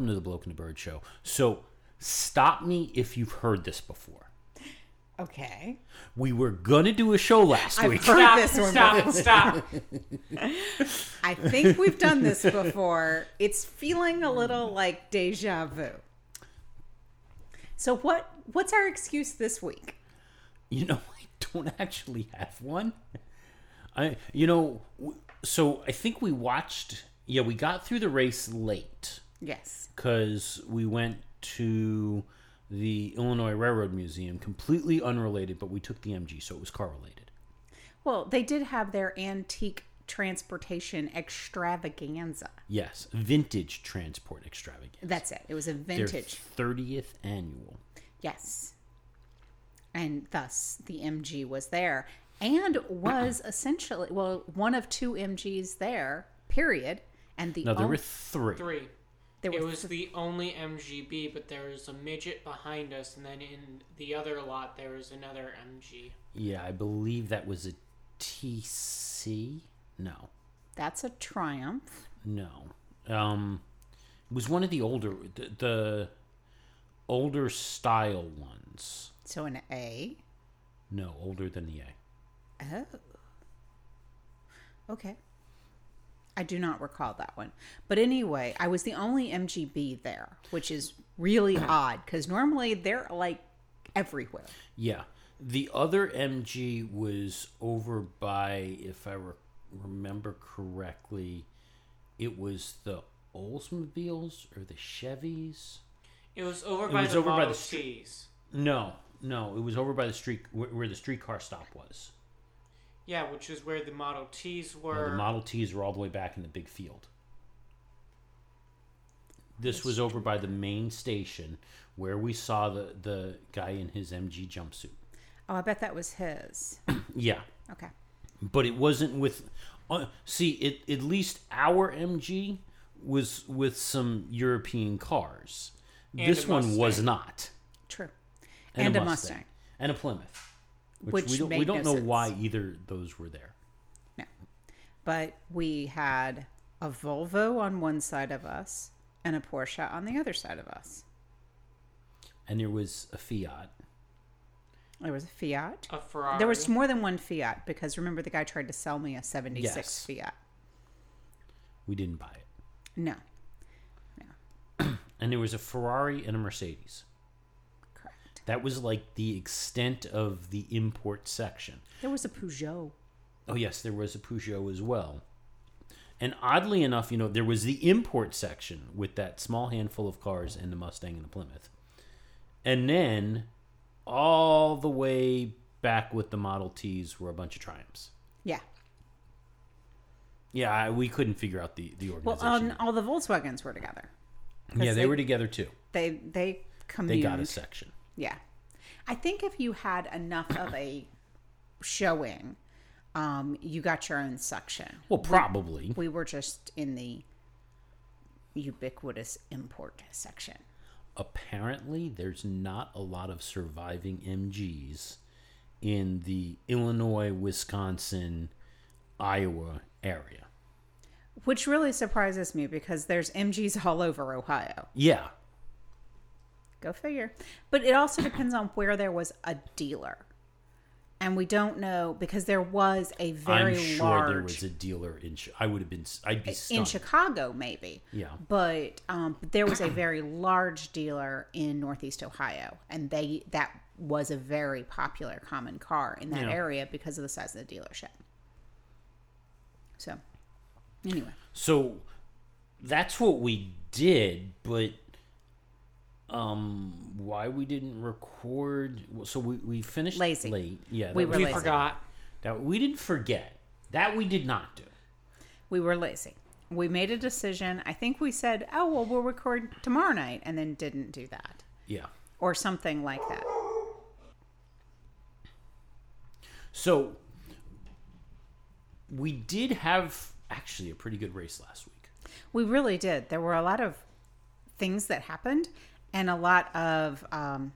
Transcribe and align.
Hello, 0.00 0.08
everyone, 0.08 0.08
and 0.08 0.08
welcome 0.08 0.08
to 0.08 0.14
the 0.14 0.20
Bloke 0.30 0.46
and 0.46 0.54
the 0.54 0.62
Bird 0.62 0.78
Show. 0.78 1.02
So, 1.22 1.64
stop 1.98 2.62
me 2.62 2.90
if 2.94 3.18
you've 3.18 3.32
heard 3.32 3.64
this 3.64 3.82
before. 3.82 4.30
Okay. 5.18 5.78
We 6.16 6.32
were 6.32 6.52
gonna 6.52 6.92
do 6.92 7.12
a 7.12 7.18
show 7.18 7.42
last 7.42 7.78
I've 7.78 7.90
week. 7.90 8.02
heard 8.04 8.16
Stop, 8.16 8.36
this 8.38 8.58
one. 8.58 8.70
stop, 8.70 9.10
stop. 9.12 9.68
I 11.22 11.34
think 11.34 11.76
we've 11.76 11.98
done 11.98 12.22
this 12.22 12.42
before. 12.42 13.26
It's 13.38 13.66
feeling 13.66 14.22
a 14.22 14.32
little 14.32 14.72
like 14.72 15.10
deja 15.10 15.66
vu. 15.66 15.90
So 17.76 17.96
what 17.96 18.30
what's 18.50 18.72
our 18.72 18.88
excuse 18.88 19.32
this 19.32 19.60
week? 19.62 19.96
You 20.70 20.86
know, 20.86 20.94
I 21.20 21.26
don't 21.52 21.70
actually 21.78 22.30
have 22.32 22.56
one. 22.62 22.94
I, 23.94 24.16
you 24.32 24.46
know, 24.46 24.80
so 25.44 25.82
I 25.86 25.92
think 25.92 26.22
we 26.22 26.32
watched. 26.32 27.04
Yeah, 27.26 27.42
we 27.42 27.52
got 27.54 27.84
through 27.86 27.98
the 28.00 28.08
race 28.08 28.48
late 28.50 29.20
Yes. 29.40 29.88
because 29.96 30.60
we 30.68 30.84
went 30.86 31.18
to 31.42 32.22
the 32.70 33.14
Illinois 33.16 33.52
Railroad 33.52 33.92
Museum, 33.92 34.38
completely 34.38 35.00
unrelated, 35.02 35.58
but 35.58 35.70
we 35.70 35.80
took 35.80 36.02
the 36.02 36.10
MG, 36.12 36.42
so 36.42 36.54
it 36.54 36.60
was 36.60 36.70
car 36.70 36.88
related. 36.88 37.30
Well, 38.04 38.24
they 38.26 38.42
did 38.42 38.62
have 38.64 38.92
their 38.92 39.18
antique 39.18 39.84
transportation 40.06 41.10
extravaganza. 41.14 42.50
Yes, 42.68 43.08
vintage 43.12 43.82
transport 43.82 44.44
extravaganza. 44.46 44.98
That's 45.02 45.32
it. 45.32 45.42
It 45.48 45.54
was 45.54 45.68
a 45.68 45.72
Their 45.74 46.06
vintage. 46.06 46.34
thirtieth 46.34 47.18
annual. 47.22 47.78
Yes. 48.20 48.74
And 49.94 50.26
thus 50.30 50.78
the 50.86 51.00
MG 51.00 51.46
was 51.48 51.68
there 51.68 52.06
and 52.40 52.78
was 52.88 53.40
essentially 53.44 54.08
well 54.10 54.44
one 54.54 54.74
of 54.74 54.88
two 54.88 55.12
MGs 55.14 55.78
there, 55.78 56.26
period. 56.48 57.00
And 57.38 57.54
the 57.54 57.64
No, 57.64 57.74
there 57.74 57.84
on- 57.84 57.90
were 57.90 57.96
three. 57.96 58.56
Three. 58.56 58.88
There 59.40 59.52
It 59.52 59.60
were 59.60 59.66
was 59.66 59.82
the 59.82 60.10
only 60.14 60.52
MGB, 60.52 61.32
but 61.32 61.48
there 61.48 61.70
was 61.70 61.88
a 61.88 61.92
midget 61.92 62.44
behind 62.44 62.92
us, 62.92 63.16
and 63.16 63.24
then 63.24 63.40
in 63.40 63.82
the 63.96 64.14
other 64.14 64.40
lot 64.42 64.76
there 64.76 64.90
was 64.90 65.10
another 65.10 65.52
MG. 65.66 66.12
Yeah, 66.34 66.62
I 66.64 66.72
believe 66.72 67.28
that 67.30 67.46
was 67.46 67.66
a 67.66 67.72
TC. 68.18 69.60
No, 69.98 70.28
that's 70.74 71.04
a 71.04 71.10
triumph. 71.10 72.08
no. 72.24 72.48
Um, 73.08 73.60
it 74.30 74.34
was 74.34 74.48
one 74.48 74.62
of 74.62 74.70
the 74.70 74.82
older, 74.82 75.14
the, 75.34 75.50
the 75.58 76.08
older 77.08 77.48
style 77.50 78.22
ones. 78.38 79.10
So 79.24 79.46
an 79.46 79.60
A. 79.70 80.16
No, 80.90 81.14
older 81.22 81.48
than 81.48 81.66
the 81.66 81.80
A. 81.80 82.64
Oh. 82.72 82.86
Okay. 84.90 85.16
I 86.36 86.42
do 86.42 86.58
not 86.58 86.80
recall 86.80 87.14
that 87.18 87.32
one. 87.36 87.52
But 87.88 87.98
anyway, 87.98 88.54
I 88.58 88.68
was 88.68 88.82
the 88.82 88.94
only 88.94 89.30
MGB 89.30 90.02
there, 90.02 90.36
which 90.50 90.70
is 90.70 90.92
really 91.18 91.58
odd 91.68 92.00
because 92.04 92.28
normally 92.28 92.74
they're 92.74 93.06
like 93.10 93.40
everywhere. 93.94 94.46
Yeah, 94.76 95.02
the 95.40 95.70
other 95.72 96.08
MG 96.08 96.90
was 96.92 97.48
over 97.60 98.00
by, 98.00 98.76
if 98.80 99.06
I 99.06 99.14
re- 99.14 99.32
remember 99.72 100.36
correctly, 100.40 101.44
it 102.18 102.38
was 102.38 102.74
the 102.84 103.02
Oldsmobiles 103.34 104.46
or 104.56 104.64
the 104.64 104.74
Chevys. 104.74 105.78
It 106.36 106.44
was 106.44 106.62
over 106.64 106.86
It 106.86 106.92
by 106.92 107.02
was 107.02 107.12
the 107.12 107.18
over 107.18 107.30
by 107.30 107.46
the 107.46 107.54
street. 107.54 108.08
No, 108.52 108.92
no, 109.22 109.56
it 109.56 109.60
was 109.60 109.76
over 109.76 109.92
by 109.92 110.06
the 110.06 110.12
street 110.12 110.42
where, 110.52 110.68
where 110.68 110.88
the 110.88 110.94
streetcar 110.94 111.40
stop 111.40 111.66
was. 111.74 112.10
Yeah, 113.10 113.28
which 113.32 113.50
is 113.50 113.66
where 113.66 113.82
the 113.82 113.90
Model 113.90 114.28
Ts 114.30 114.76
Uh, 114.76 114.78
were. 114.78 115.10
the 115.10 115.16
Model 115.16 115.42
Ts 115.42 115.72
were 115.72 115.82
all 115.82 115.92
the 115.92 115.98
way 115.98 116.08
back 116.08 116.36
in 116.36 116.44
the 116.44 116.48
big 116.48 116.68
field. 116.68 117.08
This 119.58 119.84
was 119.84 119.98
over 119.98 120.20
by 120.20 120.38
the 120.38 120.46
main 120.46 120.92
station 120.92 121.58
where 121.96 122.16
we 122.16 122.32
saw 122.32 122.68
the, 122.70 122.94
the 123.02 123.34
guy 123.50 123.70
in 123.70 123.88
his 123.88 124.12
MG 124.12 124.48
jumpsuit. 124.48 124.90
Oh, 125.48 125.56
I 125.56 125.60
bet 125.60 125.80
that 125.80 125.92
was 125.92 126.12
his. 126.14 126.78
Yeah, 127.16 127.40
Okay. 127.72 127.88
but 128.40 128.64
it 128.64 128.76
wasn't 128.76 129.14
with. 129.14 129.50
Uh, 129.90 130.04
see, 130.24 130.50
it 130.50 130.88
at 130.88 131.02
least 131.02 131.40
our 131.50 131.92
MG 131.92 132.58
was 133.04 133.42
with 133.48 133.76
some 133.76 134.26
European 134.30 134.96
cars. 134.98 135.72
And 136.16 136.30
this 136.30 136.46
one 136.46 136.76
was 136.76 137.02
not, 137.02 137.50
True. 137.88 138.08
And, 138.76 138.94
a 138.96 139.04
Mustang. 139.04 139.44
and 139.80 139.90
a 139.90 139.94
Plymouth, 139.94 140.49
which, 141.02 141.24
Which 141.24 141.30
we 141.30 141.38
don't 141.38 141.58
we 141.58 141.64
don't 141.64 141.84
no 141.84 141.94
know 141.94 142.00
why 142.00 142.34
either 142.38 142.76
those 142.86 143.18
were 143.18 143.28
there. 143.28 143.54
No. 144.18 144.24
But 145.04 145.36
we 145.50 145.86
had 145.86 146.46
a 146.80 146.90
Volvo 146.90 147.58
on 147.58 147.80
one 147.80 148.00
side 148.00 148.30
of 148.30 148.44
us 148.44 148.90
and 149.24 149.34
a 149.34 149.40
Porsche 149.40 149.90
on 149.92 150.04
the 150.04 150.18
other 150.18 150.32
side 150.32 150.58
of 150.58 150.68
us. 150.68 151.04
And 152.48 152.60
there 152.60 152.70
was 152.70 153.06
a 153.12 153.18
Fiat. 153.18 153.70
There 155.00 155.12
was 155.12 155.24
a 155.24 155.28
Fiat. 155.28 155.86
a 155.90 156.00
Ferrari. 156.00 156.38
There 156.38 156.46
was 156.46 156.68
more 156.68 156.86
than 156.86 157.00
one 157.00 157.16
Fiat 157.16 157.64
because 157.64 157.96
remember 157.96 158.20
the 158.22 158.30
guy 158.30 158.44
tried 158.44 158.66
to 158.66 158.72
sell 158.74 158.98
me 158.98 159.16
a 159.16 159.22
76 159.22 159.76
Yes. 159.76 160.06
Fiat. 160.06 160.34
We 161.86 161.94
didn't 161.94 162.18
buy 162.18 162.32
it. 162.34 162.46
No. 162.96 163.14
And 165.22 165.30
there 165.30 165.38
was 165.38 165.52
a 165.52 165.58
Ferrari 165.58 166.24
and 166.24 166.34
a 166.34 166.38
Mercedes. 166.38 167.04
That 168.50 168.64
was 168.64 168.82
like 168.82 169.14
the 169.14 169.36
extent 169.36 170.06
of 170.06 170.50
the 170.50 170.66
import 170.72 171.28
section. 171.28 171.82
There 172.00 172.10
was 172.10 172.24
a 172.24 172.28
Peugeot. 172.28 172.90
Oh 173.48 173.54
yes, 173.54 173.80
there 173.80 173.92
was 173.92 174.16
a 174.16 174.18
Peugeot 174.18 174.68
as 174.72 174.82
well. 174.82 175.22
And 176.20 176.34
oddly 176.42 176.82
enough, 176.82 177.12
you 177.12 177.16
know, 177.16 177.28
there 177.28 177.44
was 177.44 177.62
the 177.62 177.88
import 177.88 178.34
section 178.34 178.88
with 178.92 179.14
that 179.14 179.38
small 179.38 179.68
handful 179.68 180.08
of 180.08 180.20
cars 180.20 180.56
and 180.60 180.72
the 180.72 180.76
Mustang 180.76 181.14
and 181.14 181.24
the 181.24 181.28
Plymouth. 181.28 181.68
And 182.64 182.90
then 182.90 183.44
all 184.04 184.74
the 184.74 184.88
way 184.88 185.52
back 185.80 186.12
with 186.12 186.30
the 186.30 186.36
Model 186.36 186.70
Ts 186.70 187.20
were 187.20 187.30
a 187.30 187.32
bunch 187.32 187.54
of 187.54 187.62
Triumphs. 187.62 188.10
Yeah. 188.42 188.58
Yeah, 190.52 190.72
I, 190.74 190.90
we 190.90 191.08
couldn't 191.08 191.34
figure 191.34 191.62
out 191.62 191.76
the 191.76 191.94
the 192.00 192.10
Well, 192.10 192.34
organization. 192.34 192.72
um, 192.72 192.76
all 192.80 192.90
the 192.92 193.02
Volkswagens 193.02 193.62
were 193.62 193.72
together. 193.72 194.10
yeah, 194.74 194.86
they, 194.86 195.02
they- 195.02 195.06
were 195.06 195.14
together 195.14 195.46
too. 195.46 195.68
They 195.92 196.10
they 196.32 196.62
come. 196.88 197.06
They 197.06 197.20
got 197.20 197.38
a 197.38 197.46
section. 197.46 197.92
Yeah. 198.20 198.34
I 199.08 199.14
think 199.14 199.42
if 199.42 199.58
you 199.58 199.72
had 199.72 200.06
enough 200.14 200.54
of 200.54 200.74
a 200.74 201.06
showing, 201.80 202.56
um, 203.14 203.56
you 203.62 203.80
got 203.80 204.10
your 204.10 204.18
own 204.18 204.36
section. 204.36 204.96
Well, 205.08 205.20
probably. 205.20 205.94
We 205.96 206.08
were 206.08 206.26
just 206.26 206.70
in 206.76 206.94
the 206.96 207.22
ubiquitous 208.54 209.38
import 209.50 210.02
section. 210.10 210.58
apparently 211.16 212.08
there's 212.08 212.44
not 212.44 212.90
a 212.94 213.00
lot 213.00 213.30
of 213.30 213.42
surviving 213.42 214.18
MGs 214.18 215.16
in 215.80 216.22
the 216.24 216.56
Illinois, 216.68 217.32
Wisconsin, 217.32 218.50
Iowa 219.18 219.80
area. 220.04 220.46
Which 221.44 221.66
really 221.66 221.92
surprises 221.92 222.54
me 222.54 222.66
because 222.66 223.06
there's 223.06 223.30
MGs 223.30 223.84
all 223.84 224.02
over 224.02 224.34
Ohio. 224.34 224.88
Yeah. 224.94 225.28
Go 226.80 226.92
figure. 226.92 227.32
But 227.70 227.84
it 227.84 227.94
also 227.94 228.22
depends 228.22 228.54
on 228.54 228.66
where 228.74 228.96
there 228.96 229.12
was 229.12 229.32
a 229.44 229.56
dealer. 229.76 230.18
And 231.22 231.36
we 231.36 231.44
don't 231.44 231.78
know 231.78 232.16
because 232.18 232.46
there 232.46 232.62
was 232.62 233.12
a 233.20 233.32
very 233.32 233.74
large 233.74 233.76
I'm 233.76 233.84
sure 233.96 234.04
large 234.06 234.32
there 234.32 234.42
was 234.42 234.62
a 234.62 234.68
dealer 234.70 235.18
in 235.22 235.36
I 235.58 235.66
would 235.66 235.82
have 235.82 235.90
been 235.90 236.06
I'd 236.24 236.42
be 236.42 236.54
in. 236.70 236.84
Chicago, 236.86 237.52
maybe. 237.54 238.00
Yeah. 238.10 238.28
But 238.48 239.02
um, 239.10 239.36
there 239.50 239.66
was 239.66 239.82
a 239.82 239.88
very 239.88 240.22
large 240.22 240.92
dealer 240.92 241.46
in 241.52 241.78
Northeast 241.78 242.22
Ohio, 242.22 242.78
and 242.88 243.10
they 243.10 243.42
that 243.50 243.70
was 243.98 244.30
a 244.30 244.36
very 244.38 244.82
popular 244.82 245.42
common 245.46 245.78
car 245.78 246.16
in 246.22 246.30
that 246.30 246.40
Yeah. 246.46 246.52
area 246.52 246.88
because 246.90 247.18
of 247.18 247.22
the 247.22 247.28
size 247.28 247.54
of 247.54 247.66
the 247.66 247.76
dealership. 247.76 248.08
So, 249.98 250.16
anyway, 251.04 251.28
So 251.52 251.96
that's 252.82 253.20
what 253.20 253.40
we 253.40 253.72
did, 253.90 254.52
but 254.62 254.92
um 256.30 256.92
why 257.16 257.48
we 257.48 257.64
didn't 257.64 258.00
record 258.00 259.00
so 259.24 259.40
we, 259.40 259.56
we 259.56 259.82
finished 259.82 260.18
Lazy. 260.18 260.50
late. 260.50 260.80
Yeah. 260.90 261.12
We 261.12 261.24
were 261.24 261.36
we 261.36 261.44
lazy. 261.46 261.58
forgot. 261.58 262.02
That 262.42 262.62
we 262.62 262.78
didn't 262.78 262.98
forget. 262.98 263.56
That 263.90 264.16
we 264.16 264.24
did 264.24 264.46
not 264.46 264.76
do. 264.76 264.84
we 265.68 265.80
were 265.80 265.96
lazy. 265.96 266.34
We 266.70 266.88
made 266.88 267.10
a 267.10 267.16
decision. 267.16 267.82
I 267.84 267.92
think 267.92 268.20
we 268.20 268.30
said, 268.30 268.66
"Oh 268.72 268.86
well, 268.92 269.04
we'll 269.04 269.22
record 269.22 269.70
tomorrow 269.82 270.12
night," 270.12 270.40
and 270.44 270.56
then 270.56 270.74
didn't 270.74 271.10
do 271.10 271.26
that, 271.26 271.64
Yeah. 271.88 272.06
or 272.38 272.54
something 272.54 273.02
like 273.02 273.20
that. 273.28 273.42
So 276.72 277.16
we 279.10 279.32
did 279.32 279.72
have 279.72 280.30
actually 280.50 280.90
a 280.90 280.94
pretty 280.94 281.16
good 281.16 281.34
race 281.34 281.60
last 281.60 281.86
week. 281.86 282.08
We 282.52 282.64
really 282.64 282.96
did. 282.98 283.28
There 283.28 283.40
were 283.40 283.54
a 283.54 283.62
lot 283.62 283.80
of 283.80 283.96
things 284.78 285.06
that 285.06 285.22
happened 285.22 285.68
and 286.12 286.30
a 286.30 286.36
lot 286.36 286.74
of 286.74 287.24
um, 287.32 287.72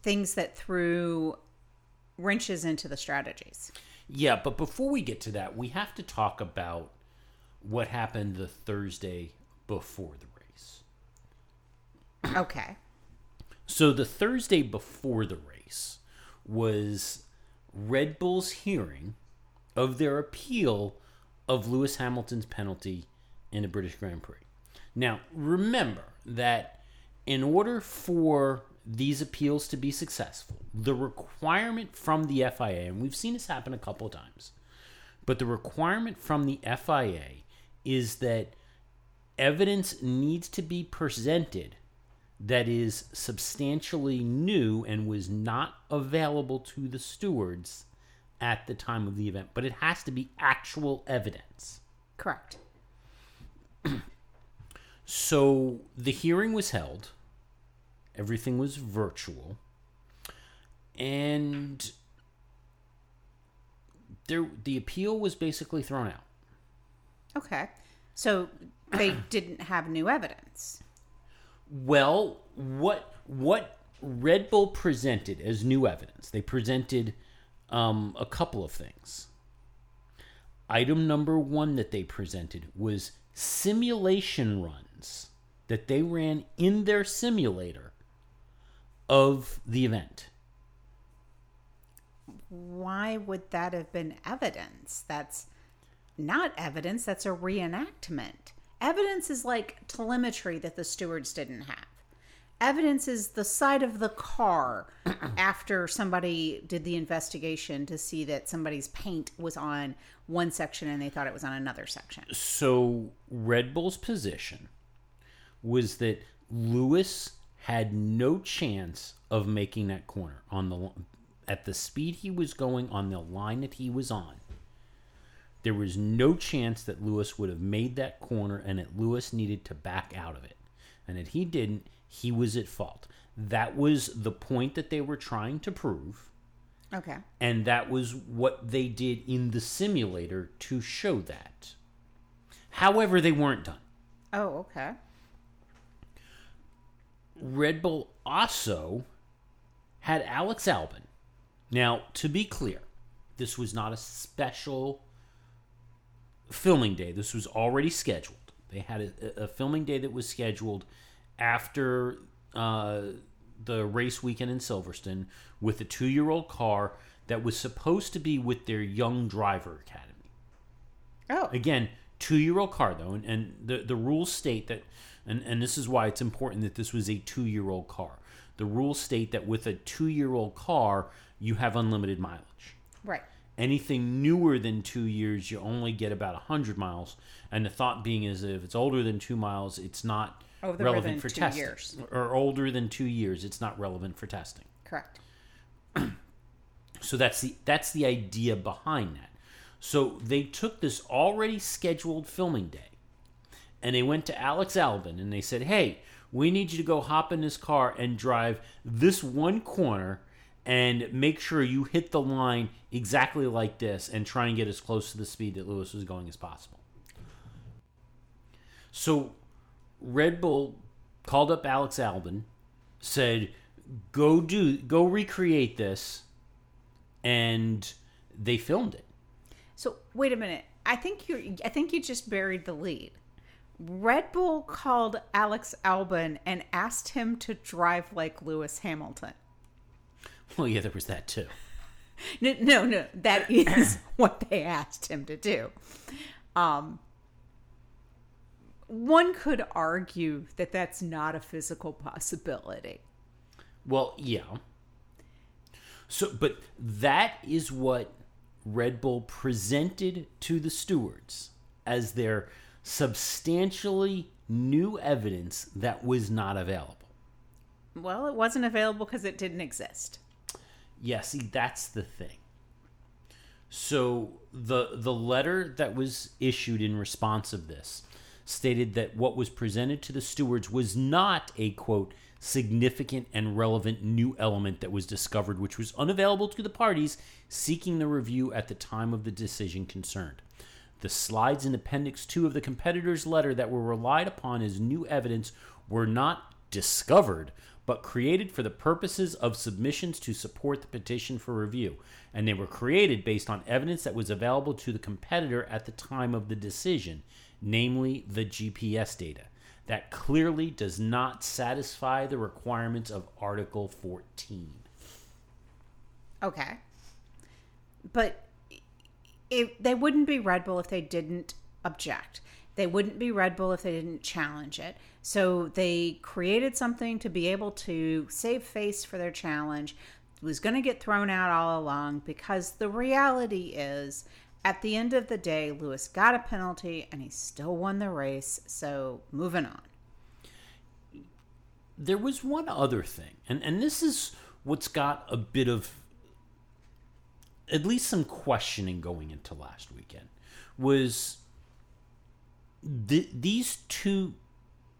things 0.00 0.34
that 0.34 0.56
threw 0.56 1.36
wrenches 2.18 2.64
into 2.64 2.88
the 2.88 2.96
strategies. 2.96 3.72
Yeah, 4.08 4.40
but 4.42 4.56
before 4.56 4.90
we 4.90 5.02
get 5.02 5.20
to 5.22 5.32
that, 5.32 5.56
we 5.56 5.68
have 5.68 5.94
to 5.94 6.02
talk 6.02 6.40
about 6.40 6.90
what 7.62 7.88
happened 7.88 8.36
the 8.36 8.48
Thursday 8.48 9.32
before 9.66 10.14
the 10.18 10.26
race. 10.40 12.36
Okay. 12.36 12.76
So 13.66 13.92
the 13.92 14.04
Thursday 14.04 14.62
before 14.62 15.24
the 15.26 15.36
race 15.36 15.98
was 16.44 17.22
Red 17.72 18.18
Bull's 18.18 18.50
hearing 18.50 19.14
of 19.76 19.98
their 19.98 20.18
appeal 20.18 20.96
of 21.48 21.68
Lewis 21.68 21.96
Hamilton's 21.96 22.46
penalty 22.46 23.06
in 23.52 23.62
the 23.62 23.68
British 23.68 23.94
Grand 23.94 24.22
Prix. 24.22 24.38
Now, 24.94 25.20
remember 25.32 26.04
that 26.24 26.80
in 27.26 27.42
order 27.42 27.80
for 27.80 28.62
these 28.86 29.20
appeals 29.20 29.68
to 29.68 29.76
be 29.76 29.90
successful, 29.90 30.56
the 30.74 30.94
requirement 30.94 31.96
from 31.96 32.24
the 32.24 32.44
FIA, 32.56 32.88
and 32.88 33.00
we've 33.00 33.16
seen 33.16 33.34
this 33.34 33.46
happen 33.46 33.74
a 33.74 33.78
couple 33.78 34.06
of 34.06 34.12
times, 34.12 34.52
but 35.26 35.38
the 35.38 35.46
requirement 35.46 36.18
from 36.18 36.46
the 36.46 36.58
FIA 36.62 37.42
is 37.84 38.16
that 38.16 38.54
evidence 39.38 40.02
needs 40.02 40.48
to 40.48 40.62
be 40.62 40.84
presented 40.84 41.76
that 42.38 42.68
is 42.68 43.04
substantially 43.12 44.20
new 44.20 44.84
and 44.84 45.06
was 45.06 45.28
not 45.28 45.74
available 45.90 46.58
to 46.58 46.88
the 46.88 46.98
stewards 46.98 47.84
at 48.40 48.66
the 48.66 48.74
time 48.74 49.06
of 49.06 49.16
the 49.16 49.28
event, 49.28 49.50
but 49.52 49.64
it 49.64 49.72
has 49.80 50.02
to 50.02 50.10
be 50.10 50.30
actual 50.38 51.04
evidence. 51.06 51.80
Correct. 52.16 52.56
So 55.12 55.80
the 55.98 56.12
hearing 56.12 56.52
was 56.52 56.70
held, 56.70 57.08
everything 58.14 58.58
was 58.58 58.76
virtual, 58.76 59.56
and 60.96 61.90
there 64.28 64.46
the 64.62 64.76
appeal 64.76 65.18
was 65.18 65.34
basically 65.34 65.82
thrown 65.82 66.06
out. 66.06 66.22
Okay. 67.36 67.70
So 68.14 68.50
they 68.92 69.10
didn't 69.30 69.62
have 69.62 69.88
new 69.88 70.08
evidence. 70.08 70.80
Well, 71.68 72.36
what 72.54 73.12
what 73.26 73.78
Red 74.00 74.48
Bull 74.48 74.68
presented 74.68 75.40
as 75.40 75.64
new 75.64 75.88
evidence? 75.88 76.30
They 76.30 76.40
presented 76.40 77.14
um, 77.68 78.14
a 78.16 78.26
couple 78.26 78.64
of 78.64 78.70
things. 78.70 79.26
Item 80.68 81.08
number 81.08 81.36
one 81.36 81.74
that 81.74 81.90
they 81.90 82.04
presented 82.04 82.68
was 82.76 83.10
simulation 83.34 84.62
runs 84.62 84.86
that 85.68 85.86
they 85.86 86.02
ran 86.02 86.44
in 86.56 86.84
their 86.84 87.04
simulator 87.04 87.92
of 89.08 89.60
the 89.66 89.84
event. 89.84 90.28
Why 92.48 93.16
would 93.16 93.50
that 93.50 93.72
have 93.72 93.92
been 93.92 94.14
evidence? 94.26 95.04
That's 95.06 95.46
not 96.18 96.52
evidence, 96.56 97.04
that's 97.04 97.24
a 97.26 97.30
reenactment. 97.30 98.52
Evidence 98.80 99.30
is 99.30 99.44
like 99.44 99.76
telemetry 99.86 100.58
that 100.58 100.76
the 100.76 100.84
stewards 100.84 101.32
didn't 101.32 101.62
have. 101.62 101.86
Evidence 102.60 103.08
is 103.08 103.28
the 103.28 103.44
side 103.44 103.82
of 103.82 104.00
the 104.00 104.10
car 104.10 104.92
after 105.36 105.88
somebody 105.88 106.62
did 106.66 106.84
the 106.84 106.96
investigation 106.96 107.86
to 107.86 107.96
see 107.96 108.24
that 108.24 108.48
somebody's 108.48 108.88
paint 108.88 109.30
was 109.38 109.56
on 109.56 109.94
one 110.26 110.50
section 110.50 110.88
and 110.88 111.00
they 111.00 111.08
thought 111.08 111.26
it 111.26 111.32
was 111.32 111.44
on 111.44 111.54
another 111.54 111.86
section. 111.86 112.24
So 112.32 113.10
Red 113.30 113.72
Bull's 113.72 113.96
position 113.96 114.68
was 115.62 115.96
that 115.96 116.22
Lewis 116.50 117.32
had 117.62 117.92
no 117.92 118.38
chance 118.38 119.14
of 119.30 119.46
making 119.46 119.88
that 119.88 120.06
corner 120.06 120.42
on 120.50 120.68
the 120.68 120.90
at 121.46 121.64
the 121.64 121.74
speed 121.74 122.14
he 122.16 122.30
was 122.30 122.54
going 122.54 122.88
on 122.90 123.10
the 123.10 123.18
line 123.18 123.60
that 123.60 123.74
he 123.74 123.90
was 123.90 124.10
on. 124.10 124.34
There 125.62 125.74
was 125.74 125.96
no 125.96 126.34
chance 126.34 126.84
that 126.84 127.04
Lewis 127.04 127.38
would 127.38 127.50
have 127.50 127.60
made 127.60 127.96
that 127.96 128.20
corner 128.20 128.62
and 128.64 128.78
that 128.78 128.98
Lewis 128.98 129.32
needed 129.32 129.64
to 129.66 129.74
back 129.74 130.14
out 130.16 130.36
of 130.36 130.44
it. 130.44 130.56
And 131.06 131.18
that 131.18 131.28
he 131.28 131.44
didn't, 131.44 131.88
he 132.08 132.30
was 132.30 132.56
at 132.56 132.68
fault. 132.68 133.08
That 133.36 133.76
was 133.76 134.10
the 134.14 134.30
point 134.30 134.74
that 134.76 134.90
they 134.90 135.00
were 135.00 135.16
trying 135.16 135.58
to 135.60 135.72
prove. 135.72 136.30
Okay. 136.94 137.16
And 137.40 137.64
that 137.64 137.90
was 137.90 138.14
what 138.14 138.70
they 138.70 138.86
did 138.86 139.22
in 139.28 139.50
the 139.50 139.60
simulator 139.60 140.50
to 140.60 140.80
show 140.80 141.20
that. 141.22 141.74
However, 142.70 143.20
they 143.20 143.32
weren't 143.32 143.64
done. 143.64 143.78
Oh, 144.32 144.66
okay. 144.70 144.92
Red 147.40 147.82
Bull 147.82 148.10
also 148.24 149.04
had 150.00 150.22
Alex 150.22 150.66
Albon. 150.66 151.02
Now, 151.70 152.02
to 152.14 152.28
be 152.28 152.44
clear, 152.44 152.80
this 153.36 153.56
was 153.56 153.72
not 153.72 153.92
a 153.92 153.96
special 153.96 155.02
filming 156.50 156.94
day. 156.94 157.12
This 157.12 157.32
was 157.32 157.46
already 157.46 157.90
scheduled. 157.90 158.36
They 158.70 158.80
had 158.80 159.12
a, 159.22 159.44
a 159.44 159.48
filming 159.48 159.84
day 159.84 159.98
that 159.98 160.12
was 160.12 160.28
scheduled 160.28 160.84
after 161.38 162.18
uh, 162.54 163.02
the 163.64 163.84
race 163.84 164.22
weekend 164.22 164.50
in 164.50 164.58
Silverstone 164.58 165.26
with 165.60 165.80
a 165.80 165.84
two 165.84 166.06
year 166.06 166.30
old 166.30 166.48
car 166.48 166.92
that 167.26 167.44
was 167.44 167.56
supposed 167.56 168.12
to 168.12 168.18
be 168.18 168.38
with 168.38 168.66
their 168.66 168.82
young 168.82 169.28
driver 169.28 169.82
academy. 169.86 170.32
Oh. 171.28 171.48
Again, 171.52 171.88
two 172.18 172.36
year 172.36 172.58
old 172.58 172.72
car 172.72 172.94
though, 172.98 173.12
and, 173.12 173.24
and 173.24 173.54
the, 173.64 173.78
the 173.78 173.96
rules 173.96 174.32
state 174.32 174.66
that, 174.68 174.82
and, 175.26 175.42
and 175.42 175.62
this 175.62 175.78
is 175.78 175.88
why 175.88 176.06
it's 176.06 176.20
important 176.20 176.62
that 176.62 176.74
this 176.74 176.92
was 176.92 177.08
a 177.08 177.18
two 177.18 177.44
year 177.44 177.68
old 177.68 177.88
car. 177.88 178.12
The 178.56 178.64
rules 178.64 179.00
state 179.00 179.32
that 179.32 179.46
with 179.46 179.66
a 179.66 179.74
two 179.74 180.06
year 180.06 180.34
old 180.34 180.54
car, 180.54 181.06
you 181.38 181.54
have 181.54 181.76
unlimited 181.76 182.18
mileage. 182.18 182.76
Right. 183.04 183.22
Anything 183.56 184.22
newer 184.22 184.58
than 184.58 184.82
two 184.82 185.02
years, 185.02 185.50
you 185.50 185.60
only 185.60 185.92
get 185.92 186.12
about 186.12 186.34
100 186.34 186.78
miles. 186.78 187.16
And 187.52 187.64
the 187.64 187.70
thought 187.70 188.04
being 188.04 188.24
is 188.24 188.42
that 188.42 188.54
if 188.54 188.64
it's 188.64 188.74
older 188.74 189.02
than 189.02 189.18
two 189.18 189.36
miles, 189.36 189.78
it's 189.78 190.04
not 190.04 190.42
relevant 190.62 191.20
for 191.20 191.28
testing. 191.28 191.62
years. 191.62 191.96
Or 192.10 192.34
older 192.34 192.70
than 192.70 192.88
two 192.88 193.04
years, 193.04 193.44
it's 193.44 193.60
not 193.60 193.78
relevant 193.78 194.16
for 194.16 194.26
testing. 194.26 194.64
Correct. 194.84 195.20
So 197.00 197.16
that's 197.16 197.40
the 197.40 197.54
that's 197.64 197.92
the 197.92 198.06
idea 198.06 198.56
behind 198.56 199.16
that. 199.16 199.30
So 199.80 200.18
they 200.22 200.42
took 200.42 200.80
this 200.80 201.00
already 201.06 201.58
scheduled 201.58 202.26
filming 202.26 202.68
day, 202.68 202.89
and 203.82 203.94
they 203.94 204.02
went 204.02 204.26
to 204.26 204.40
Alex 204.40 204.74
Albon 204.74 205.20
and 205.20 205.32
they 205.32 205.40
said, 205.40 205.62
"Hey, 205.62 206.00
we 206.32 206.50
need 206.50 206.72
you 206.72 206.78
to 206.78 206.84
go 206.84 207.00
hop 207.00 207.32
in 207.32 207.40
this 207.40 207.56
car 207.56 207.94
and 207.98 208.18
drive 208.18 208.60
this 208.84 209.22
one 209.22 209.60
corner." 209.60 210.20
And 210.66 211.12
make 211.12 211.40
sure 211.40 211.62
you 211.62 211.84
hit 211.84 212.10
the 212.10 212.20
line 212.20 212.68
exactly 212.92 213.46
like 213.46 213.78
this 213.78 214.08
and 214.08 214.26
try 214.26 214.46
and 214.46 214.56
get 214.56 214.68
as 214.68 214.78
close 214.80 215.10
to 215.10 215.18
the 215.18 215.24
speed 215.24 215.54
that 215.54 215.66
Lewis 215.66 215.94
was 215.94 216.04
going 216.04 216.28
as 216.28 216.36
possible. 216.36 216.78
So 218.92 219.32
Red 220.00 220.40
Bull 220.40 220.76
called 221.24 221.50
up 221.50 221.64
Alex 221.64 221.96
Albon, 221.96 222.42
said, 223.00 223.50
"Go 224.12 224.40
do, 224.40 224.76
go 224.76 225.06
recreate 225.06 225.76
this," 225.76 226.24
and 227.24 227.92
they 228.38 228.58
filmed 228.58 228.94
it. 228.94 229.04
So 229.76 229.96
wait 230.14 230.32
a 230.32 230.36
minute. 230.36 230.64
I 230.84 230.96
think 230.96 231.28
you 231.28 231.56
I 231.64 231.68
think 231.68 231.92
you 231.92 232.02
just 232.02 232.28
buried 232.28 232.64
the 232.64 232.72
lead. 232.72 233.12
Red 233.80 234.30
Bull 234.32 234.60
called 234.62 235.20
Alex 235.32 235.74
Albon 235.84 236.38
and 236.44 236.64
asked 236.72 237.10
him 237.10 237.36
to 237.38 237.54
drive 237.54 238.12
like 238.12 238.42
Lewis 238.42 238.80
Hamilton. 238.80 239.32
Well, 240.56 240.68
yeah, 240.68 240.80
there 240.80 240.90
was 240.94 241.06
that 241.06 241.26
too. 241.26 241.46
No, 242.42 242.54
no, 242.60 242.84
no. 242.84 243.06
That 243.14 243.50
is 243.50 243.96
what 244.16 244.44
they 244.50 244.62
asked 244.62 245.06
him 245.06 245.24
to 245.24 245.38
do. 245.38 245.70
Um, 246.54 246.98
one 248.88 249.32
could 249.32 249.64
argue 249.72 250.44
that 250.56 250.70
that's 250.70 251.00
not 251.00 251.34
a 251.34 251.40
physical 251.40 251.94
possibility. 251.94 253.00
Well, 253.86 254.14
yeah. 254.18 254.58
So, 256.08 256.30
but 256.38 256.58
that 256.78 257.38
is 257.42 257.72
what 257.72 258.12
Red 258.66 259.00
Bull 259.00 259.22
presented 259.22 260.26
to 260.40 260.60
the 260.60 260.68
stewards 260.68 261.52
as 261.86 262.12
their 262.12 262.50
substantially 262.90 264.28
new 264.48 264.98
evidence 264.98 265.70
that 265.76 266.04
was 266.04 266.28
not 266.28 266.56
available. 266.56 266.96
Well, 267.94 268.26
it 268.26 268.34
wasn't 268.34 268.64
available 268.64 269.06
because 269.06 269.24
it 269.24 269.38
didn't 269.38 269.60
exist. 269.60 270.18
Yeah, 271.00 271.20
see, 271.20 271.38
that's 271.38 271.86
the 271.86 272.02
thing. 272.02 272.38
So 273.68 274.40
the 274.52 274.88
the 274.94 275.12
letter 275.12 275.72
that 275.78 275.94
was 275.94 276.30
issued 276.40 276.82
in 276.82 276.96
response 276.96 277.52
of 277.52 277.68
this 277.68 278.02
stated 278.44 278.94
that 278.94 279.16
what 279.16 279.36
was 279.36 279.48
presented 279.48 280.02
to 280.02 280.12
the 280.12 280.20
stewards 280.20 280.68
was 280.68 280.96
not 280.96 281.52
a 281.56 281.70
quote 281.70 282.12
significant 282.40 283.28
and 283.32 283.56
relevant 283.56 284.02
new 284.02 284.34
element 284.36 284.80
that 284.80 284.90
was 284.90 285.06
discovered 285.06 285.60
which 285.60 285.78
was 285.78 285.94
unavailable 285.96 286.48
to 286.48 286.62
the 286.62 286.70
parties 286.70 287.18
seeking 287.48 288.00
the 288.00 288.06
review 288.08 288.52
at 288.52 288.66
the 288.66 288.74
time 288.74 289.14
of 289.14 289.22
the 289.22 289.30
decision 289.30 289.86
concerned. 289.86 290.42
The 291.00 291.08
slides 291.08 291.64
in 291.64 291.74
appendix 291.74 292.26
2 292.26 292.46
of 292.46 292.52
the 292.52 292.60
competitor's 292.60 293.26
letter 293.26 293.54
that 293.54 293.70
were 293.70 293.82
relied 293.82 294.28
upon 294.28 294.62
as 294.62 294.78
new 294.78 295.06
evidence 295.06 295.52
were 295.88 296.06
not 296.06 296.54
discovered 296.70 297.52
but 297.90 298.04
created 298.04 298.52
for 298.52 298.62
the 298.62 298.70
purposes 298.70 299.34
of 299.34 299.56
submissions 299.56 300.20
to 300.20 300.32
support 300.32 300.80
the 300.80 300.86
petition 300.86 301.40
for 301.40 301.58
review. 301.58 301.96
And 302.32 302.46
they 302.46 302.54
were 302.54 302.68
created 302.68 303.24
based 303.24 303.50
on 303.50 303.64
evidence 303.66 304.04
that 304.04 304.14
was 304.14 304.30
available 304.30 304.74
to 304.74 304.92
the 304.92 304.98
competitor 305.00 305.64
at 305.64 305.86
the 305.86 305.90
time 305.90 306.32
of 306.32 306.46
the 306.46 306.54
decision, 306.54 307.24
namely 307.60 308.24
the 308.28 308.44
GPS 308.44 309.18
data. 309.18 309.42
That 309.86 310.12
clearly 310.12 310.70
does 310.70 311.00
not 311.00 311.42
satisfy 311.42 312.26
the 312.28 312.38
requirements 312.38 313.10
of 313.10 313.28
Article 313.40 313.88
14. 313.88 314.72
Okay. 316.44 316.76
But 318.12 318.49
they 319.50 319.94
wouldn't 319.94 320.26
be 320.26 320.38
Red 320.38 320.64
Bull 320.64 320.78
if 320.78 320.88
they 320.88 321.00
didn't 321.00 321.54
object. 321.84 322.40
They 322.76 322.86
wouldn't 322.86 323.18
be 323.18 323.30
Red 323.30 323.56
Bull 323.56 323.72
if 323.72 323.82
they 323.82 323.92
didn't 323.92 324.22
challenge 324.22 324.78
it. 324.78 324.96
So 325.22 325.68
they 325.68 326.18
created 326.22 326.76
something 326.76 327.18
to 327.18 327.28
be 327.28 327.48
able 327.48 327.72
to 327.72 328.26
save 328.30 328.62
face 328.62 329.04
for 329.04 329.18
their 329.18 329.30
challenge. 329.30 329.96
It 330.36 330.44
was 330.44 330.60
going 330.60 330.76
to 330.76 330.80
get 330.80 331.00
thrown 331.00 331.28
out 331.28 331.50
all 331.50 331.78
along 331.80 332.22
because 332.24 332.72
the 332.72 332.88
reality 332.88 333.74
is 333.76 334.24
at 334.64 334.82
the 334.82 334.96
end 334.96 335.12
of 335.12 335.28
the 335.28 335.38
day, 335.38 335.72
Lewis 335.72 336.08
got 336.08 336.34
a 336.34 336.38
penalty 336.38 337.08
and 337.10 337.20
he 337.20 337.28
still 337.28 337.76
won 337.76 337.98
the 337.98 338.10
race. 338.10 338.60
So 338.66 339.20
moving 339.32 339.66
on. 339.66 339.80
There 341.98 342.18
was 342.18 342.42
one 342.42 342.66
other 342.66 343.02
thing, 343.02 343.36
and, 343.46 343.62
and 343.62 343.82
this 343.82 344.02
is 344.02 344.34
what's 344.64 344.88
got 344.88 345.26
a 345.28 345.36
bit 345.36 345.68
of 345.68 345.90
at 347.70 347.84
least 347.84 348.06
some 348.06 348.24
questioning 348.24 349.00
going 349.00 349.30
into 349.30 349.54
last 349.54 349.92
weekend 349.92 350.28
was 350.78 351.38
th- 353.08 353.28
these 353.32 353.78
two 353.88 354.34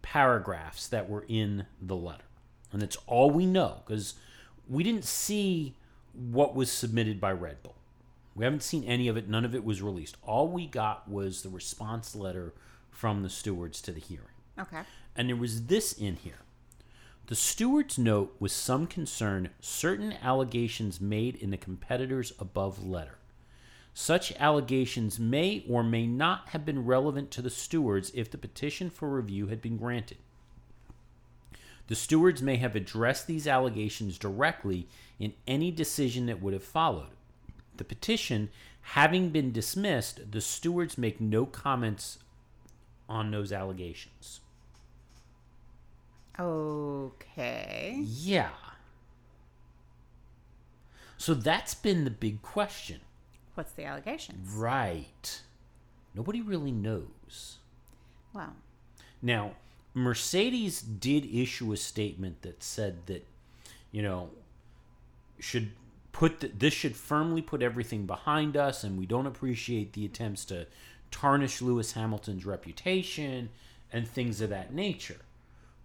paragraphs 0.01 0.87
that 0.87 1.09
were 1.09 1.25
in 1.27 1.65
the 1.81 1.95
letter. 1.95 2.23
And 2.71 2.81
it's 2.81 2.97
all 3.07 3.29
we 3.29 3.45
know 3.45 3.81
because 3.85 4.15
we 4.69 4.83
didn't 4.83 5.05
see 5.05 5.75
what 6.13 6.55
was 6.55 6.71
submitted 6.71 7.19
by 7.19 7.31
Red 7.31 7.61
Bull. 7.63 7.75
We 8.35 8.45
haven't 8.45 8.63
seen 8.63 8.83
any 8.85 9.07
of 9.07 9.17
it. 9.17 9.27
None 9.27 9.43
of 9.43 9.53
it 9.53 9.65
was 9.65 9.81
released. 9.81 10.15
All 10.23 10.47
we 10.47 10.65
got 10.65 11.09
was 11.09 11.41
the 11.41 11.49
response 11.49 12.15
letter 12.15 12.53
from 12.89 13.23
the 13.23 13.29
stewards 13.29 13.81
to 13.81 13.91
the 13.91 13.99
hearing. 13.99 14.27
Okay. 14.57 14.81
And 15.15 15.27
there 15.29 15.35
was 15.35 15.65
this 15.65 15.91
in 15.93 16.15
here. 16.15 16.39
The 17.31 17.37
steward's 17.37 17.97
note 17.97 18.35
with 18.41 18.51
some 18.51 18.87
concern 18.87 19.51
certain 19.61 20.15
allegations 20.21 20.99
made 20.99 21.37
in 21.37 21.49
the 21.49 21.55
competitor's 21.55 22.33
above 22.37 22.85
letter. 22.85 23.19
Such 23.93 24.33
allegations 24.33 25.17
may 25.17 25.63
or 25.65 25.81
may 25.81 26.05
not 26.07 26.49
have 26.49 26.65
been 26.65 26.83
relevant 26.83 27.31
to 27.31 27.41
the 27.41 27.49
stewards 27.49 28.11
if 28.13 28.29
the 28.29 28.37
petition 28.37 28.89
for 28.89 29.09
review 29.09 29.47
had 29.47 29.61
been 29.61 29.77
granted. 29.77 30.17
The 31.87 31.95
stewards 31.95 32.41
may 32.41 32.57
have 32.57 32.75
addressed 32.75 33.27
these 33.27 33.47
allegations 33.47 34.17
directly 34.17 34.89
in 35.17 35.33
any 35.47 35.71
decision 35.71 36.25
that 36.25 36.41
would 36.41 36.51
have 36.51 36.65
followed. 36.65 37.11
The 37.77 37.85
petition 37.85 38.49
having 38.81 39.29
been 39.29 39.53
dismissed, 39.53 40.33
the 40.33 40.41
stewards 40.41 40.97
make 40.97 41.21
no 41.21 41.45
comments 41.45 42.19
on 43.07 43.31
those 43.31 43.53
allegations. 43.53 44.41
Okay. 46.41 48.03
Yeah. 48.03 48.49
So 51.17 51.33
that's 51.33 51.75
been 51.75 52.03
the 52.03 52.11
big 52.11 52.41
question. 52.41 53.01
What's 53.53 53.73
the 53.73 53.85
allegations? 53.85 54.53
Right. 54.53 55.41
Nobody 56.15 56.41
really 56.41 56.71
knows. 56.71 57.57
Well, 58.33 58.55
Now, 59.21 59.51
Mercedes 59.93 60.81
did 60.81 61.25
issue 61.25 61.71
a 61.73 61.77
statement 61.77 62.41
that 62.41 62.63
said 62.63 63.05
that, 63.05 63.27
you 63.91 64.01
know, 64.01 64.29
should 65.39 65.71
put 66.11 66.39
the, 66.39 66.47
this 66.47 66.73
should 66.73 66.95
firmly 66.95 67.41
put 67.41 67.61
everything 67.61 68.05
behind 68.05 68.57
us, 68.57 68.83
and 68.83 68.97
we 68.97 69.05
don't 69.05 69.27
appreciate 69.27 69.93
the 69.93 70.05
attempts 70.05 70.45
to 70.45 70.65
tarnish 71.11 71.61
Lewis 71.61 71.91
Hamilton's 71.91 72.45
reputation 72.45 73.49
and 73.91 74.07
things 74.07 74.41
of 74.41 74.49
that 74.49 74.73
nature. 74.73 75.17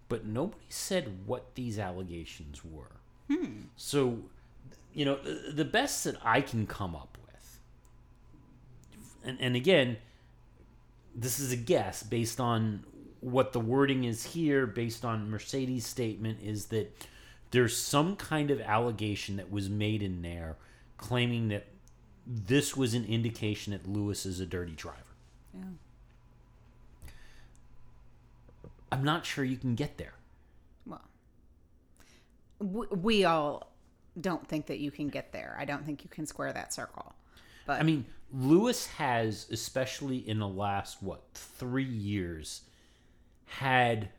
But 0.09 0.25
nobody 0.25 0.65
said 0.69 1.25
what 1.25 1.55
these 1.55 1.77
allegations 1.77 2.63
were. 2.63 2.95
Hmm. 3.29 3.63
So, 3.75 4.19
you 4.93 5.05
know, 5.05 5.17
the, 5.17 5.51
the 5.51 5.65
best 5.65 6.03
that 6.05 6.15
I 6.23 6.41
can 6.41 6.65
come 6.65 6.95
up 6.95 7.17
with, 7.25 7.59
and, 9.23 9.37
and 9.41 9.55
again, 9.55 9.97
this 11.13 11.39
is 11.39 11.51
a 11.51 11.57
guess 11.57 12.03
based 12.03 12.39
on 12.39 12.85
what 13.19 13.51
the 13.51 13.59
wording 13.59 14.03
is 14.03 14.23
here, 14.23 14.65
based 14.65 15.03
on 15.03 15.29
Mercedes' 15.29 15.85
statement, 15.85 16.39
is 16.41 16.67
that 16.67 16.95
there's 17.51 17.75
some 17.75 18.15
kind 18.15 18.51
of 18.51 18.61
allegation 18.61 19.37
that 19.37 19.51
was 19.51 19.69
made 19.69 20.03
in 20.03 20.21
there 20.21 20.57
claiming 20.97 21.49
that 21.49 21.65
this 22.25 22.75
was 22.75 22.93
an 22.93 23.05
indication 23.05 23.71
that 23.71 23.87
Lewis 23.87 24.25
is 24.25 24.39
a 24.39 24.45
dirty 24.45 24.73
driver. 24.73 25.15
yeah. 25.53 25.63
I'm 28.97 29.03
not 29.03 29.25
sure 29.25 29.43
you 29.43 29.57
can 29.57 29.75
get 29.75 29.97
there. 29.97 30.13
Well, 30.85 31.01
we, 32.59 32.87
we 32.87 33.25
all 33.25 33.71
don't 34.19 34.47
think 34.47 34.65
that 34.67 34.79
you 34.79 34.89
can 34.91 35.09
get 35.09 35.31
there. 35.31 35.55
I 35.59 35.65
don't 35.65 35.85
think 35.85 36.03
you 36.03 36.09
can 36.09 36.25
square 36.25 36.51
that 36.53 36.73
circle. 36.73 37.13
But 37.65 37.79
I 37.79 37.83
mean, 37.83 38.05
Lewis 38.33 38.87
has, 38.87 39.47
especially 39.51 40.17
in 40.17 40.39
the 40.39 40.47
last, 40.47 41.03
what, 41.03 41.21
three 41.33 41.83
years, 41.83 42.61
had 43.45 44.09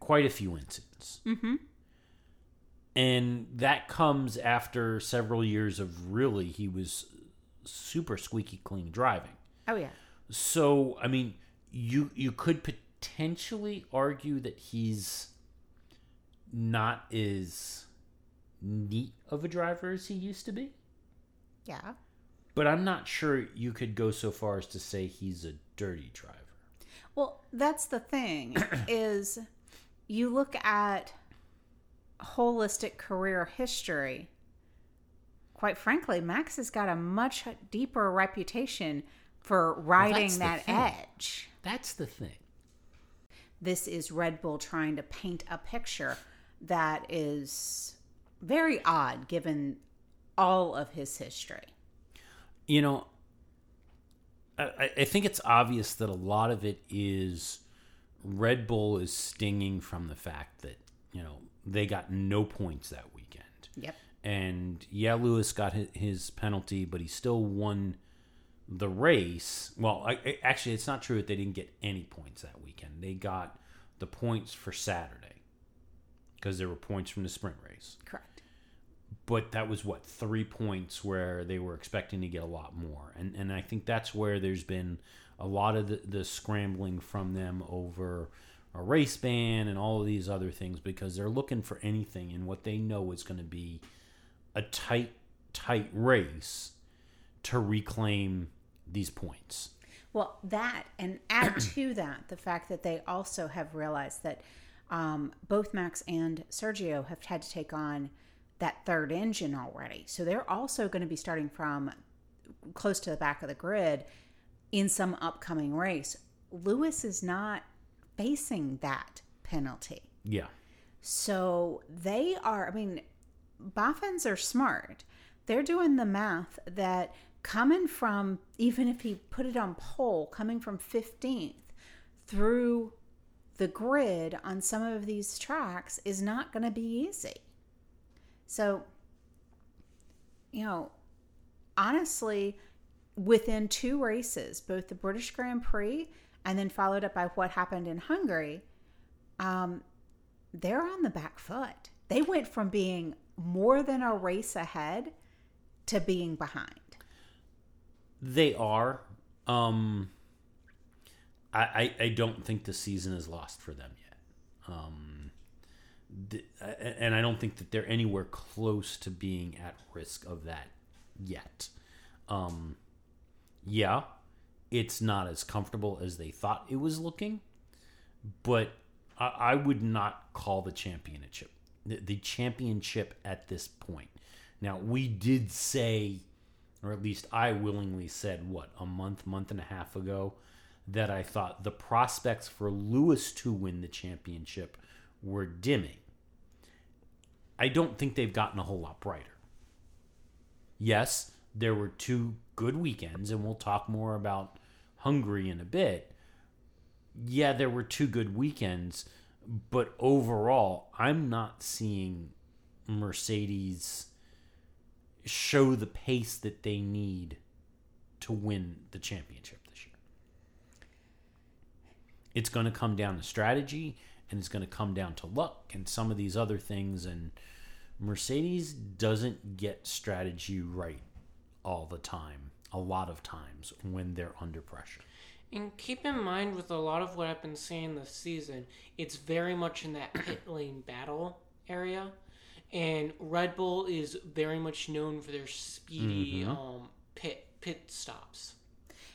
quite 0.00 0.26
a 0.26 0.30
few 0.30 0.56
incidents. 0.56 1.20
Mm-hmm. 1.24 1.54
And 2.96 3.46
that 3.54 3.86
comes 3.86 4.36
after 4.36 4.98
several 4.98 5.44
years 5.44 5.78
of 5.78 6.12
really, 6.12 6.46
he 6.46 6.66
was 6.66 7.06
super 7.64 8.16
squeaky 8.16 8.60
clean 8.64 8.90
driving. 8.90 9.36
oh 9.68 9.76
yeah, 9.76 9.90
So, 10.30 10.98
I 11.00 11.06
mean, 11.06 11.34
you 11.70 12.10
you 12.14 12.32
could 12.32 12.62
potentially 13.00 13.84
argue 13.92 14.40
that 14.40 14.58
he's 14.58 15.28
not 16.52 17.04
as 17.12 17.86
neat 18.60 19.12
of 19.30 19.44
a 19.44 19.48
driver 19.48 19.90
as 19.90 20.06
he 20.06 20.14
used 20.14 20.44
to 20.46 20.52
be. 20.52 20.70
yeah. 21.64 21.92
But 22.54 22.66
I'm 22.66 22.82
not 22.82 23.06
sure 23.06 23.46
you 23.54 23.72
could 23.72 23.94
go 23.94 24.10
so 24.10 24.32
far 24.32 24.58
as 24.58 24.66
to 24.68 24.80
say 24.80 25.06
he's 25.06 25.44
a 25.44 25.52
dirty 25.76 26.10
driver. 26.12 26.34
Well, 27.14 27.44
that's 27.52 27.84
the 27.84 28.00
thing 28.00 28.56
is 28.88 29.38
you 30.08 30.28
look 30.28 30.56
at 30.64 31.12
holistic 32.20 32.96
career 32.96 33.44
history. 33.56 34.28
Quite 35.54 35.78
frankly, 35.78 36.20
Max 36.20 36.56
has 36.56 36.68
got 36.70 36.88
a 36.88 36.96
much 36.96 37.44
deeper 37.70 38.10
reputation 38.10 39.04
for 39.38 39.74
riding 39.74 40.32
the 40.32 40.38
that 40.38 40.62
edge. 40.66 41.48
That's 41.62 41.92
the 41.92 42.06
thing. 42.06 42.37
This 43.60 43.88
is 43.88 44.10
Red 44.12 44.40
Bull 44.40 44.58
trying 44.58 44.96
to 44.96 45.02
paint 45.02 45.44
a 45.50 45.58
picture 45.58 46.16
that 46.60 47.06
is 47.08 47.94
very 48.40 48.82
odd 48.84 49.28
given 49.28 49.76
all 50.36 50.74
of 50.74 50.92
his 50.92 51.16
history. 51.18 51.64
You 52.66 52.82
know, 52.82 53.06
I, 54.58 54.90
I- 54.98 55.04
think 55.04 55.24
it's 55.24 55.40
obvious 55.44 55.94
that 55.94 56.08
a 56.08 56.12
lot 56.14 56.50
of 56.50 56.64
it 56.64 56.82
is 56.88 57.60
Red 58.22 58.66
Bull 58.66 58.98
is 58.98 59.12
stinging 59.12 59.80
from 59.80 60.08
the 60.08 60.14
fact 60.14 60.62
that, 60.62 60.78
you 61.12 61.22
know, 61.22 61.38
they 61.66 61.86
got 61.86 62.12
no 62.12 62.44
points 62.44 62.90
that 62.90 63.06
weekend. 63.14 63.44
Yep. 63.76 63.94
And 64.24 64.86
yeah, 64.90 65.14
Lewis 65.14 65.52
got 65.52 65.74
his 65.92 66.30
penalty, 66.30 66.84
but 66.84 67.00
he 67.00 67.06
still 67.06 67.42
won 67.42 67.96
the 68.68 68.88
race. 68.88 69.72
Well, 69.78 70.04
I, 70.06 70.38
actually, 70.42 70.74
it's 70.74 70.86
not 70.86 71.02
true 71.02 71.16
that 71.16 71.26
they 71.26 71.36
didn't 71.36 71.54
get 71.54 71.72
any 71.82 72.04
points 72.04 72.42
that 72.42 72.62
weekend. 72.62 72.94
They 73.00 73.14
got 73.14 73.58
the 73.98 74.06
points 74.06 74.52
for 74.52 74.72
Saturday 74.72 75.42
because 76.36 76.58
there 76.58 76.68
were 76.68 76.76
points 76.76 77.10
from 77.10 77.22
the 77.22 77.28
sprint 77.28 77.56
race. 77.68 77.96
Correct. 78.04 78.42
But 79.26 79.52
that 79.52 79.68
was 79.68 79.84
what 79.84 80.04
three 80.04 80.44
points 80.44 81.04
where 81.04 81.44
they 81.44 81.58
were 81.58 81.74
expecting 81.74 82.20
to 82.20 82.28
get 82.28 82.42
a 82.42 82.46
lot 82.46 82.76
more, 82.76 83.12
and 83.18 83.34
and 83.34 83.52
I 83.52 83.60
think 83.60 83.84
that's 83.84 84.14
where 84.14 84.40
there's 84.40 84.64
been 84.64 84.98
a 85.38 85.46
lot 85.46 85.76
of 85.76 85.88
the, 85.88 86.00
the 86.04 86.24
scrambling 86.24 86.98
from 86.98 87.34
them 87.34 87.62
over 87.68 88.28
a 88.74 88.82
race 88.82 89.16
ban 89.16 89.68
and 89.68 89.78
all 89.78 90.00
of 90.00 90.06
these 90.06 90.28
other 90.28 90.50
things 90.50 90.80
because 90.80 91.16
they're 91.16 91.28
looking 91.28 91.62
for 91.62 91.78
anything 91.82 92.30
in 92.30 92.44
what 92.44 92.64
they 92.64 92.76
know 92.76 93.12
is 93.12 93.22
going 93.22 93.38
to 93.38 93.44
be 93.44 93.80
a 94.54 94.62
tight 94.62 95.12
tight 95.52 95.88
race 95.92 96.72
to 97.42 97.58
reclaim 97.58 98.48
these 98.90 99.10
points. 99.10 99.70
Well, 100.12 100.38
that 100.44 100.84
and 100.98 101.20
add 101.30 101.60
to 101.74 101.94
that 101.94 102.24
the 102.28 102.36
fact 102.36 102.68
that 102.68 102.82
they 102.82 103.02
also 103.06 103.48
have 103.48 103.74
realized 103.74 104.22
that 104.22 104.40
um, 104.90 105.32
both 105.48 105.74
Max 105.74 106.02
and 106.08 106.44
Sergio 106.50 107.06
have 107.08 107.22
had 107.24 107.42
to 107.42 107.50
take 107.50 107.72
on 107.72 108.10
that 108.58 108.84
third 108.86 109.12
engine 109.12 109.54
already. 109.54 110.04
So 110.06 110.24
they're 110.24 110.50
also 110.50 110.88
going 110.88 111.02
to 111.02 111.08
be 111.08 111.16
starting 111.16 111.48
from 111.48 111.90
close 112.74 112.98
to 113.00 113.10
the 113.10 113.16
back 113.16 113.42
of 113.42 113.48
the 113.48 113.54
grid 113.54 114.04
in 114.72 114.88
some 114.88 115.16
upcoming 115.20 115.74
race. 115.74 116.16
Lewis 116.50 117.04
is 117.04 117.22
not 117.22 117.62
facing 118.16 118.78
that 118.78 119.22
penalty. 119.42 120.02
Yeah. 120.24 120.46
So 121.00 121.82
they 121.88 122.36
are, 122.42 122.68
I 122.68 122.70
mean, 122.72 123.02
Boffins 123.60 124.26
are 124.26 124.36
smart. 124.36 125.04
They're 125.46 125.62
doing 125.62 125.96
the 125.96 126.04
math 126.04 126.58
that 126.66 127.14
coming 127.42 127.86
from, 127.86 128.38
even 128.56 128.88
if 128.88 129.02
he 129.02 129.14
put 129.30 129.46
it 129.46 129.56
on 129.56 129.74
pole, 129.74 130.26
coming 130.26 130.60
from 130.60 130.78
15th 130.78 131.54
through 132.26 132.92
the 133.56 133.68
grid 133.68 134.38
on 134.44 134.60
some 134.60 134.82
of 134.82 135.06
these 135.06 135.38
tracks 135.38 136.00
is 136.04 136.22
not 136.22 136.52
going 136.52 136.62
to 136.62 136.70
be 136.70 137.06
easy. 137.08 137.34
So, 138.46 138.82
you 140.52 140.64
know, 140.64 140.90
honestly, 141.76 142.56
within 143.16 143.68
two 143.68 144.02
races, 144.02 144.60
both 144.60 144.88
the 144.88 144.94
British 144.94 145.32
Grand 145.32 145.62
Prix 145.62 146.08
and 146.44 146.58
then 146.58 146.68
followed 146.68 147.04
up 147.04 147.14
by 147.14 147.24
what 147.34 147.50
happened 147.50 147.88
in 147.88 147.98
Hungary, 147.98 148.62
um, 149.38 149.82
they're 150.54 150.82
on 150.82 151.02
the 151.02 151.10
back 151.10 151.38
foot. 151.38 151.90
They 152.08 152.22
went 152.22 152.48
from 152.48 152.68
being 152.68 153.14
more 153.36 153.82
than 153.82 154.02
a 154.02 154.14
race 154.14 154.56
ahead 154.56 155.12
to 155.86 156.00
being 156.00 156.36
behind. 156.36 156.87
They 158.20 158.54
are. 158.54 159.00
Um, 159.46 160.10
I, 161.52 161.60
I, 161.60 161.94
I 162.04 162.08
don't 162.08 162.44
think 162.44 162.64
the 162.64 162.72
season 162.72 163.14
is 163.14 163.28
lost 163.28 163.60
for 163.60 163.72
them 163.72 163.90
yet. 163.96 164.74
Um, 164.74 165.30
and 166.98 167.14
I 167.14 167.20
don't 167.20 167.38
think 167.38 167.56
that 167.56 167.70
they're 167.70 167.88
anywhere 167.88 168.24
close 168.24 168.96
to 168.98 169.10
being 169.10 169.56
at 169.64 169.74
risk 169.94 170.26
of 170.26 170.44
that 170.44 170.68
yet. 171.22 171.68
Um, 172.28 172.76
yeah, 173.64 174.02
it's 174.70 175.00
not 175.00 175.28
as 175.28 175.44
comfortable 175.44 175.98
as 176.02 176.16
they 176.18 176.30
thought 176.30 176.66
it 176.68 176.76
was 176.76 176.98
looking, 176.98 177.40
but 178.42 178.72
I, 179.18 179.26
I 179.38 179.54
would 179.54 179.82
not 179.82 180.24
call 180.32 180.62
the 180.62 180.72
championship 180.72 181.50
the, 181.88 181.96
the 181.96 182.16
championship 182.16 183.14
at 183.24 183.48
this 183.48 183.66
point. 183.66 184.10
Now 184.60 184.78
we 184.78 185.08
did 185.08 185.50
say, 185.50 186.20
or 186.82 186.92
at 186.92 187.02
least 187.02 187.26
I 187.32 187.52
willingly 187.52 188.08
said, 188.08 188.48
what 188.48 188.70
a 188.78 188.86
month, 188.86 189.26
month 189.26 189.50
and 189.50 189.60
a 189.60 189.64
half 189.64 189.96
ago, 189.96 190.34
that 190.86 191.10
I 191.10 191.22
thought 191.22 191.64
the 191.64 191.70
prospects 191.70 192.48
for 192.48 192.70
Lewis 192.70 193.32
to 193.32 193.52
win 193.52 193.80
the 193.80 193.88
championship 193.88 194.76
were 195.22 195.46
dimming. 195.46 195.98
I 197.58 197.68
don't 197.68 197.98
think 197.98 198.14
they've 198.14 198.32
gotten 198.32 198.60
a 198.60 198.62
whole 198.62 198.80
lot 198.80 199.00
brighter. 199.00 199.24
Yes, 200.78 201.32
there 201.54 201.74
were 201.74 201.88
two 201.88 202.36
good 202.54 202.76
weekends, 202.76 203.30
and 203.30 203.44
we'll 203.44 203.54
talk 203.54 203.88
more 203.88 204.14
about 204.14 204.58
Hungary 204.98 205.50
in 205.50 205.60
a 205.60 205.64
bit. 205.64 206.12
Yeah, 207.26 207.52
there 207.52 207.68
were 207.68 207.82
two 207.82 208.06
good 208.06 208.36
weekends, 208.36 209.04
but 209.70 209.94
overall, 209.98 210.90
I'm 210.96 211.28
not 211.28 211.62
seeing 211.62 212.30
Mercedes 212.86 214.06
show 215.28 215.74
the 215.74 215.86
pace 215.86 216.36
that 216.38 216.62
they 216.62 216.80
need 216.80 217.36
to 218.20 218.32
win 218.32 218.76
the 218.90 218.98
championship 218.98 219.58
this 219.68 219.86
year. 219.86 219.94
It's 222.34 222.48
going 222.48 222.66
to 222.66 222.72
come 222.72 222.96
down 222.96 223.16
to 223.16 223.22
strategy 223.22 223.96
and 224.30 224.38
it's 224.38 224.48
going 224.48 224.64
to 224.64 224.70
come 224.70 224.94
down 224.94 225.14
to 225.14 225.26
luck 225.26 225.72
and 225.74 225.88
some 225.88 226.10
of 226.10 226.16
these 226.16 226.36
other 226.36 226.58
things 226.58 227.06
and 227.06 227.30
Mercedes 228.00 228.72
doesn't 228.72 229.56
get 229.56 229.86
strategy 229.86 230.60
right 230.60 231.00
all 231.64 231.86
the 231.90 231.98
time, 231.98 232.52
a 232.72 232.78
lot 232.78 233.10
of 233.10 233.22
times 233.22 233.72
when 233.82 234.14
they're 234.14 234.34
under 234.40 234.60
pressure. 234.60 235.00
And 235.52 235.76
keep 235.78 236.04
in 236.04 236.22
mind 236.22 236.54
with 236.54 236.70
a 236.70 236.76
lot 236.76 237.02
of 237.02 237.16
what 237.16 237.26
I've 237.26 237.42
been 237.42 237.56
seeing 237.56 237.94
this 237.94 238.10
season, 238.10 238.66
it's 238.98 239.16
very 239.16 239.54
much 239.54 239.84
in 239.84 239.94
that 239.94 240.12
pit 240.14 240.46
lane 240.46 240.82
battle 240.86 241.40
area. 241.68 242.12
And 242.72 243.12
Red 243.18 243.56
Bull 243.56 243.86
is 243.86 244.18
very 244.34 244.58
much 244.58 244.88
known 244.88 245.20
for 245.22 245.32
their 245.32 245.46
speedy 245.46 246.42
Mm-hmm. 246.42 246.50
um, 246.50 246.88
pit 247.14 247.46
pit 247.60 247.84
stops. 247.88 248.54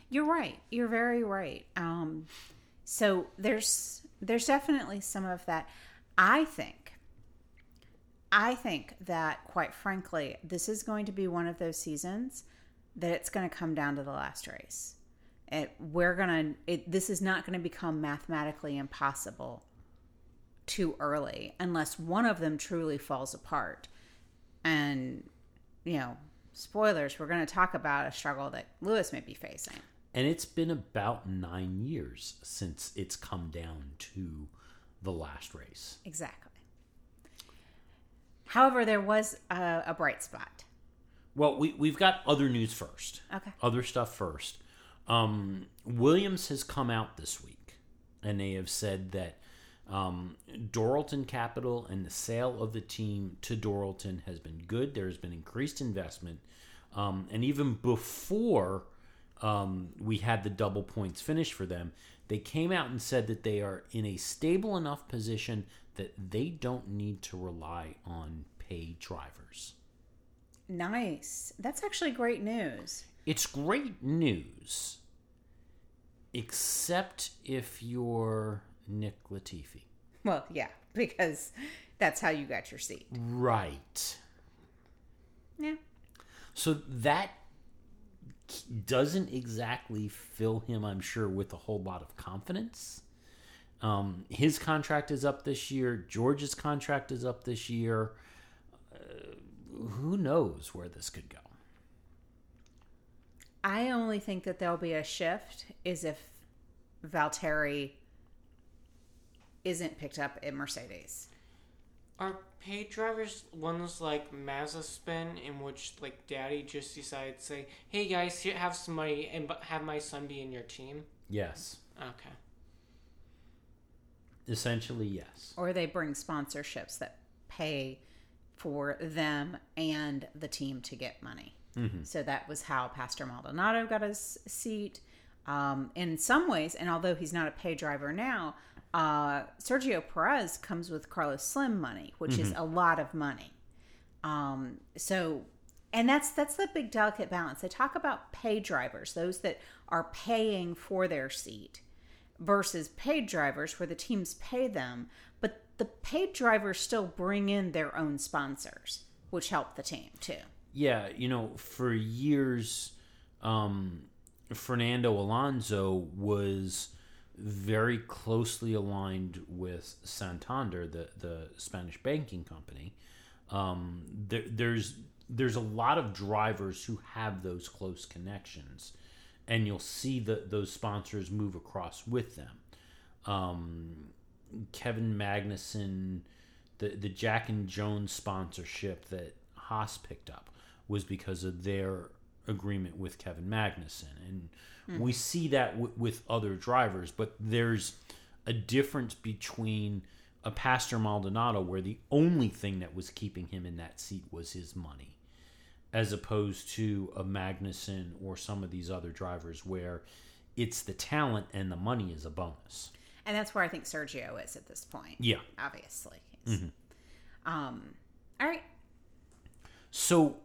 You're 0.10 0.26
right. 0.26 0.60
You're 0.72 0.88
very 0.88 1.24
right. 1.24 1.66
Um, 1.76 2.26
so 2.84 3.28
there's 3.38 4.02
there's 4.22 4.46
definitely 4.46 5.02
some 5.02 5.26
of 5.26 5.46
that. 5.46 5.70
I 6.18 6.46
think. 6.46 6.94
I 8.32 8.56
think 8.56 8.96
that, 9.06 9.44
quite 9.46 9.76
frankly, 9.76 10.38
this 10.44 10.68
is 10.68 10.82
going 10.82 11.06
to 11.06 11.12
be 11.12 11.28
one 11.28 11.46
of 11.48 11.60
those 11.60 11.78
seasons 11.78 12.46
that 12.96 13.12
it's 13.12 13.30
going 13.30 13.48
to 13.48 13.56
come 13.56 13.76
down 13.76 13.96
to 13.98 14.04
the 14.04 14.12
last 14.12 14.48
race. 14.48 14.96
It, 15.52 15.72
we're 15.80 16.16
gonna. 16.16 16.56
It, 16.66 16.92
this 16.92 17.12
is 17.12 17.22
not 17.22 17.46
going 17.46 17.54
to 17.54 17.62
become 17.64 18.02
mathematically 18.02 18.78
impossible 18.78 19.64
too 20.66 20.96
early, 21.00 21.56
unless 21.60 22.00
one 22.00 22.26
of 22.26 22.40
them 22.40 22.58
truly 22.58 22.98
falls 22.98 23.34
apart. 23.34 23.88
And 24.64 25.24
you 25.84 25.98
know, 25.98 26.18
spoilers. 26.54 27.20
We're 27.20 27.28
going 27.28 27.46
to 27.46 27.54
talk 27.54 27.74
about 27.74 28.08
a 28.08 28.12
struggle 28.12 28.50
that 28.52 28.68
Lewis 28.82 29.12
may 29.12 29.20
be 29.20 29.34
facing. 29.34 29.78
And 30.14 30.28
it's 30.28 30.46
been 30.46 30.72
about 30.72 31.28
nine 31.28 31.80
years 31.80 32.36
since 32.44 32.94
it's 32.96 33.16
come 33.16 33.50
down 33.52 33.92
to 34.00 34.48
the 35.02 35.12
last 35.12 35.54
race. 35.54 35.98
Exactly. 36.06 36.52
However, 38.46 38.86
there 38.86 39.02
was 39.02 39.38
a, 39.50 39.84
a 39.88 39.94
bright 39.94 40.24
spot. 40.24 40.64
Well, 41.36 41.58
we, 41.58 41.74
we've 41.74 41.98
got 41.98 42.22
other 42.28 42.48
news 42.48 42.74
first. 42.74 43.22
Okay. 43.34 43.52
Other 43.62 43.82
stuff 43.82 44.14
first. 44.14 44.60
Um, 45.08 45.66
Williams 45.84 46.50
has 46.50 46.64
come 46.64 46.92
out 46.92 47.18
this 47.18 47.44
week, 47.44 47.74
and 48.22 48.40
they 48.40 48.52
have 48.52 48.70
said 48.70 49.12
that 49.14 49.40
um, 49.90 50.36
Dorilton 50.72 51.28
Capital 51.28 51.86
and 51.90 52.06
the 52.06 52.10
sale 52.10 52.62
of 52.62 52.74
the 52.74 52.82
team 52.82 53.38
to 53.42 53.56
Doralton 53.56 54.24
has 54.24 54.40
been 54.40 54.64
good. 54.68 54.96
There 54.96 55.08
has 55.08 55.18
been 55.18 55.34
increased 55.34 55.82
investment. 55.82 56.40
Um, 56.96 57.28
and 57.32 57.44
even 57.44 57.76
before 57.76 58.84
um, 59.42 59.90
we 60.00 60.18
had 60.18 60.44
the 60.44 60.50
double 60.50 60.84
points 60.84 61.22
finish 61.22 61.52
for 61.52 61.66
them, 61.66 61.92
they 62.28 62.38
came 62.38 62.72
out 62.72 62.90
and 62.90 63.02
said 63.02 63.28
that 63.28 63.44
they 63.44 63.62
are 63.62 63.84
in 63.92 64.06
a 64.06 64.18
stable 64.18 64.78
enough 64.78 65.08
position 65.08 65.66
that 65.96 66.14
they 66.32 66.50
don't 66.50 66.90
need 66.90 67.22
to 67.24 67.38
rely 67.38 67.96
on 68.06 68.46
paid 68.58 69.00
drivers. 69.00 69.74
Nice. 70.68 71.54
That's 71.60 71.84
actually 71.84 72.12
great 72.12 72.42
news. 72.42 73.06
It's 73.26 73.46
great 73.46 74.02
news, 74.02 74.98
except 76.34 77.32
if 77.46 77.84
you're 77.84 78.64
Nick 78.88 79.18
Latifi. 79.30 79.84
Well, 80.24 80.46
yeah, 80.52 80.68
because 80.94 81.52
that's 81.98 82.22
how 82.22 82.30
you 82.30 82.46
got 82.46 82.72
your 82.72 82.80
seat. 82.80 83.08
Right. 83.12 84.18
Yeah. 85.60 85.76
So 86.54 86.76
that 86.88 87.32
doesn't 88.86 89.34
exactly 89.34 90.08
fill 90.08 90.60
him, 90.62 90.86
I'm 90.86 91.00
sure, 91.00 91.28
with 91.28 91.54
a 91.54 91.58
whole 91.58 91.82
lot 91.82 92.02
of 92.02 92.16
confidence. 92.16 93.02
Um, 93.82 94.26
his 94.30 94.60
contract 94.60 95.12
is 95.12 95.26
up 95.26 95.44
this 95.44 95.72
year. 95.72 95.98
George's 96.08 96.56
contract 96.56 97.12
is 97.12 97.26
up 97.26 97.44
this 97.44 97.70
year. 97.70 98.14
Uh, 98.94 99.36
who 99.76 100.18
knows 100.18 100.72
where 100.74 100.88
this 100.88 101.10
could 101.10 101.30
go? 101.30 101.40
I 103.64 103.90
only 103.92 104.20
think 104.20 104.44
that 104.44 104.60
there'll 104.60 104.78
be 104.78 104.94
a 104.94 105.04
shift 105.04 105.66
is 105.84 106.04
if 106.04 106.20
Valtteri 107.06 107.92
isn't 109.64 109.98
picked 109.98 110.20
up 110.20 110.40
at 110.44 110.54
Mercedes. 110.54 111.28
Are 112.20 112.40
paid 112.60 112.90
drivers 112.90 113.44
ones 113.54 114.00
like 114.00 114.32
Mazepin, 114.32 115.44
in 115.44 115.60
which 115.60 115.94
like 116.02 116.26
Daddy 116.28 116.64
just 116.64 116.96
decided 116.96 117.40
to 117.40 117.44
say, 117.46 117.66
"Hey 117.90 118.08
guys, 118.08 118.40
here 118.42 118.56
have 118.56 118.76
some 118.76 118.96
money 118.96 119.30
and 119.34 119.52
have 119.62 119.84
my 119.84 120.00
son 120.00 120.28
be 120.28 120.42
in 120.42 120.52
your 120.52 120.62
team"? 120.64 121.06
Yes. 121.30 121.78
Okay. 122.00 122.36
Essentially, 124.48 125.08
yes. 125.08 125.54
Or 125.58 125.74
they 125.74 125.86
bring 125.86 126.14
sponsorships 126.14 126.98
that 127.00 127.18
pay 127.48 128.00
for 128.56 128.98
them 129.00 129.58
and 129.76 130.28
the 130.36 130.48
team 130.48 130.82
to 130.82 130.96
get 130.96 131.22
money. 131.24 131.56
So 132.04 132.22
that 132.22 132.48
was 132.48 132.62
how 132.62 132.90
Pastor 132.90 133.26
Maldonado 133.26 133.88
got 133.88 134.02
his 134.04 134.38
seat. 134.46 135.00
Um, 135.48 135.90
in 135.96 136.20
some 136.20 136.48
ways, 136.48 136.76
and 136.76 136.88
although 136.88 137.16
he's 137.16 137.34
not 137.34 137.48
a 137.48 137.52
pay 137.52 137.74
driver 137.74 138.14
now, 138.14 138.56
uh, 138.94 139.44
Sergio 139.60 140.04
Perez 140.14 140.58
comes 140.58 140.90
with 140.90 141.10
Carlos 141.10 141.44
Slim 141.44 141.82
money, 141.82 142.14
which 142.20 142.38
is 142.38 142.54
a 142.56 142.64
lot 142.64 143.00
of 143.00 143.14
money. 143.14 143.54
Um, 144.24 144.78
so, 144.96 145.46
and 145.92 146.08
that's 146.08 146.32
that's 146.32 146.56
the 146.56 146.70
big 146.74 146.92
delicate 146.92 147.30
balance. 147.30 147.62
They 147.62 147.68
talk 147.68 147.96
about 147.96 148.32
pay 148.32 148.60
drivers, 148.60 149.14
those 149.14 149.40
that 149.40 149.60
are 149.90 150.10
paying 150.14 150.76
for 150.76 151.08
their 151.08 151.30
seat, 151.30 151.82
versus 152.40 152.90
paid 152.90 153.28
drivers 153.28 153.80
where 153.80 153.88
the 153.88 153.96
teams 153.96 154.36
pay 154.36 154.68
them, 154.68 155.10
but 155.42 155.64
the 155.78 155.86
paid 155.86 156.34
drivers 156.34 156.80
still 156.80 157.08
bring 157.08 157.50
in 157.50 157.72
their 157.72 157.98
own 157.98 158.20
sponsors, 158.20 159.06
which 159.32 159.50
help 159.50 159.76
the 159.76 159.84
team 159.84 160.12
too. 160.20 160.38
Yeah, 160.72 161.10
you 161.16 161.28
know, 161.28 161.52
for 161.58 161.94
years, 161.94 162.94
um, 163.42 164.04
Fernando 164.54 165.12
Alonso 165.14 166.08
was 166.16 166.90
very 167.38 167.98
closely 167.98 168.74
aligned 168.74 169.42
with 169.48 169.96
Santander, 170.04 170.88
the 170.88 171.10
the 171.20 171.50
Spanish 171.58 172.02
banking 172.02 172.44
company. 172.44 172.94
Um, 173.50 174.04
there, 174.28 174.44
there's 174.48 174.96
there's 175.30 175.56
a 175.56 175.62
lot 175.62 175.98
of 175.98 176.14
drivers 176.14 176.84
who 176.86 177.00
have 177.14 177.44
those 177.44 177.68
close 177.68 178.06
connections, 178.06 178.94
and 179.48 179.66
you'll 179.66 179.80
see 179.80 180.20
that 180.22 180.52
those 180.52 180.72
sponsors 180.72 181.32
move 181.32 181.56
across 181.56 182.06
with 182.08 182.36
them. 182.36 182.58
Um, 183.26 183.96
Kevin 184.72 185.16
Magnussen, 185.16 186.22
the 186.78 186.90
the 186.90 187.10
Jack 187.10 187.50
and 187.50 187.68
Jones 187.68 188.12
sponsorship 188.12 189.10
that 189.10 189.36
Haas 189.56 189.98
picked 189.98 190.30
up 190.30 190.50
was 190.88 191.04
because 191.04 191.44
of 191.44 191.64
their 191.64 192.10
agreement 192.48 192.98
with 192.98 193.18
Kevin 193.18 193.46
Magnussen, 193.46 194.18
and 194.28 194.50
we 194.88 195.12
see 195.14 195.48
that 195.50 195.74
w- 195.74 195.94
with 195.98 196.24
other 196.30 196.56
drivers. 196.56 197.12
But 197.12 197.36
there's 197.40 197.96
a 198.46 198.54
difference 198.54 199.14
between 199.14 200.04
a 200.44 200.52
Pastor 200.52 201.00
Maldonado, 201.00 201.62
where 201.62 201.82
the 201.82 201.98
only 202.12 202.50
thing 202.50 202.80
that 202.80 202.94
was 202.94 203.10
keeping 203.10 203.48
him 203.48 203.66
in 203.66 203.78
that 203.78 204.00
seat 204.00 204.24
was 204.30 204.52
his 204.52 204.76
money, 204.76 205.16
as 205.94 206.12
opposed 206.12 206.70
to 206.72 207.14
a 207.16 207.24
Magnussen 207.24 208.12
or 208.22 208.36
some 208.36 208.64
of 208.64 208.70
these 208.70 208.92
other 208.92 209.10
drivers, 209.10 209.66
where 209.66 210.02
it's 210.58 210.82
the 210.82 210.94
talent 210.94 211.48
and 211.54 211.72
the 211.72 211.78
money 211.78 212.12
is 212.12 212.26
a 212.26 212.30
bonus. 212.30 212.92
And 213.26 213.36
that's 213.38 213.56
where 213.56 213.64
I 213.64 213.70
think 213.70 213.86
Sergio 213.86 214.44
is 214.44 214.58
at 214.58 214.66
this 214.68 214.84
point. 214.84 215.16
Yeah. 215.20 215.38
Obviously. 215.58 216.18
Um, 217.46 217.94
all 218.42 218.48
right. 218.48 218.64
So, 219.92 220.36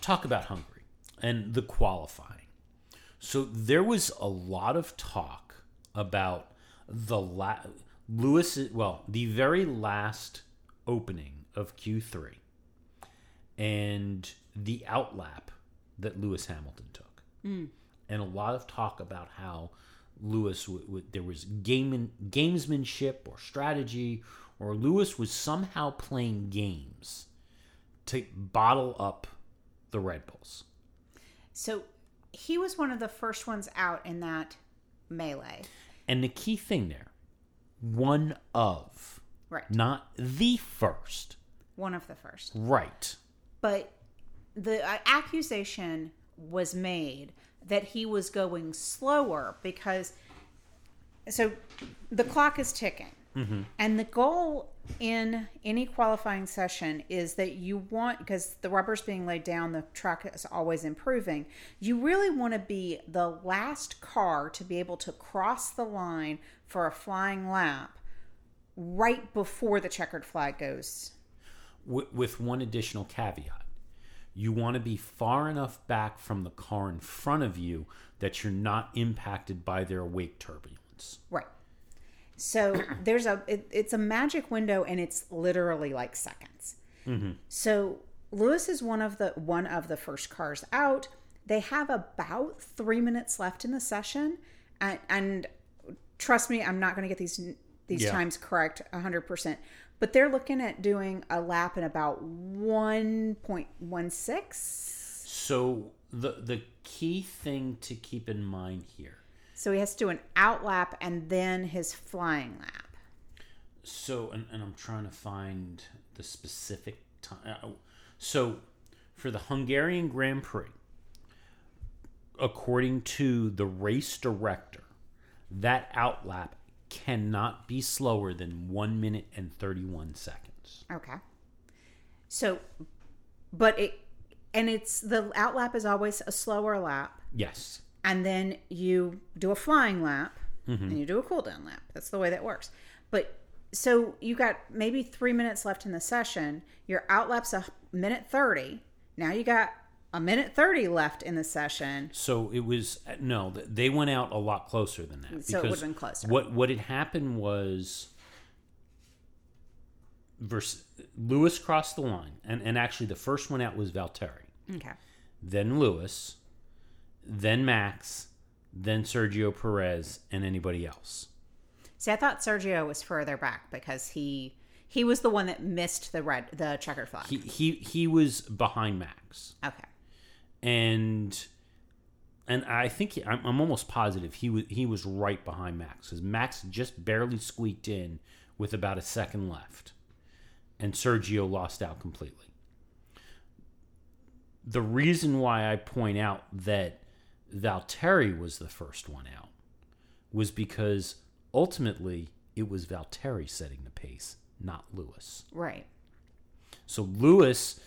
talk 0.00 0.24
about 0.24 0.46
Hungary 0.46 0.82
and 1.22 1.54
the 1.54 1.62
qualifying. 1.62 2.47
So 3.18 3.44
there 3.44 3.82
was 3.82 4.10
a 4.20 4.28
lot 4.28 4.76
of 4.76 4.96
talk 4.96 5.62
about 5.94 6.52
the 6.88 7.20
la- 7.20 7.66
Lewis. 8.08 8.58
Well, 8.72 9.04
the 9.08 9.26
very 9.26 9.64
last 9.64 10.42
opening 10.86 11.44
of 11.54 11.76
Q 11.76 12.00
three, 12.00 12.40
and 13.56 14.30
the 14.54 14.84
outlap 14.86 15.50
that 15.98 16.20
Lewis 16.20 16.46
Hamilton 16.46 16.86
took, 16.92 17.22
hmm. 17.42 17.64
and 18.08 18.22
a 18.22 18.24
lot 18.24 18.54
of 18.54 18.66
talk 18.66 19.00
about 19.00 19.28
how 19.36 19.70
Lewis 20.20 20.64
w- 20.66 20.84
w- 20.86 21.04
there 21.12 21.22
was 21.22 21.44
game 21.44 22.12
gamesmanship 22.30 23.16
or 23.28 23.38
strategy, 23.38 24.22
or 24.60 24.74
Lewis 24.74 25.18
was 25.18 25.30
somehow 25.30 25.90
playing 25.90 26.50
games 26.50 27.26
to 28.06 28.24
bottle 28.34 28.94
up 28.98 29.26
the 29.90 30.00
Red 30.00 30.26
Bulls. 30.26 30.64
So 31.52 31.82
he 32.32 32.58
was 32.58 32.76
one 32.78 32.90
of 32.90 33.00
the 33.00 33.08
first 33.08 33.46
ones 33.46 33.68
out 33.76 34.04
in 34.04 34.20
that 34.20 34.56
melee. 35.08 35.62
And 36.06 36.22
the 36.22 36.28
key 36.28 36.56
thing 36.56 36.88
there, 36.88 37.12
one 37.80 38.36
of, 38.54 39.20
Right. 39.50 39.70
not 39.70 40.08
the 40.16 40.56
first. 40.56 41.36
One 41.76 41.94
of 41.94 42.06
the 42.06 42.14
first. 42.14 42.52
Right. 42.54 43.16
But 43.60 43.92
the 44.54 44.84
uh, 44.86 44.98
accusation 45.06 46.12
was 46.36 46.74
made 46.74 47.32
that 47.66 47.84
he 47.84 48.06
was 48.06 48.30
going 48.30 48.72
slower 48.72 49.56
because 49.62 50.12
so 51.28 51.52
the 52.10 52.24
clock 52.24 52.58
is 52.58 52.72
ticking. 52.72 53.12
Mm-hmm. 53.38 53.62
And 53.78 53.98
the 53.98 54.04
goal 54.04 54.72
in 54.98 55.46
any 55.64 55.86
qualifying 55.86 56.46
session 56.46 57.04
is 57.08 57.34
that 57.34 57.52
you 57.52 57.78
want, 57.90 58.18
because 58.18 58.56
the 58.62 58.68
rubber's 58.68 59.00
being 59.00 59.26
laid 59.26 59.44
down, 59.44 59.72
the 59.72 59.84
track 59.94 60.28
is 60.34 60.44
always 60.50 60.84
improving. 60.84 61.46
You 61.78 62.00
really 62.00 62.30
want 62.30 62.54
to 62.54 62.58
be 62.58 62.98
the 63.06 63.28
last 63.44 64.00
car 64.00 64.50
to 64.50 64.64
be 64.64 64.80
able 64.80 64.96
to 64.98 65.12
cross 65.12 65.70
the 65.70 65.84
line 65.84 66.40
for 66.66 66.86
a 66.86 66.92
flying 66.92 67.48
lap 67.50 67.98
right 68.76 69.32
before 69.32 69.78
the 69.78 69.88
checkered 69.88 70.24
flag 70.24 70.58
goes. 70.58 71.12
With 71.86 72.40
one 72.40 72.60
additional 72.60 73.04
caveat. 73.04 73.62
You 74.34 74.52
want 74.52 74.74
to 74.74 74.80
be 74.80 74.96
far 74.96 75.48
enough 75.48 75.84
back 75.86 76.18
from 76.18 76.44
the 76.44 76.50
car 76.50 76.90
in 76.90 77.00
front 77.00 77.42
of 77.42 77.56
you 77.56 77.86
that 78.20 78.42
you're 78.42 78.52
not 78.52 78.90
impacted 78.94 79.64
by 79.64 79.84
their 79.84 80.04
wake 80.04 80.38
turbulence. 80.38 81.18
Right. 81.30 81.46
So 82.40 82.80
there's 83.04 83.26
a 83.26 83.42
it, 83.46 83.66
it's 83.70 83.92
a 83.92 83.98
magic 83.98 84.50
window 84.50 84.82
and 84.84 84.98
it's 85.00 85.24
literally 85.30 85.92
like 85.92 86.16
seconds. 86.16 86.76
Mm-hmm. 87.06 87.32
So 87.48 87.98
Lewis 88.30 88.68
is 88.68 88.82
one 88.82 89.02
of 89.02 89.18
the 89.18 89.32
one 89.34 89.66
of 89.66 89.88
the 89.88 89.96
first 89.96 90.30
cars 90.30 90.64
out. 90.72 91.08
They 91.46 91.60
have 91.60 91.90
about 91.90 92.60
three 92.62 93.00
minutes 93.00 93.40
left 93.40 93.64
in 93.64 93.70
the 93.72 93.80
session, 93.80 94.38
and, 94.80 94.98
and 95.08 95.46
trust 96.18 96.50
me, 96.50 96.62
I'm 96.62 96.78
not 96.78 96.94
going 96.94 97.02
to 97.04 97.08
get 97.08 97.16
these 97.18 97.40
these 97.86 98.02
Yeah. 98.02 98.10
times 98.12 98.36
correct 98.36 98.82
100. 98.90 99.22
percent 99.22 99.58
But 99.98 100.12
they're 100.12 100.28
looking 100.28 100.60
at 100.60 100.82
doing 100.82 101.24
a 101.30 101.40
lap 101.40 101.78
in 101.78 101.84
about 101.84 102.22
1.16. 102.22 104.52
So 105.26 105.90
the 106.12 106.32
the 106.42 106.62
key 106.84 107.22
thing 107.22 107.78
to 107.82 107.94
keep 107.94 108.28
in 108.28 108.44
mind 108.44 108.84
here 108.96 109.18
So 109.58 109.72
he 109.72 109.80
has 109.80 109.96
to 109.96 110.04
do 110.04 110.08
an 110.08 110.20
out 110.36 110.64
lap 110.64 110.96
and 111.00 111.28
then 111.28 111.64
his 111.64 111.92
flying 111.92 112.54
lap. 112.60 112.96
So, 113.82 114.30
and, 114.30 114.46
and 114.52 114.62
I'm 114.62 114.74
trying 114.74 115.02
to 115.02 115.10
find 115.10 115.82
the 116.14 116.22
specific 116.22 117.00
time. 117.22 117.38
Uh, 117.44 117.54
oh, 117.64 117.72
so, 118.18 118.58
for 119.16 119.32
the 119.32 119.40
Hungarian 119.40 120.06
Grand 120.06 120.44
Prix, 120.44 120.68
according 122.38 123.02
to 123.02 123.50
the 123.50 123.66
race 123.66 124.16
director, 124.16 124.84
that 125.50 125.92
outlap 125.92 126.50
cannot 126.88 127.66
be 127.66 127.80
slower 127.80 128.32
than 128.32 128.68
one 128.68 129.00
minute 129.00 129.26
and 129.34 129.52
31 129.58 130.14
seconds. 130.14 130.84
Okay. 130.92 131.14
So, 132.28 132.60
but 133.52 133.76
it, 133.76 133.98
and 134.54 134.70
it's 134.70 135.00
the 135.00 135.32
out 135.34 135.56
lap 135.56 135.74
is 135.74 135.84
always 135.84 136.22
a 136.28 136.30
slower 136.30 136.78
lap, 136.78 137.20
Yes. 137.34 137.82
And 138.08 138.24
then 138.24 138.56
you 138.70 139.20
do 139.36 139.50
a 139.50 139.54
flying 139.54 140.02
lap, 140.02 140.38
and 140.66 140.78
mm-hmm. 140.78 140.96
you 140.96 141.04
do 141.04 141.18
a 141.18 141.22
cool 141.22 141.42
down 141.42 141.66
lap. 141.66 141.82
That's 141.92 142.08
the 142.08 142.18
way 142.18 142.30
that 142.30 142.42
works. 142.42 142.70
But 143.10 143.38
so 143.70 144.14
you 144.18 144.34
got 144.34 144.56
maybe 144.70 145.02
three 145.02 145.34
minutes 145.34 145.66
left 145.66 145.84
in 145.84 145.92
the 145.92 146.00
session. 146.00 146.62
Your 146.86 147.04
out 147.10 147.28
lap's 147.28 147.52
a 147.52 147.66
minute 147.92 148.24
30. 148.30 148.80
Now 149.18 149.32
you 149.32 149.44
got 149.44 149.74
a 150.14 150.20
minute 150.20 150.54
30 150.54 150.88
left 150.88 151.22
in 151.22 151.34
the 151.34 151.44
session. 151.44 152.08
So 152.14 152.50
it 152.50 152.64
was 152.64 153.00
no, 153.20 153.52
they 153.54 153.90
went 153.90 154.08
out 154.08 154.32
a 154.32 154.38
lot 154.38 154.68
closer 154.68 155.04
than 155.04 155.20
that. 155.20 155.28
So 155.44 155.58
it 155.58 155.62
because 155.62 155.62
would've 155.64 155.80
been 155.80 155.94
closer. 155.94 156.28
What 156.28 156.50
what 156.52 156.70
had 156.70 156.78
happened 156.78 157.36
was, 157.36 158.08
vers 160.40 160.82
Lewis 161.14 161.58
crossed 161.58 161.96
the 161.96 162.02
line, 162.02 162.38
and 162.42 162.62
and 162.62 162.78
actually 162.78 163.06
the 163.06 163.16
first 163.16 163.50
one 163.50 163.60
out 163.60 163.76
was 163.76 163.92
Valtteri, 163.92 164.48
Okay. 164.76 164.92
then 165.42 165.78
Lewis, 165.78 166.36
then 167.28 167.64
Max, 167.64 168.28
then 168.72 169.04
Sergio 169.04 169.54
Perez, 169.54 170.20
and 170.32 170.44
anybody 170.44 170.86
else. 170.86 171.28
See, 171.98 172.10
I 172.10 172.16
thought 172.16 172.40
Sergio 172.40 172.86
was 172.86 173.02
further 173.02 173.36
back 173.36 173.70
because 173.70 174.08
he 174.08 174.54
he 174.86 175.04
was 175.04 175.20
the 175.20 175.28
one 175.28 175.46
that 175.46 175.62
missed 175.62 176.12
the 176.12 176.22
red 176.22 176.46
the 176.52 176.78
checkered 176.80 177.08
flag. 177.08 177.26
He 177.26 177.36
he 177.36 177.72
he 177.72 178.06
was 178.06 178.40
behind 178.40 178.98
Max. 178.98 179.54
okay. 179.64 179.84
and 180.62 181.46
and 182.46 182.64
I 182.64 182.88
think 182.88 183.12
he, 183.12 183.24
I'm, 183.24 183.44
I'm 183.44 183.60
almost 183.60 183.88
positive 183.88 184.34
he 184.34 184.48
was 184.48 184.64
he 184.68 184.86
was 184.86 185.04
right 185.04 185.44
behind 185.44 185.76
Max 185.76 186.08
because 186.08 186.22
Max 186.22 186.62
just 186.62 187.04
barely 187.04 187.38
squeaked 187.38 187.88
in 187.88 188.20
with 188.56 188.72
about 188.72 188.96
a 188.96 189.02
second 189.02 189.50
left, 189.50 189.92
and 190.80 190.94
Sergio 190.94 191.48
lost 191.48 191.82
out 191.82 192.00
completely. 192.00 192.46
The 194.64 194.82
reason 194.82 195.38
why 195.40 195.70
I 195.70 195.76
point 195.76 196.18
out 196.18 196.44
that 196.52 197.00
Valtteri 197.54 198.36
was 198.38 198.58
the 198.58 198.68
first 198.68 199.08
one 199.08 199.26
out 199.36 199.48
was 200.32 200.50
because 200.50 201.16
ultimately 201.54 202.28
it 202.54 202.68
was 202.68 202.86
Valtteri 202.86 203.48
setting 203.48 203.80
the 203.84 203.90
pace, 203.90 204.36
not 204.60 204.84
Lewis. 204.92 205.44
Right. 205.52 205.86
So 206.86 207.02
Lewis, 207.02 207.80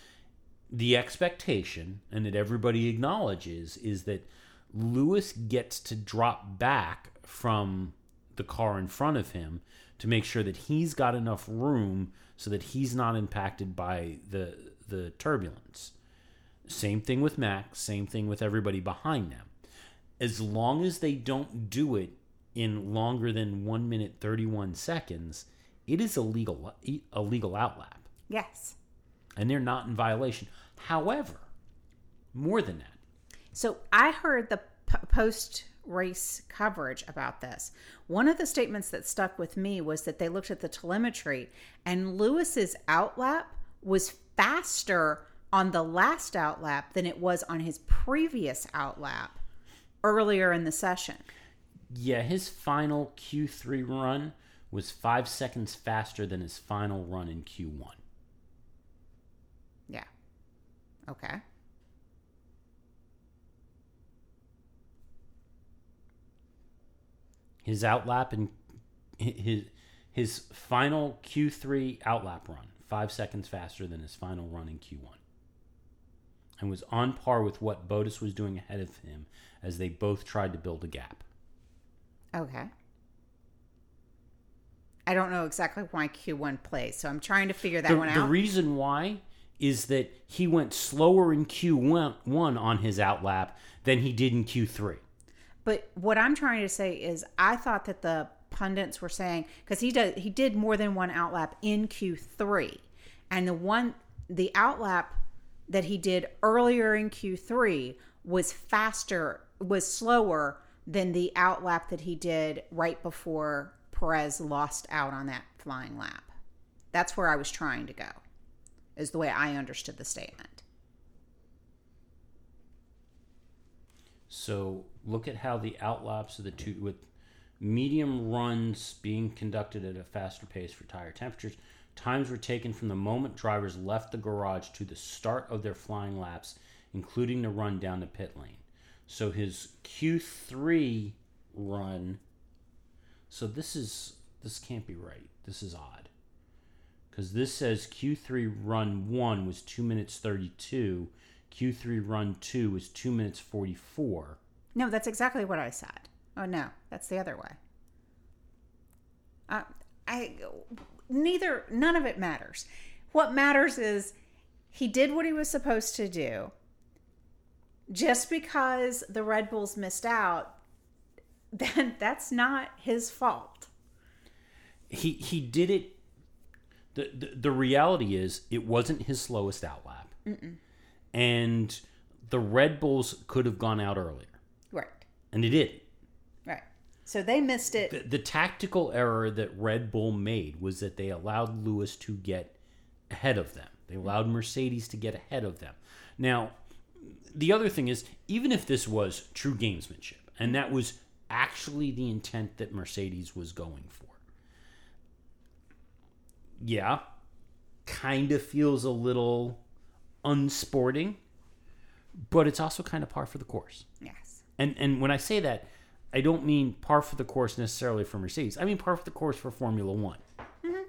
the 0.72 0.98
expectation, 0.98 2.02
and 2.12 2.26
that 2.26 2.36
everybody 2.36 2.88
acknowledges, 2.88 3.78
is 3.78 4.04
that 4.04 4.28
Lewis 4.74 5.34
gets 5.34 5.80
to 5.82 5.96
drop 5.96 6.58
back 6.58 7.12
from 7.24 7.94
the 8.38 8.44
car 8.44 8.80
in 8.80 8.88
front 8.88 9.18
of 9.18 9.32
him 9.32 9.62
to 10.00 10.08
make 10.08 10.24
sure 10.24 10.44
that 10.44 10.58
he's 10.58 10.94
got 10.94 11.14
enough 11.14 11.46
room 11.48 12.12
so 12.38 12.50
that 12.50 12.64
he's 12.64 12.96
not 12.96 13.16
impacted 13.16 13.76
by 13.76 14.18
the 14.30 14.56
the 14.88 15.12
turbulence. 15.12 15.94
Same 16.68 17.02
thing 17.02 17.22
with 17.22 17.38
Max, 17.38 17.80
same 17.80 18.08
thing 18.08 18.28
with 18.28 18.42
everybody 18.42 18.80
behind 18.80 19.32
them. 19.32 19.51
As 20.22 20.40
long 20.40 20.86
as 20.86 21.00
they 21.00 21.14
don't 21.14 21.70
do 21.70 21.96
it 21.98 22.12
in 22.56 22.94
longer 22.94 23.34
than 23.34 23.66
1 23.66 23.90
minute 23.90 24.16
31 24.22 24.76
seconds, 24.76 25.46
it 25.88 26.00
is 26.00 26.16
a 26.16 26.22
legal 26.22 26.74
a 27.12 27.22
legal 27.22 27.52
outlap 27.54 27.98
Yes. 28.30 28.76
and 29.36 29.50
they're 29.50 29.60
not 29.60 29.88
in 29.88 29.96
violation. 29.96 30.48
However, 30.78 31.40
more 32.34 32.62
than 32.62 32.78
that, 32.80 33.38
So 33.52 33.78
I 33.92 34.12
heard 34.12 34.50
the 34.50 34.62
p- 34.86 34.98
post 35.10 35.66
race 35.86 36.44
coverage 36.48 37.04
about 37.08 37.42
this. 37.42 37.72
One 38.08 38.28
of 38.28 38.38
the 38.38 38.46
statements 38.46 38.90
that 38.92 39.08
stuck 39.08 39.40
with 39.40 39.58
me 39.58 39.82
was 39.82 40.04
that 40.04 40.20
they 40.20 40.30
looked 40.30 40.52
at 40.52 40.60
the 40.62 40.70
telemetry 40.70 41.50
and 41.84 42.18
Lewis's 42.18 42.76
outlap 42.88 43.46
was 43.82 44.12
faster 44.38 45.26
on 45.52 45.72
the 45.72 45.84
last 45.84 46.36
outlap 46.36 46.94
than 46.94 47.06
it 47.08 47.20
was 47.20 47.42
on 47.44 47.62
his 47.62 47.80
previous 47.80 48.68
outlap 48.68 49.30
earlier 50.04 50.52
in 50.52 50.64
the 50.64 50.72
session. 50.72 51.18
Yeah, 51.94 52.22
his 52.22 52.48
final 52.48 53.14
Q3 53.18 53.88
run 53.88 54.34
was 54.72 54.92
five 54.92 55.28
seconds 55.28 55.76
faster 55.76 56.26
than 56.26 56.42
his 56.42 56.58
final 56.58 57.04
run 57.04 57.28
in 57.28 57.44
Q1. 57.44 57.94
Yeah. 59.90 60.06
Okay. 61.10 61.42
His 67.64 67.84
outlap 67.84 68.34
and 68.34 68.50
his 69.20 69.66
his 70.12 70.40
final 70.52 71.20
Q3 71.24 72.00
outlap 72.00 72.48
run 72.48 72.68
five 72.90 73.12
seconds 73.12 73.48
faster 73.48 73.88
than 73.88 74.02
his 74.02 74.16
final 74.16 74.48
run 74.48 74.68
in 74.68 74.78
Q1, 74.80 75.16
and 76.60 76.70
was 76.70 76.84
on 76.92 77.14
par 77.14 77.44
with 77.44 77.62
what 77.62 77.88
Bottas 77.88 78.20
was 78.20 78.34
doing 78.34 78.58
ahead 78.58 78.82
of 78.82 78.98
him 78.98 79.26
as 79.64 79.78
they 79.78 79.90
both 79.90 80.26
tried 80.26 80.54
to 80.54 80.60
build 80.60 80.84
a 80.84 80.88
gap. 80.88 81.24
Okay. 82.36 82.66
I 85.06 85.14
don't 85.14 85.32
know 85.32 85.46
exactly 85.46 85.84
why 85.92 86.08
Q1 86.08 86.64
plays, 86.64 86.96
so 86.96 87.10
I'm 87.10 87.20
trying 87.20 87.48
to 87.48 87.54
figure 87.54 87.82
that 87.82 87.90
the, 87.90 87.98
one 87.98 88.10
out. 88.10 88.16
the 88.16 88.24
reason 88.24 88.76
why 88.76 89.18
is 89.60 89.86
that 89.86 90.12
he 90.26 90.48
went 90.48 90.74
slower 90.74 91.34
in 91.34 91.46
Q1 91.46 92.16
one 92.26 92.58
on 92.58 92.80
his 92.80 92.98
outlap 92.98 93.50
than 93.84 94.00
he 94.00 94.12
did 94.12 94.34
in 94.34 94.46
Q3. 94.46 94.98
But 95.64 95.90
what 95.96 96.18
I'm 96.18 96.36
trying 96.36 96.62
to 96.62 96.70
say 96.70 96.94
is, 96.94 97.24
I 97.38 97.56
thought 97.56 97.86
that 97.86 98.02
the 98.02 98.28
pundits 98.50 99.02
were 99.02 99.10
saying 99.10 99.46
because 99.64 99.80
he 99.80 99.92
did 99.92 100.18
he 100.18 100.30
did 100.30 100.56
more 100.56 100.76
than 100.76 100.94
one 100.94 101.10
outlap 101.10 101.54
in 101.62 101.88
Q3, 101.88 102.78
and 103.30 103.48
the 103.48 103.54
one 103.54 103.96
the 104.30 104.52
outlap 104.56 105.06
that 105.70 105.86
he 105.86 105.98
did 105.98 106.28
earlier 106.44 106.96
in 106.96 107.10
Q3 107.10 107.96
was 108.26 108.52
faster 108.52 109.42
was 109.68 109.86
slower 109.86 110.62
than 110.88 111.12
the 111.12 111.32
outlap 111.36 111.90
that 111.90 112.02
he 112.02 112.16
did 112.16 112.64
right 112.72 113.02
before 113.04 113.74
Perez 113.92 114.42
lost 114.42 114.88
out 114.90 115.14
on 115.14 115.28
that 115.28 115.44
flying 115.58 115.98
lap. 115.98 116.32
That's 116.92 117.16
where 117.16 117.30
I 117.30 117.36
was 117.36 117.52
trying 117.52 117.88
to 117.88 117.94
go. 117.94 118.10
Is 118.98 119.12
the 119.12 119.18
way 119.18 119.30
I 119.30 119.56
understood 119.56 119.98
the 119.98 120.06
statement. 120.06 120.64
So 124.28 124.86
look 125.06 125.28
at 125.28 125.36
how 125.36 125.58
the 125.58 125.78
outlaps 125.82 126.40
of 126.40 126.46
the 126.46 126.52
two 126.52 126.76
with 126.80 126.96
medium 127.60 128.32
runs 128.32 128.96
being 129.02 129.30
conducted 129.30 129.86
at 129.86 129.96
a 129.96 130.04
faster 130.04 130.46
pace 130.46 130.74
for 130.74 130.86
tire 130.86 131.12
temperatures. 131.12 131.58
Times 131.96 132.30
were 132.30 132.38
taken 132.38 132.74
from 132.74 132.88
the 132.88 132.96
moment 132.96 133.36
drivers 133.36 133.78
left 133.78 134.12
the 134.12 134.18
garage 134.18 134.70
to 134.70 134.84
the 134.84 134.96
start 134.96 135.48
of 135.50 135.62
their 135.62 135.76
flying 135.76 136.20
laps, 136.20 136.58
including 136.94 137.42
the 137.42 137.50
run 137.50 137.80
down 137.80 138.00
the 138.00 138.08
pit 138.08 138.36
lane. 138.36 138.61
So 139.12 139.30
his 139.30 139.74
Q3 139.84 141.12
run. 141.54 142.20
So 143.28 143.46
this 143.46 143.76
is 143.76 144.14
this 144.42 144.58
can't 144.58 144.88
be 144.88 144.96
right. 144.96 145.28
This 145.44 145.62
is 145.62 145.76
odd. 145.76 146.08
Cuz 147.12 147.34
this 147.34 147.54
says 147.54 147.88
Q3 147.88 148.50
run 148.64 149.12
1 149.12 149.46
was 149.46 149.62
2 149.64 149.84
minutes 149.84 150.18
32, 150.18 151.10
Q3 151.52 152.08
run 152.08 152.38
2 152.40 152.72
was 152.72 152.88
2 152.88 153.12
minutes 153.12 153.38
44. 153.38 154.38
No, 154.76 154.90
that's 154.90 155.08
exactly 155.08 155.44
what 155.44 155.60
I 155.60 155.72
said. 155.72 156.08
Oh 156.38 156.46
no, 156.46 156.70
that's 156.90 157.10
the 157.10 157.18
other 157.18 157.36
way. 157.36 157.56
Uh, 159.50 159.64
I 160.08 160.36
neither 161.10 161.66
none 161.70 161.98
of 161.98 162.06
it 162.06 162.18
matters. 162.18 162.66
What 163.12 163.34
matters 163.34 163.78
is 163.78 164.14
he 164.70 164.88
did 164.88 165.12
what 165.12 165.26
he 165.26 165.34
was 165.34 165.50
supposed 165.50 165.98
to 165.98 166.08
do. 166.08 166.54
Just 167.92 168.30
because 168.30 169.04
the 169.10 169.24
Red 169.24 169.50
Bulls 169.50 169.76
missed 169.76 170.06
out, 170.06 170.56
then 171.54 171.96
that's 172.00 172.32
not 172.32 172.70
his 172.78 173.12
fault. 173.12 173.68
he 174.90 175.14
he 175.14 175.40
did 175.42 175.70
it. 175.70 175.96
The, 176.94 177.10
the 177.18 177.32
the 177.36 177.52
reality 177.52 178.16
is 178.16 178.42
it 178.50 178.66
wasn't 178.68 179.04
his 179.04 179.20
slowest 179.22 179.64
outlap, 179.64 180.08
and 181.14 181.80
the 182.30 182.40
Red 182.40 182.80
Bulls 182.80 183.24
could 183.28 183.46
have 183.46 183.58
gone 183.58 183.80
out 183.80 183.98
earlier, 183.98 184.28
Right. 184.72 184.88
and 185.32 185.44
they 185.44 185.50
didn't. 185.50 185.82
Right. 186.46 186.64
So 187.06 187.22
they 187.24 187.42
missed 187.42 187.76
it. 187.76 187.92
The, 187.92 188.00
the 188.00 188.20
tactical 188.20 188.92
error 188.94 189.30
that 189.32 189.58
Red 189.58 189.92
Bull 189.92 190.12
made 190.12 190.62
was 190.62 190.80
that 190.82 190.98
they 190.98 191.10
allowed 191.10 191.66
Lewis 191.66 191.96
to 191.98 192.14
get 192.14 192.56
ahead 193.10 193.38
of 193.38 193.54
them. 193.54 193.68
They 193.88 193.96
allowed 193.96 194.28
Mercedes 194.28 194.88
to 194.90 194.98
get 194.98 195.16
ahead 195.16 195.44
of 195.44 195.60
them. 195.60 195.74
Now, 196.18 196.52
the 197.36 197.52
other 197.52 197.70
thing 197.70 197.88
is, 197.88 198.06
even 198.28 198.52
if 198.52 198.66
this 198.66 198.88
was 198.88 199.28
true 199.34 199.56
gamesmanship, 199.56 200.16
and 200.40 200.56
that 200.56 200.72
was 200.72 200.94
actually 201.30 201.92
the 201.92 202.10
intent 202.10 202.58
that 202.58 202.74
Mercedes 202.74 203.36
was 203.36 203.52
going 203.52 203.84
for, 203.90 204.08
yeah, 206.64 207.00
kind 207.86 208.32
of 208.32 208.42
feels 208.42 208.84
a 208.84 208.90
little 208.90 209.60
unsporting, 210.24 211.18
but 212.30 212.48
it's 212.48 212.60
also 212.60 212.84
kind 212.84 213.04
of 213.04 213.10
par 213.10 213.26
for 213.26 213.38
the 213.38 213.46
course. 213.46 213.86
yes. 214.02 214.44
And 214.60 214.76
and 214.78 215.02
when 215.02 215.12
I 215.12 215.18
say 215.18 215.40
that, 215.40 215.68
I 216.14 216.22
don't 216.22 216.46
mean 216.46 216.74
par 216.82 217.02
for 217.02 217.16
the 217.16 217.24
course 217.24 217.58
necessarily 217.58 218.04
for 218.04 218.20
Mercedes. 218.20 218.58
I 218.58 218.66
mean 218.66 218.78
par 218.78 218.96
for 218.98 219.04
the 219.04 219.12
course 219.12 219.38
for 219.38 219.50
Formula 219.50 219.92
One. 219.92 220.20
Mm-hmm. 220.40 220.84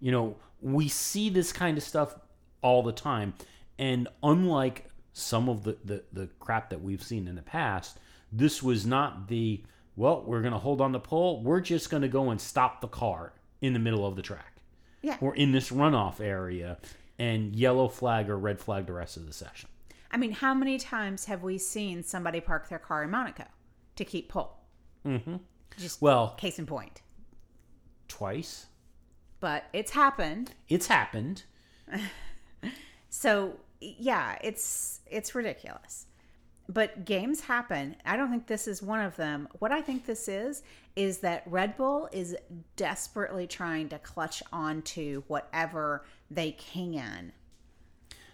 You 0.00 0.12
know, 0.12 0.36
we 0.62 0.88
see 0.88 1.28
this 1.28 1.52
kind 1.52 1.76
of 1.76 1.84
stuff 1.84 2.16
all 2.62 2.82
the 2.82 2.92
time, 2.92 3.34
and 3.78 4.08
unlike 4.22 4.88
some 5.18 5.48
of 5.48 5.64
the, 5.64 5.76
the 5.84 6.02
the 6.12 6.28
crap 6.38 6.70
that 6.70 6.80
we've 6.82 7.02
seen 7.02 7.26
in 7.28 7.34
the 7.34 7.42
past, 7.42 7.98
this 8.32 8.62
was 8.62 8.86
not 8.86 9.28
the 9.28 9.62
well. 9.96 10.22
We're 10.26 10.40
going 10.42 10.52
to 10.52 10.58
hold 10.58 10.80
on 10.80 10.92
the 10.92 11.00
pole. 11.00 11.42
We're 11.42 11.60
just 11.60 11.90
going 11.90 12.02
to 12.02 12.08
go 12.08 12.30
and 12.30 12.40
stop 12.40 12.80
the 12.80 12.88
car 12.88 13.32
in 13.60 13.72
the 13.72 13.78
middle 13.78 14.06
of 14.06 14.14
the 14.16 14.22
track 14.22 14.56
Yeah. 15.02 15.16
or 15.20 15.34
in 15.34 15.50
this 15.52 15.70
runoff 15.70 16.20
area 16.20 16.78
and 17.18 17.56
yellow 17.56 17.88
flag 17.88 18.30
or 18.30 18.38
red 18.38 18.60
flag 18.60 18.86
the 18.86 18.92
rest 18.92 19.16
of 19.16 19.26
the 19.26 19.32
session. 19.32 19.68
I 20.10 20.16
mean, 20.16 20.30
how 20.32 20.54
many 20.54 20.78
times 20.78 21.24
have 21.26 21.42
we 21.42 21.58
seen 21.58 22.02
somebody 22.04 22.40
park 22.40 22.68
their 22.68 22.78
car 22.78 23.02
in 23.02 23.10
Monaco 23.10 23.44
to 23.96 24.04
keep 24.04 24.28
pole? 24.28 24.56
Mm-hmm. 25.04 25.36
Just 25.76 26.00
Well, 26.00 26.30
case 26.38 26.58
in 26.58 26.66
point. 26.66 27.02
twice. 28.06 28.66
But 29.40 29.64
it's 29.72 29.90
happened. 29.90 30.52
It's 30.68 30.86
happened. 30.86 31.42
So 33.10 33.54
yeah, 33.80 34.38
it's 34.42 35.00
it's 35.06 35.34
ridiculous. 35.34 36.06
But 36.70 37.06
games 37.06 37.40
happen. 37.40 37.96
I 38.04 38.16
don't 38.16 38.30
think 38.30 38.46
this 38.46 38.68
is 38.68 38.82
one 38.82 39.00
of 39.00 39.16
them. 39.16 39.48
What 39.58 39.72
I 39.72 39.80
think 39.80 40.04
this 40.04 40.28
is 40.28 40.62
is 40.96 41.18
that 41.18 41.42
Red 41.46 41.76
Bull 41.76 42.08
is 42.12 42.36
desperately 42.76 43.46
trying 43.46 43.88
to 43.88 43.98
clutch 43.98 44.42
onto 44.52 45.22
whatever 45.28 46.04
they 46.30 46.52
can 46.52 47.32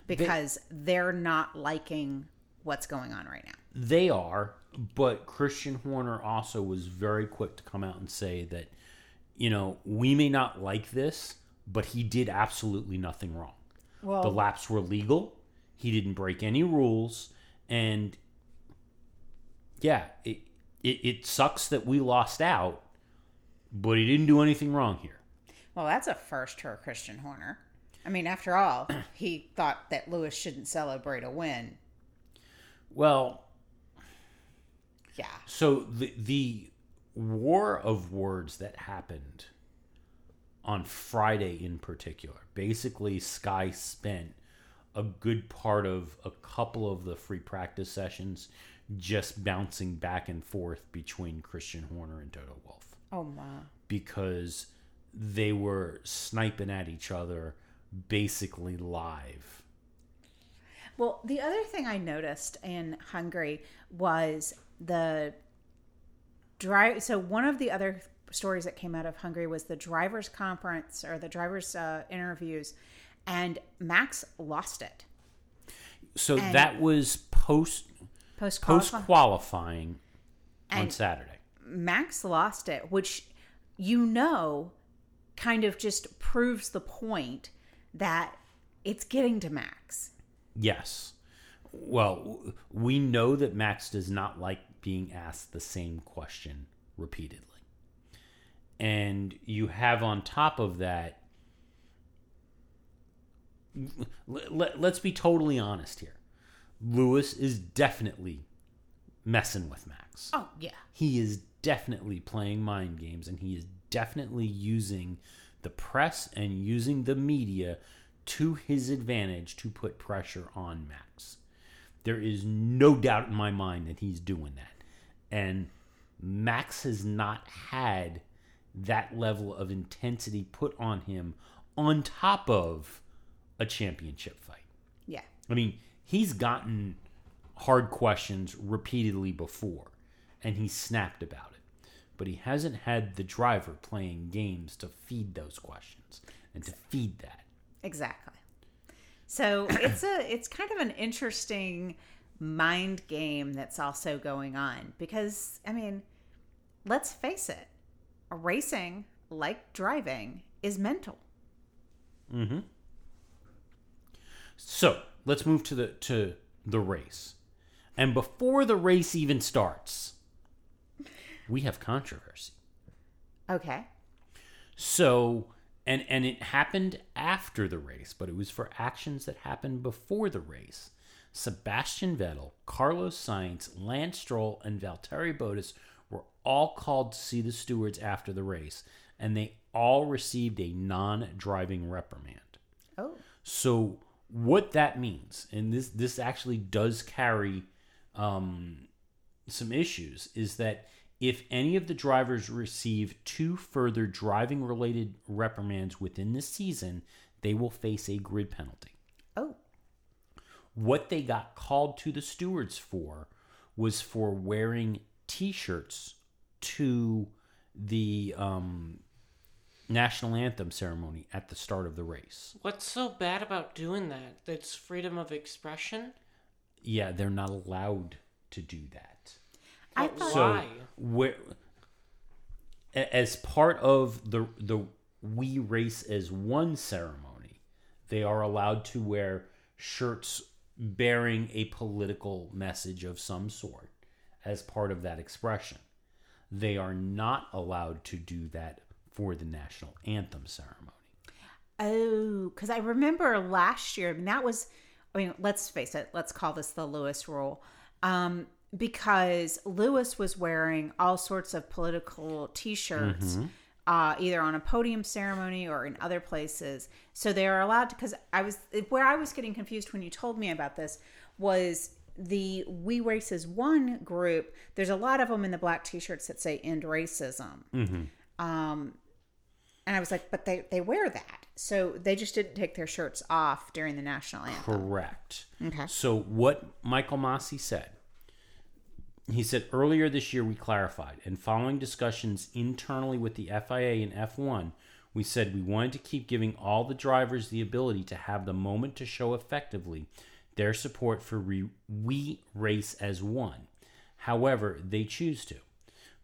because 0.06 0.58
they're 0.70 1.12
not 1.12 1.56
liking 1.56 2.26
what's 2.64 2.86
going 2.86 3.12
on 3.12 3.26
right 3.26 3.44
now. 3.44 3.52
They 3.74 4.10
are, 4.10 4.54
but 4.94 5.26
Christian 5.26 5.76
Horner 5.76 6.20
also 6.20 6.62
was 6.62 6.86
very 6.86 7.26
quick 7.26 7.56
to 7.56 7.62
come 7.62 7.84
out 7.84 7.96
and 7.96 8.10
say 8.10 8.44
that, 8.44 8.66
you 9.36 9.50
know, 9.50 9.78
we 9.84 10.14
may 10.14 10.28
not 10.28 10.62
like 10.62 10.90
this, 10.90 11.36
but 11.66 11.86
he 11.86 12.02
did 12.02 12.28
absolutely 12.28 12.98
nothing 12.98 13.34
wrong. 13.36 13.54
Well, 14.04 14.22
The 14.22 14.30
laps 14.30 14.68
were 14.70 14.80
legal. 14.80 15.36
He 15.76 15.90
didn't 15.90 16.12
break 16.14 16.42
any 16.42 16.62
rules, 16.62 17.32
and 17.68 18.16
yeah, 19.80 20.04
it, 20.24 20.38
it 20.82 21.00
it 21.02 21.26
sucks 21.26 21.68
that 21.68 21.84
we 21.86 22.00
lost 22.00 22.40
out, 22.40 22.82
but 23.72 23.98
he 23.98 24.06
didn't 24.06 24.26
do 24.26 24.40
anything 24.42 24.72
wrong 24.72 24.98
here. 25.02 25.20
well, 25.74 25.86
that's 25.86 26.06
a 26.06 26.14
first 26.14 26.60
for 26.60 26.78
Christian 26.84 27.18
Horner. 27.18 27.58
I 28.06 28.10
mean, 28.10 28.26
after 28.26 28.54
all, 28.56 28.88
he 29.14 29.50
thought 29.56 29.90
that 29.90 30.10
Lewis 30.10 30.34
shouldn't 30.36 30.68
celebrate 30.68 31.24
a 31.24 31.30
win. 31.30 31.76
Well, 32.90 33.44
Yeah. 35.16 35.26
So 35.46 35.80
the 35.90 36.12
the 36.16 36.70
war 37.14 37.78
of 37.78 38.12
words 38.12 38.58
that 38.58 38.76
happened 38.76 39.46
on 40.64 40.84
Friday 40.84 41.62
in 41.64 41.78
particular, 41.78 42.40
basically 42.54 43.18
Sky 43.20 43.70
spent 43.70 44.34
a 44.94 45.02
good 45.02 45.48
part 45.48 45.86
of 45.86 46.16
a 46.24 46.30
couple 46.30 46.90
of 46.90 47.04
the 47.04 47.16
free 47.16 47.38
practice 47.40 47.90
sessions 47.90 48.48
just 48.96 49.42
bouncing 49.42 49.94
back 49.96 50.28
and 50.28 50.44
forth 50.44 50.80
between 50.92 51.42
Christian 51.42 51.84
Horner 51.92 52.20
and 52.20 52.32
Toto 52.32 52.56
Wolff 52.64 52.96
Oh 53.12 53.24
my. 53.24 53.42
because 53.88 54.66
they 55.12 55.52
were 55.52 56.00
sniping 56.04 56.70
at 56.70 56.88
each 56.88 57.10
other 57.10 57.54
basically 58.08 58.76
live. 58.76 59.62
Well, 60.96 61.20
the 61.24 61.40
other 61.40 61.62
thing 61.64 61.86
I 61.86 61.98
noticed 61.98 62.56
in 62.62 62.96
Hungary 63.10 63.62
was 63.90 64.54
the 64.80 65.34
drive. 66.58 67.02
So 67.02 67.18
one 67.18 67.44
of 67.44 67.58
the 67.58 67.70
other 67.70 68.00
stories 68.34 68.64
that 68.64 68.76
came 68.76 68.94
out 68.94 69.06
of 69.06 69.16
Hungary 69.16 69.46
was 69.46 69.64
the 69.64 69.76
drivers' 69.76 70.28
conference 70.28 71.04
or 71.04 71.18
the 71.18 71.28
drivers' 71.28 71.74
uh, 71.74 72.02
interviews, 72.10 72.74
and 73.26 73.58
Max 73.78 74.24
lost 74.38 74.82
it 74.82 75.04
So 76.16 76.36
And- 76.38 76.54
that 76.54 76.80
was 76.80 77.16
post 77.16 77.86
post 78.36 78.60
qualifying 79.06 79.98
on 80.70 80.90
Saturday. 80.90 81.38
Max 81.64 82.24
lost 82.24 82.68
it, 82.68 82.90
which 82.90 83.26
you 83.76 84.04
know 84.04 84.72
kind 85.36 85.64
of 85.64 85.78
just 85.78 86.18
proves 86.18 86.68
the 86.70 86.80
point 86.80 87.50
that 87.92 88.36
it's 88.84 89.04
getting 89.04 89.40
to 89.40 89.50
Max. 89.50 90.10
Yes. 90.54 91.14
Well, 91.72 92.52
we 92.70 92.98
know 93.00 93.34
that 93.34 93.54
Max 93.54 93.90
does 93.90 94.08
not 94.10 94.38
like 94.40 94.60
being 94.80 95.12
asked 95.12 95.52
the 95.52 95.58
same 95.60 96.00
question 96.04 96.66
repeatedly. 96.96 97.53
And 98.80 99.38
you 99.44 99.68
have 99.68 100.02
on 100.02 100.22
top 100.22 100.58
of 100.58 100.78
that, 100.78 101.20
let, 104.26 104.84
us 104.84 104.98
be 104.98 105.12
totally 105.12 105.58
honest 105.58 106.00
here. 106.00 106.14
Lewis 106.80 107.32
is 107.32 107.58
definitely 107.58 108.46
messing 109.24 109.70
with 109.70 109.86
Max. 109.86 110.30
Oh 110.32 110.48
yeah, 110.58 110.70
He 110.92 111.18
is 111.18 111.38
definitely 111.62 112.20
playing 112.20 112.62
mind 112.62 112.98
games 112.98 113.26
and 113.26 113.38
he 113.38 113.56
is 113.56 113.64
definitely 113.90 114.44
using 114.44 115.18
the 115.62 115.70
press 115.70 116.28
and 116.36 116.58
using 116.58 117.04
the 117.04 117.14
media 117.14 117.78
to 118.26 118.54
his 118.54 118.90
advantage 118.90 119.56
to 119.56 119.70
put 119.70 119.98
pressure 119.98 120.48
on 120.54 120.86
Max. 120.86 121.38
There 122.04 122.20
is 122.20 122.44
no 122.44 122.94
doubt 122.94 123.28
in 123.28 123.34
my 123.34 123.50
mind 123.50 123.88
that 123.88 124.00
he's 124.00 124.20
doing 124.20 124.52
that. 124.56 124.84
And 125.30 125.68
Max 126.20 126.82
has 126.82 127.04
not 127.04 127.48
had 127.70 128.20
that 128.74 129.16
level 129.16 129.54
of 129.54 129.70
intensity 129.70 130.46
put 130.50 130.74
on 130.78 131.00
him 131.02 131.34
on 131.76 132.02
top 132.02 132.48
of 132.50 133.00
a 133.58 133.66
championship 133.66 134.42
fight. 134.42 134.64
yeah. 135.06 135.22
I 135.48 135.54
mean, 135.54 135.78
he's 136.04 136.32
gotten 136.32 136.96
hard 137.56 137.90
questions 137.90 138.56
repeatedly 138.56 139.32
before, 139.32 139.92
and 140.42 140.56
he 140.56 140.68
snapped 140.68 141.22
about 141.22 141.52
it. 141.52 141.88
But 142.16 142.26
he 142.26 142.40
hasn't 142.44 142.76
had 142.76 143.16
the 143.16 143.24
driver 143.24 143.76
playing 143.82 144.28
games 144.30 144.76
to 144.76 144.88
feed 144.88 145.34
those 145.34 145.58
questions 145.58 146.20
and 146.54 146.64
to 146.64 146.72
feed 146.72 147.18
that. 147.20 147.40
Exactly. 147.82 148.34
So 149.26 149.66
it's 149.70 150.04
a 150.04 150.32
it's 150.32 150.48
kind 150.48 150.70
of 150.70 150.78
an 150.78 150.90
interesting 150.92 151.96
mind 152.40 153.06
game 153.06 153.52
that's 153.52 153.78
also 153.78 154.18
going 154.18 154.56
on 154.56 154.92
because 154.98 155.60
I 155.66 155.72
mean, 155.72 156.02
let's 156.86 157.12
face 157.12 157.48
it, 157.48 157.66
racing 158.34 159.04
like 159.30 159.72
driving 159.72 160.42
is 160.62 160.78
mental. 160.78 161.18
Mm-hmm. 162.32 162.60
So 164.56 165.02
let's 165.24 165.46
move 165.46 165.62
to 165.64 165.74
the 165.74 165.88
to 165.88 166.34
the 166.64 166.80
race. 166.80 167.34
And 167.96 168.14
before 168.14 168.64
the 168.64 168.76
race 168.76 169.14
even 169.14 169.40
starts, 169.40 170.14
we 171.48 171.62
have 171.62 171.80
controversy. 171.80 172.52
Okay. 173.48 173.86
So 174.76 175.46
and 175.86 176.04
and 176.08 176.24
it 176.24 176.42
happened 176.42 177.00
after 177.14 177.68
the 177.68 177.78
race, 177.78 178.14
but 178.16 178.28
it 178.28 178.36
was 178.36 178.50
for 178.50 178.70
actions 178.78 179.26
that 179.26 179.38
happened 179.38 179.82
before 179.82 180.30
the 180.30 180.40
race. 180.40 180.90
Sebastian 181.32 182.16
Vettel, 182.16 182.52
Carlos 182.64 183.16
Sainz, 183.16 183.68
Lance 183.76 184.18
Stroll, 184.18 184.62
and 184.64 184.80
Valtteri 184.80 185.36
Bottas 185.36 185.72
were 186.14 186.24
all 186.44 186.74
called 186.74 187.12
to 187.12 187.18
see 187.18 187.42
the 187.42 187.52
stewards 187.52 187.98
after 187.98 188.32
the 188.32 188.42
race, 188.42 188.84
and 189.18 189.36
they 189.36 189.56
all 189.74 190.06
received 190.06 190.60
a 190.60 190.72
non-driving 190.72 191.90
reprimand. 191.90 192.40
Oh. 192.96 193.16
So 193.42 193.98
what 194.28 194.72
that 194.72 194.98
means, 194.98 195.46
and 195.52 195.72
this 195.72 195.88
this 195.88 196.18
actually 196.18 196.56
does 196.58 197.02
carry 197.02 197.64
um, 198.14 198.88
some 199.48 199.72
issues, 199.72 200.28
is 200.34 200.56
that 200.56 200.88
if 201.20 201.42
any 201.50 201.76
of 201.76 201.86
the 201.86 201.94
drivers 201.94 202.50
receive 202.50 203.14
two 203.24 203.56
further 203.56 204.06
driving 204.06 204.62
related 204.64 205.14
reprimands 205.28 206.00
within 206.00 206.32
the 206.32 206.42
season, 206.42 207.02
they 207.40 207.54
will 207.54 207.70
face 207.70 208.08
a 208.08 208.16
grid 208.16 208.50
penalty. 208.50 208.92
Oh. 209.36 209.56
What 210.74 211.08
they 211.08 211.22
got 211.22 211.54
called 211.54 211.98
to 211.98 212.12
the 212.12 212.22
stewards 212.22 212.78
for 212.78 213.28
was 213.76 214.00
for 214.00 214.30
wearing 214.30 215.00
T-shirts 215.26 216.14
to 216.60 217.26
the 217.74 218.34
um, 218.36 219.00
national 219.88 220.34
anthem 220.34 220.70
ceremony 220.70 221.26
at 221.32 221.48
the 221.48 221.54
start 221.54 221.86
of 221.86 221.96
the 221.96 222.04
race. 222.04 222.56
What's 222.62 222.84
so 222.90 223.08
bad 223.08 223.42
about 223.42 223.74
doing 223.74 224.08
that? 224.08 224.38
That's 224.46 224.74
freedom 224.74 225.18
of 225.18 225.32
expression. 225.32 226.12
Yeah, 226.82 227.12
they're 227.12 227.30
not 227.30 227.50
allowed 227.50 228.16
to 228.52 228.62
do 228.62 228.82
that. 228.92 229.34
I 229.96 230.08
thought 230.08 230.32
So 230.32 230.40
why? 230.50 230.66
where 230.96 231.36
as 232.94 233.36
part 233.36 233.78
of 233.78 234.30
the 234.30 234.46
the 234.58 234.86
we 235.22 235.58
race 235.58 236.02
as 236.02 236.30
one 236.30 236.76
ceremony, 236.76 237.60
they 238.08 238.22
are 238.22 238.42
allowed 238.42 238.84
to 238.86 239.00
wear 239.00 239.46
shirts 239.76 240.42
bearing 240.76 241.48
a 241.52 241.64
political 241.66 242.50
message 242.52 243.04
of 243.04 243.18
some 243.18 243.48
sort 243.48 243.90
as 244.44 244.62
part 244.62 244.90
of 244.90 245.02
that 245.02 245.18
expression. 245.18 245.78
They 246.52 246.76
are 246.76 246.94
not 246.94 247.48
allowed 247.52 248.04
to 248.04 248.16
do 248.16 248.48
that 248.48 248.80
for 249.12 249.34
the 249.34 249.44
national 249.44 249.94
anthem 250.04 250.46
ceremony. 250.46 250.90
Oh, 251.80 252.50
because 252.50 252.70
I 252.70 252.78
remember 252.78 253.38
last 253.38 253.96
year, 253.96 254.10
I 254.10 254.12
mean, 254.12 254.24
that 254.26 254.44
was, 254.44 254.68
I 255.14 255.18
mean, 255.18 255.34
let's 255.38 255.68
face 255.68 255.94
it, 255.94 256.10
let's 256.12 256.30
call 256.32 256.52
this 256.52 256.70
the 256.70 256.86
Lewis 256.86 257.28
rule. 257.28 257.62
Um, 258.02 258.46
because 258.76 259.58
Lewis 259.64 260.18
was 260.18 260.36
wearing 260.36 260.92
all 260.98 261.16
sorts 261.16 261.54
of 261.54 261.70
political 261.70 262.50
t 262.54 262.74
shirts, 262.74 263.38
uh, 263.86 264.14
either 264.18 264.40
on 264.40 264.54
a 264.54 264.60
podium 264.60 265.04
ceremony 265.04 265.68
or 265.68 265.86
in 265.86 265.96
other 266.00 266.20
places. 266.20 266.88
So 267.12 267.32
they 267.32 267.46
are 267.46 267.60
allowed 267.60 267.90
to, 267.90 267.96
because 267.96 268.14
I 268.32 268.42
was, 268.42 268.58
where 268.88 269.06
I 269.06 269.14
was 269.16 269.32
getting 269.32 269.54
confused 269.54 269.92
when 269.92 270.02
you 270.02 270.10
told 270.10 270.38
me 270.38 270.50
about 270.50 270.76
this 270.76 270.98
was 271.38 271.90
the 272.16 272.64
We 272.66 273.00
Races 273.00 273.46
One 273.46 273.98
group. 273.98 274.54
There's 274.74 274.90
a 274.90 274.96
lot 274.96 275.20
of 275.20 275.28
them 275.28 275.44
in 275.44 275.50
the 275.50 275.58
black 275.58 275.84
t 275.84 275.98
shirts 275.98 276.26
that 276.28 276.40
say 276.40 276.58
end 276.58 276.82
racism. 276.82 277.64
Um, 278.38 278.94
and 279.86 279.96
I 279.96 280.00
was 280.00 280.10
like, 280.10 280.30
but 280.30 280.44
they, 280.44 280.64
they 280.70 280.80
wear 280.80 281.08
that. 281.10 281.46
So 281.56 281.92
they 281.92 282.16
just 282.16 282.34
didn't 282.34 282.54
take 282.54 282.74
their 282.74 282.86
shirts 282.86 283.22
off 283.28 283.72
during 283.72 283.96
the 283.96 284.02
national 284.02 284.46
anthem. 284.46 284.74
Correct. 284.74 285.46
Okay. 285.64 285.86
So 285.86 286.16
what 286.18 286.64
Michael 286.82 287.18
Masi 287.18 287.60
said, 287.60 287.90
he 289.30 289.42
said 289.42 289.66
earlier 289.72 290.08
this 290.08 290.32
year 290.32 290.44
we 290.44 290.54
clarified, 290.54 291.20
and 291.24 291.38
following 291.38 291.78
discussions 291.78 292.48
internally 292.54 293.18
with 293.18 293.34
the 293.34 293.46
FIA 293.46 294.02
and 294.02 294.12
F1, 294.12 294.72
we 295.12 295.22
said 295.22 295.54
we 295.54 295.62
wanted 295.62 295.92
to 295.92 295.98
keep 295.98 296.26
giving 296.26 296.56
all 296.56 296.84
the 296.84 296.94
drivers 296.94 297.48
the 297.48 297.60
ability 297.60 298.02
to 298.04 298.16
have 298.16 298.46
the 298.46 298.52
moment 298.52 298.96
to 298.96 299.06
show 299.06 299.32
effectively 299.34 300.06
their 300.56 300.74
support 300.74 301.22
for 301.22 301.38
re- 301.38 301.68
we 301.88 302.40
race 302.54 302.94
as 302.94 303.22
one. 303.22 303.66
However, 304.18 304.78
they 304.82 305.04
choose 305.04 305.44
to. 305.46 305.56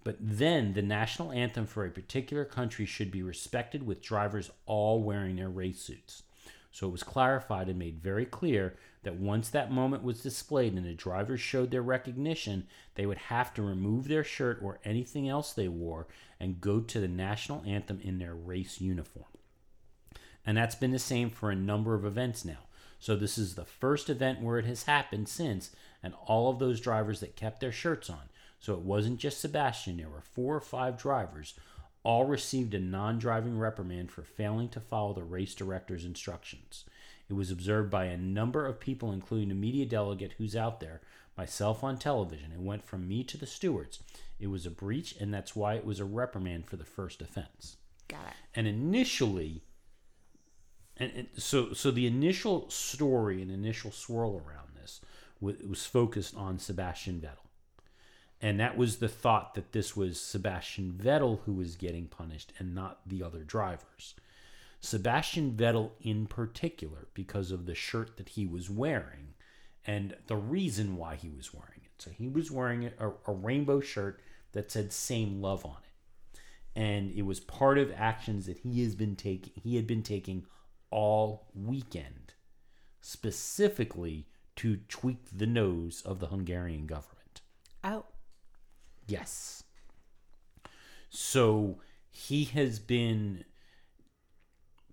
But 0.03 0.17
then 0.19 0.73
the 0.73 0.83
national 0.83 1.33
anthem 1.33 1.67
for 1.67 1.85
a 1.85 1.91
particular 1.91 2.45
country 2.45 2.87
should 2.87 3.11
be 3.11 3.23
respected 3.23 3.87
with 3.87 4.03
drivers 4.03 4.51
all 4.65 5.03
wearing 5.03 5.37
their 5.37 5.51
race 5.51 5.81
suits. 5.81 6.23
So 6.73 6.89
it 6.89 6.93
was 6.93 7.03
clarified 7.03 7.69
and 7.69 7.79
made 7.79 8.01
very 8.03 8.25
clear 8.25 8.77
that 9.03 9.17
once 9.17 9.49
that 9.51 9.73
moment 9.73 10.03
was 10.03 10.23
displayed 10.23 10.75
and 10.75 10.87
the 10.87 10.95
drivers 10.95 11.41
showed 11.41 11.71
their 11.71 11.83
recognition, 11.83 12.67
they 12.95 13.07
would 13.07 13.19
have 13.19 13.53
to 13.55 13.63
remove 13.63 14.09
their 14.09 14.25
shirt 14.25 14.61
or 14.63 14.79
anything 14.85 15.29
else 15.29 15.53
they 15.53 15.69
wore 15.69 16.07
and 16.39 16.61
go 16.61 16.81
to 16.81 17.01
the 17.01 17.09
national 17.09 17.65
anthem 17.67 18.01
in 18.03 18.19
their 18.19 18.35
race 18.35 18.81
uniform. 18.81 19.27
And 20.47 20.57
that's 20.57 20.75
been 20.75 20.93
the 20.93 20.99
same 20.99 21.31
for 21.31 21.51
a 21.51 21.57
number 21.57 21.95
of 21.95 22.05
events 22.05 22.45
now. 22.45 22.59
So 23.01 23.17
this 23.17 23.39
is 23.39 23.55
the 23.55 23.65
first 23.65 24.11
event 24.11 24.43
where 24.43 24.59
it 24.59 24.67
has 24.67 24.85
happened 24.85 25.29
since, 25.29 25.71
and 26.03 26.15
all 26.27 26.51
of 26.51 26.59
those 26.59 26.81
drivers 26.81 27.21
that 27.21 27.35
kept 27.35 27.61
their 27.61 27.73
shirts 27.73 28.11
on. 28.11 28.29
So 28.61 28.75
it 28.75 28.81
wasn't 28.81 29.19
just 29.19 29.41
Sebastian, 29.41 29.97
there 29.97 30.11
were 30.11 30.21
four 30.21 30.55
or 30.55 30.61
five 30.61 30.99
drivers, 30.99 31.55
all 32.03 32.27
received 32.27 32.75
a 32.75 32.79
non 32.79 33.19
driving 33.19 33.59
reprimand 33.59 34.11
for 34.11 34.23
failing 34.23 34.69
to 34.71 34.81
follow 34.81 35.15
the 35.15 35.23
race 35.23 35.55
director's 35.55 36.05
instructions. 36.05 36.85
It 37.29 37.35
was 37.35 37.51
observed 37.51 37.91
by 37.91 38.05
a 38.07 38.19
number 38.19 38.67
of 38.67 38.81
people, 38.81 39.13
including 39.13 39.51
a 39.51 39.55
media 39.55 39.87
delegate 39.87 40.35
who's 40.37 40.57
out 40.57 40.81
there, 40.81 41.01
myself 41.39 41.83
on 41.83 41.97
television. 41.97 42.53
It 42.53 42.61
went 42.61 42.85
from 42.85 43.09
me 43.09 43.25
to 43.25 43.39
the 43.39 43.47
stewards. 43.47 44.01
It 44.39 44.49
was 44.49 44.67
a 44.67 44.71
breach, 44.71 45.15
and 45.19 45.33
that's 45.33 45.57
why 45.57 45.75
it 45.75 45.87
was 45.87 46.01
a 46.01 46.05
reprimand 46.05 46.67
for 46.67 46.77
the 46.77 46.85
first 46.85 47.23
offense. 47.23 47.77
Got 48.09 48.27
it. 48.27 48.35
And 48.55 48.67
initially, 48.67 49.63
and, 51.01 51.13
and 51.17 51.29
so 51.37 51.73
so 51.73 51.91
the 51.91 52.07
initial 52.07 52.71
story 52.71 53.43
and 53.43 53.51
initial 53.51 53.91
swirl 53.91 54.37
around 54.47 54.69
this 54.81 55.01
was, 55.41 55.87
focused 55.87 56.37
on 56.37 56.59
Sebastian 56.59 57.21
Vettel, 57.21 57.49
And 58.43 58.61
that 58.61 58.77
was 58.77 58.99
the 58.99 59.09
thought 59.09 59.55
that 59.55 59.73
this 59.73 59.97
was 59.97 60.21
Sebastian 60.21 60.93
Vettel 60.93 61.41
who 61.45 61.55
was 61.55 61.77
getting 61.77 62.07
punished 62.07 62.53
and 62.59 62.75
not 62.75 63.01
the 63.07 63.23
other 63.23 63.43
drivers. 63.43 64.15
Sebastian 64.81 65.53
Vettel, 65.53 65.93
in 66.01 66.27
particular, 66.27 67.09
because 67.15 67.51
of 67.51 67.67
the 67.67 67.75
shirt 67.75 68.17
that 68.19 68.31
he 68.31 68.47
was 68.47 68.71
wearing 68.71 69.35
and 69.87 70.15
the 70.27 70.37
reason 70.37 70.97
why 70.97 71.17
he 71.17 71.31
was 71.31 71.53
wearing 71.55 71.81
it. 71.85 71.91
So 72.03 72.11
he 72.11 72.29
was 72.29 72.51
wearing 72.51 72.91
a, 72.99 73.11
a 73.27 73.33
rainbow 73.33 73.81
shirt 73.81 74.21
that 74.53 74.71
said 74.71 74.93
"Same 74.93 75.41
Love" 75.41 75.65
on 75.65 75.77
it, 75.85 76.39
and 76.77 77.11
it 77.13 77.23
was 77.23 77.41
part 77.41 77.79
of 77.79 77.93
actions 77.97 78.47
that 78.47 78.59
he 78.59 78.83
has 78.83 78.95
been 78.95 79.17
taking. 79.17 79.53
He 79.63 79.77
had 79.77 79.87
been 79.87 80.03
taking 80.03 80.45
all 80.91 81.49
weekend, 81.55 82.35
specifically 83.01 84.27
to 84.57 84.77
tweak 84.89 85.19
the 85.33 85.47
nose 85.47 86.03
of 86.05 86.21
the 86.21 86.27
Hungarian 86.27 86.87
government. 86.87 87.41
Oh, 87.83 88.05
Yes. 89.07 89.65
So 91.09 91.81
he 92.11 92.45
has 92.45 92.79
been 92.79 93.45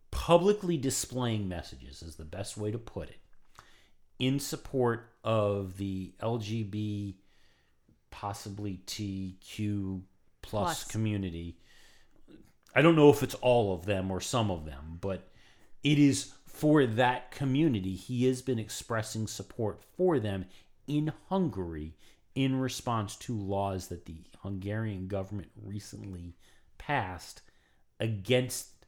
publicly 0.10 0.78
displaying 0.78 1.48
messages, 1.48 2.02
is 2.02 2.16
the 2.16 2.26
best 2.26 2.58
way 2.58 2.72
to 2.72 2.80
put 2.80 3.10
it, 3.10 3.20
in 4.18 4.39
support 4.39 5.12
of 5.24 5.78
the 5.78 6.14
LGB, 6.20 7.16
possibly 8.10 8.82
TQ 8.88 10.02
plus 10.41 10.84
Plus. 10.84 10.91
community. 10.91 11.60
I 12.74 12.82
don't 12.82 12.95
know 12.95 13.12
if 13.12 13.22
it's 13.22 13.36
all 13.36 13.76
of 13.76 13.86
them 13.86 14.10
or 14.10 14.20
some 14.20 14.50
of 14.50 14.66
them, 14.66 14.98
but 15.02 15.30
it 15.84 16.00
is 16.00 16.34
for 16.46 16.86
that 16.86 17.32
community. 17.32 17.96
He 17.96 18.26
has 18.26 18.42
been 18.42 18.60
expressing 18.60 19.28
support 19.28 19.82
for 19.96 20.20
them 20.20 20.46
in 20.88 21.12
Hungary 21.30 21.94
in 22.36 22.60
response 22.60 23.16
to 23.16 23.34
laws 23.36 23.88
that 23.88 24.06
the 24.06 24.24
Hungarian 24.42 25.08
government 25.08 25.50
recently 25.62 26.36
passed 26.78 27.42
against 28.00 28.86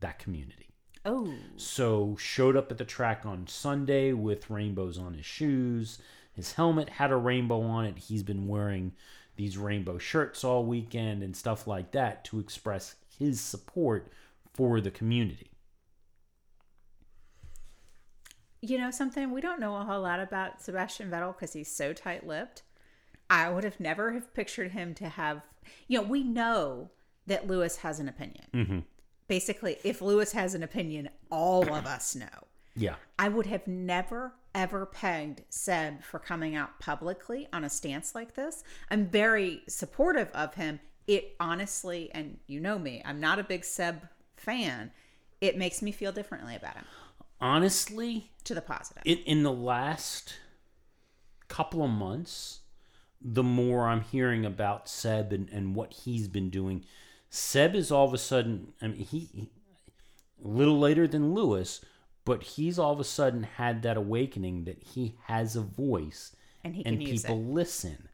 that 0.00 0.18
community. 0.18 0.70
oh, 1.04 1.34
So 1.56 2.16
showed 2.18 2.56
up 2.56 2.70
at 2.70 2.78
the 2.78 2.84
track 2.84 3.24
on 3.24 3.46
Sunday 3.46 4.12
with 4.12 4.50
rainbows 4.50 4.98
on 4.98 5.14
his 5.14 5.26
shoes. 5.26 5.98
His 6.32 6.52
helmet 6.52 6.88
had 6.88 7.10
a 7.10 7.16
rainbow 7.16 7.62
on 7.62 7.84
it. 7.84 7.98
He's 7.98 8.22
been 8.22 8.48
wearing 8.48 8.92
these 9.36 9.58
rainbow 9.58 9.98
shirts 9.98 10.44
all 10.44 10.64
weekend 10.64 11.22
and 11.22 11.36
stuff 11.36 11.66
like 11.66 11.92
that 11.92 12.24
to 12.24 12.38
express 12.38 12.96
his 13.18 13.40
support 13.40 14.12
for 14.52 14.80
the 14.80 14.90
community. 14.90 15.50
You 18.70 18.78
know 18.78 18.90
something? 18.90 19.30
We 19.30 19.40
don't 19.40 19.60
know 19.60 19.76
a 19.76 19.84
whole 19.84 20.02
lot 20.02 20.20
about 20.20 20.62
Sebastian 20.62 21.10
Vettel 21.10 21.34
because 21.34 21.52
he's 21.52 21.70
so 21.70 21.92
tight-lipped. 21.92 22.62
I 23.30 23.50
would 23.50 23.64
have 23.64 23.80
never 23.80 24.12
have 24.12 24.32
pictured 24.34 24.72
him 24.72 24.94
to 24.94 25.08
have. 25.08 25.42
You 25.88 26.00
know, 26.00 26.04
we 26.04 26.22
know 26.22 26.90
that 27.26 27.46
Lewis 27.46 27.76
has 27.78 28.00
an 28.00 28.08
opinion. 28.08 28.44
Mm-hmm. 28.52 28.78
Basically, 29.28 29.78
if 29.84 30.02
Lewis 30.02 30.32
has 30.32 30.54
an 30.54 30.62
opinion, 30.62 31.08
all 31.30 31.74
of 31.74 31.86
us 31.86 32.14
know. 32.14 32.26
Yeah. 32.76 32.96
I 33.18 33.28
would 33.28 33.46
have 33.46 33.66
never 33.66 34.34
ever 34.54 34.86
pegged 34.86 35.42
Seb 35.48 36.02
for 36.02 36.18
coming 36.18 36.54
out 36.54 36.78
publicly 36.78 37.48
on 37.52 37.64
a 37.64 37.70
stance 37.70 38.14
like 38.14 38.34
this. 38.34 38.62
I'm 38.90 39.06
very 39.06 39.62
supportive 39.68 40.28
of 40.32 40.54
him. 40.54 40.80
It 41.06 41.34
honestly, 41.40 42.10
and 42.14 42.38
you 42.46 42.60
know 42.60 42.78
me, 42.78 43.02
I'm 43.04 43.20
not 43.20 43.38
a 43.38 43.44
big 43.44 43.64
Seb 43.64 44.08
fan. 44.36 44.92
It 45.40 45.58
makes 45.58 45.82
me 45.82 45.92
feel 45.92 46.12
differently 46.12 46.54
about 46.54 46.76
him 46.76 46.84
Honestly, 47.44 48.30
to 48.44 48.54
the 48.54 48.62
positive. 48.62 49.02
in, 49.04 49.18
in 49.18 49.42
the 49.42 49.52
last 49.52 50.34
couple 51.48 51.84
of 51.84 51.90
months, 51.90 52.60
the 53.20 53.42
more 53.42 53.86
I'm 53.86 54.00
hearing 54.00 54.46
about 54.46 54.88
Seb 54.88 55.32
and, 55.32 55.48
and 55.50 55.74
what 55.74 55.92
he's 55.92 56.26
been 56.26 56.48
doing, 56.48 56.84
Seb 57.28 57.74
is 57.74 57.90
all 57.90 58.06
of 58.06 58.14
a 58.14 58.18
sudden, 58.18 58.72
I 58.80 58.88
mean, 58.88 59.00
he, 59.00 59.28
he 59.32 59.50
a 60.42 60.48
little 60.48 60.78
later 60.78 61.06
than 61.06 61.34
Lewis, 61.34 61.80
but 62.24 62.42
he's 62.42 62.78
all 62.78 62.92
of 62.92 63.00
a 63.00 63.04
sudden 63.04 63.42
had 63.42 63.82
that 63.82 63.96
awakening 63.96 64.64
that 64.64 64.82
he 64.82 65.16
has 65.24 65.56
a 65.56 65.60
voice 65.60 66.34
And 66.64 66.74
and 66.86 66.98
people 66.98 67.42
listen. 67.42 68.08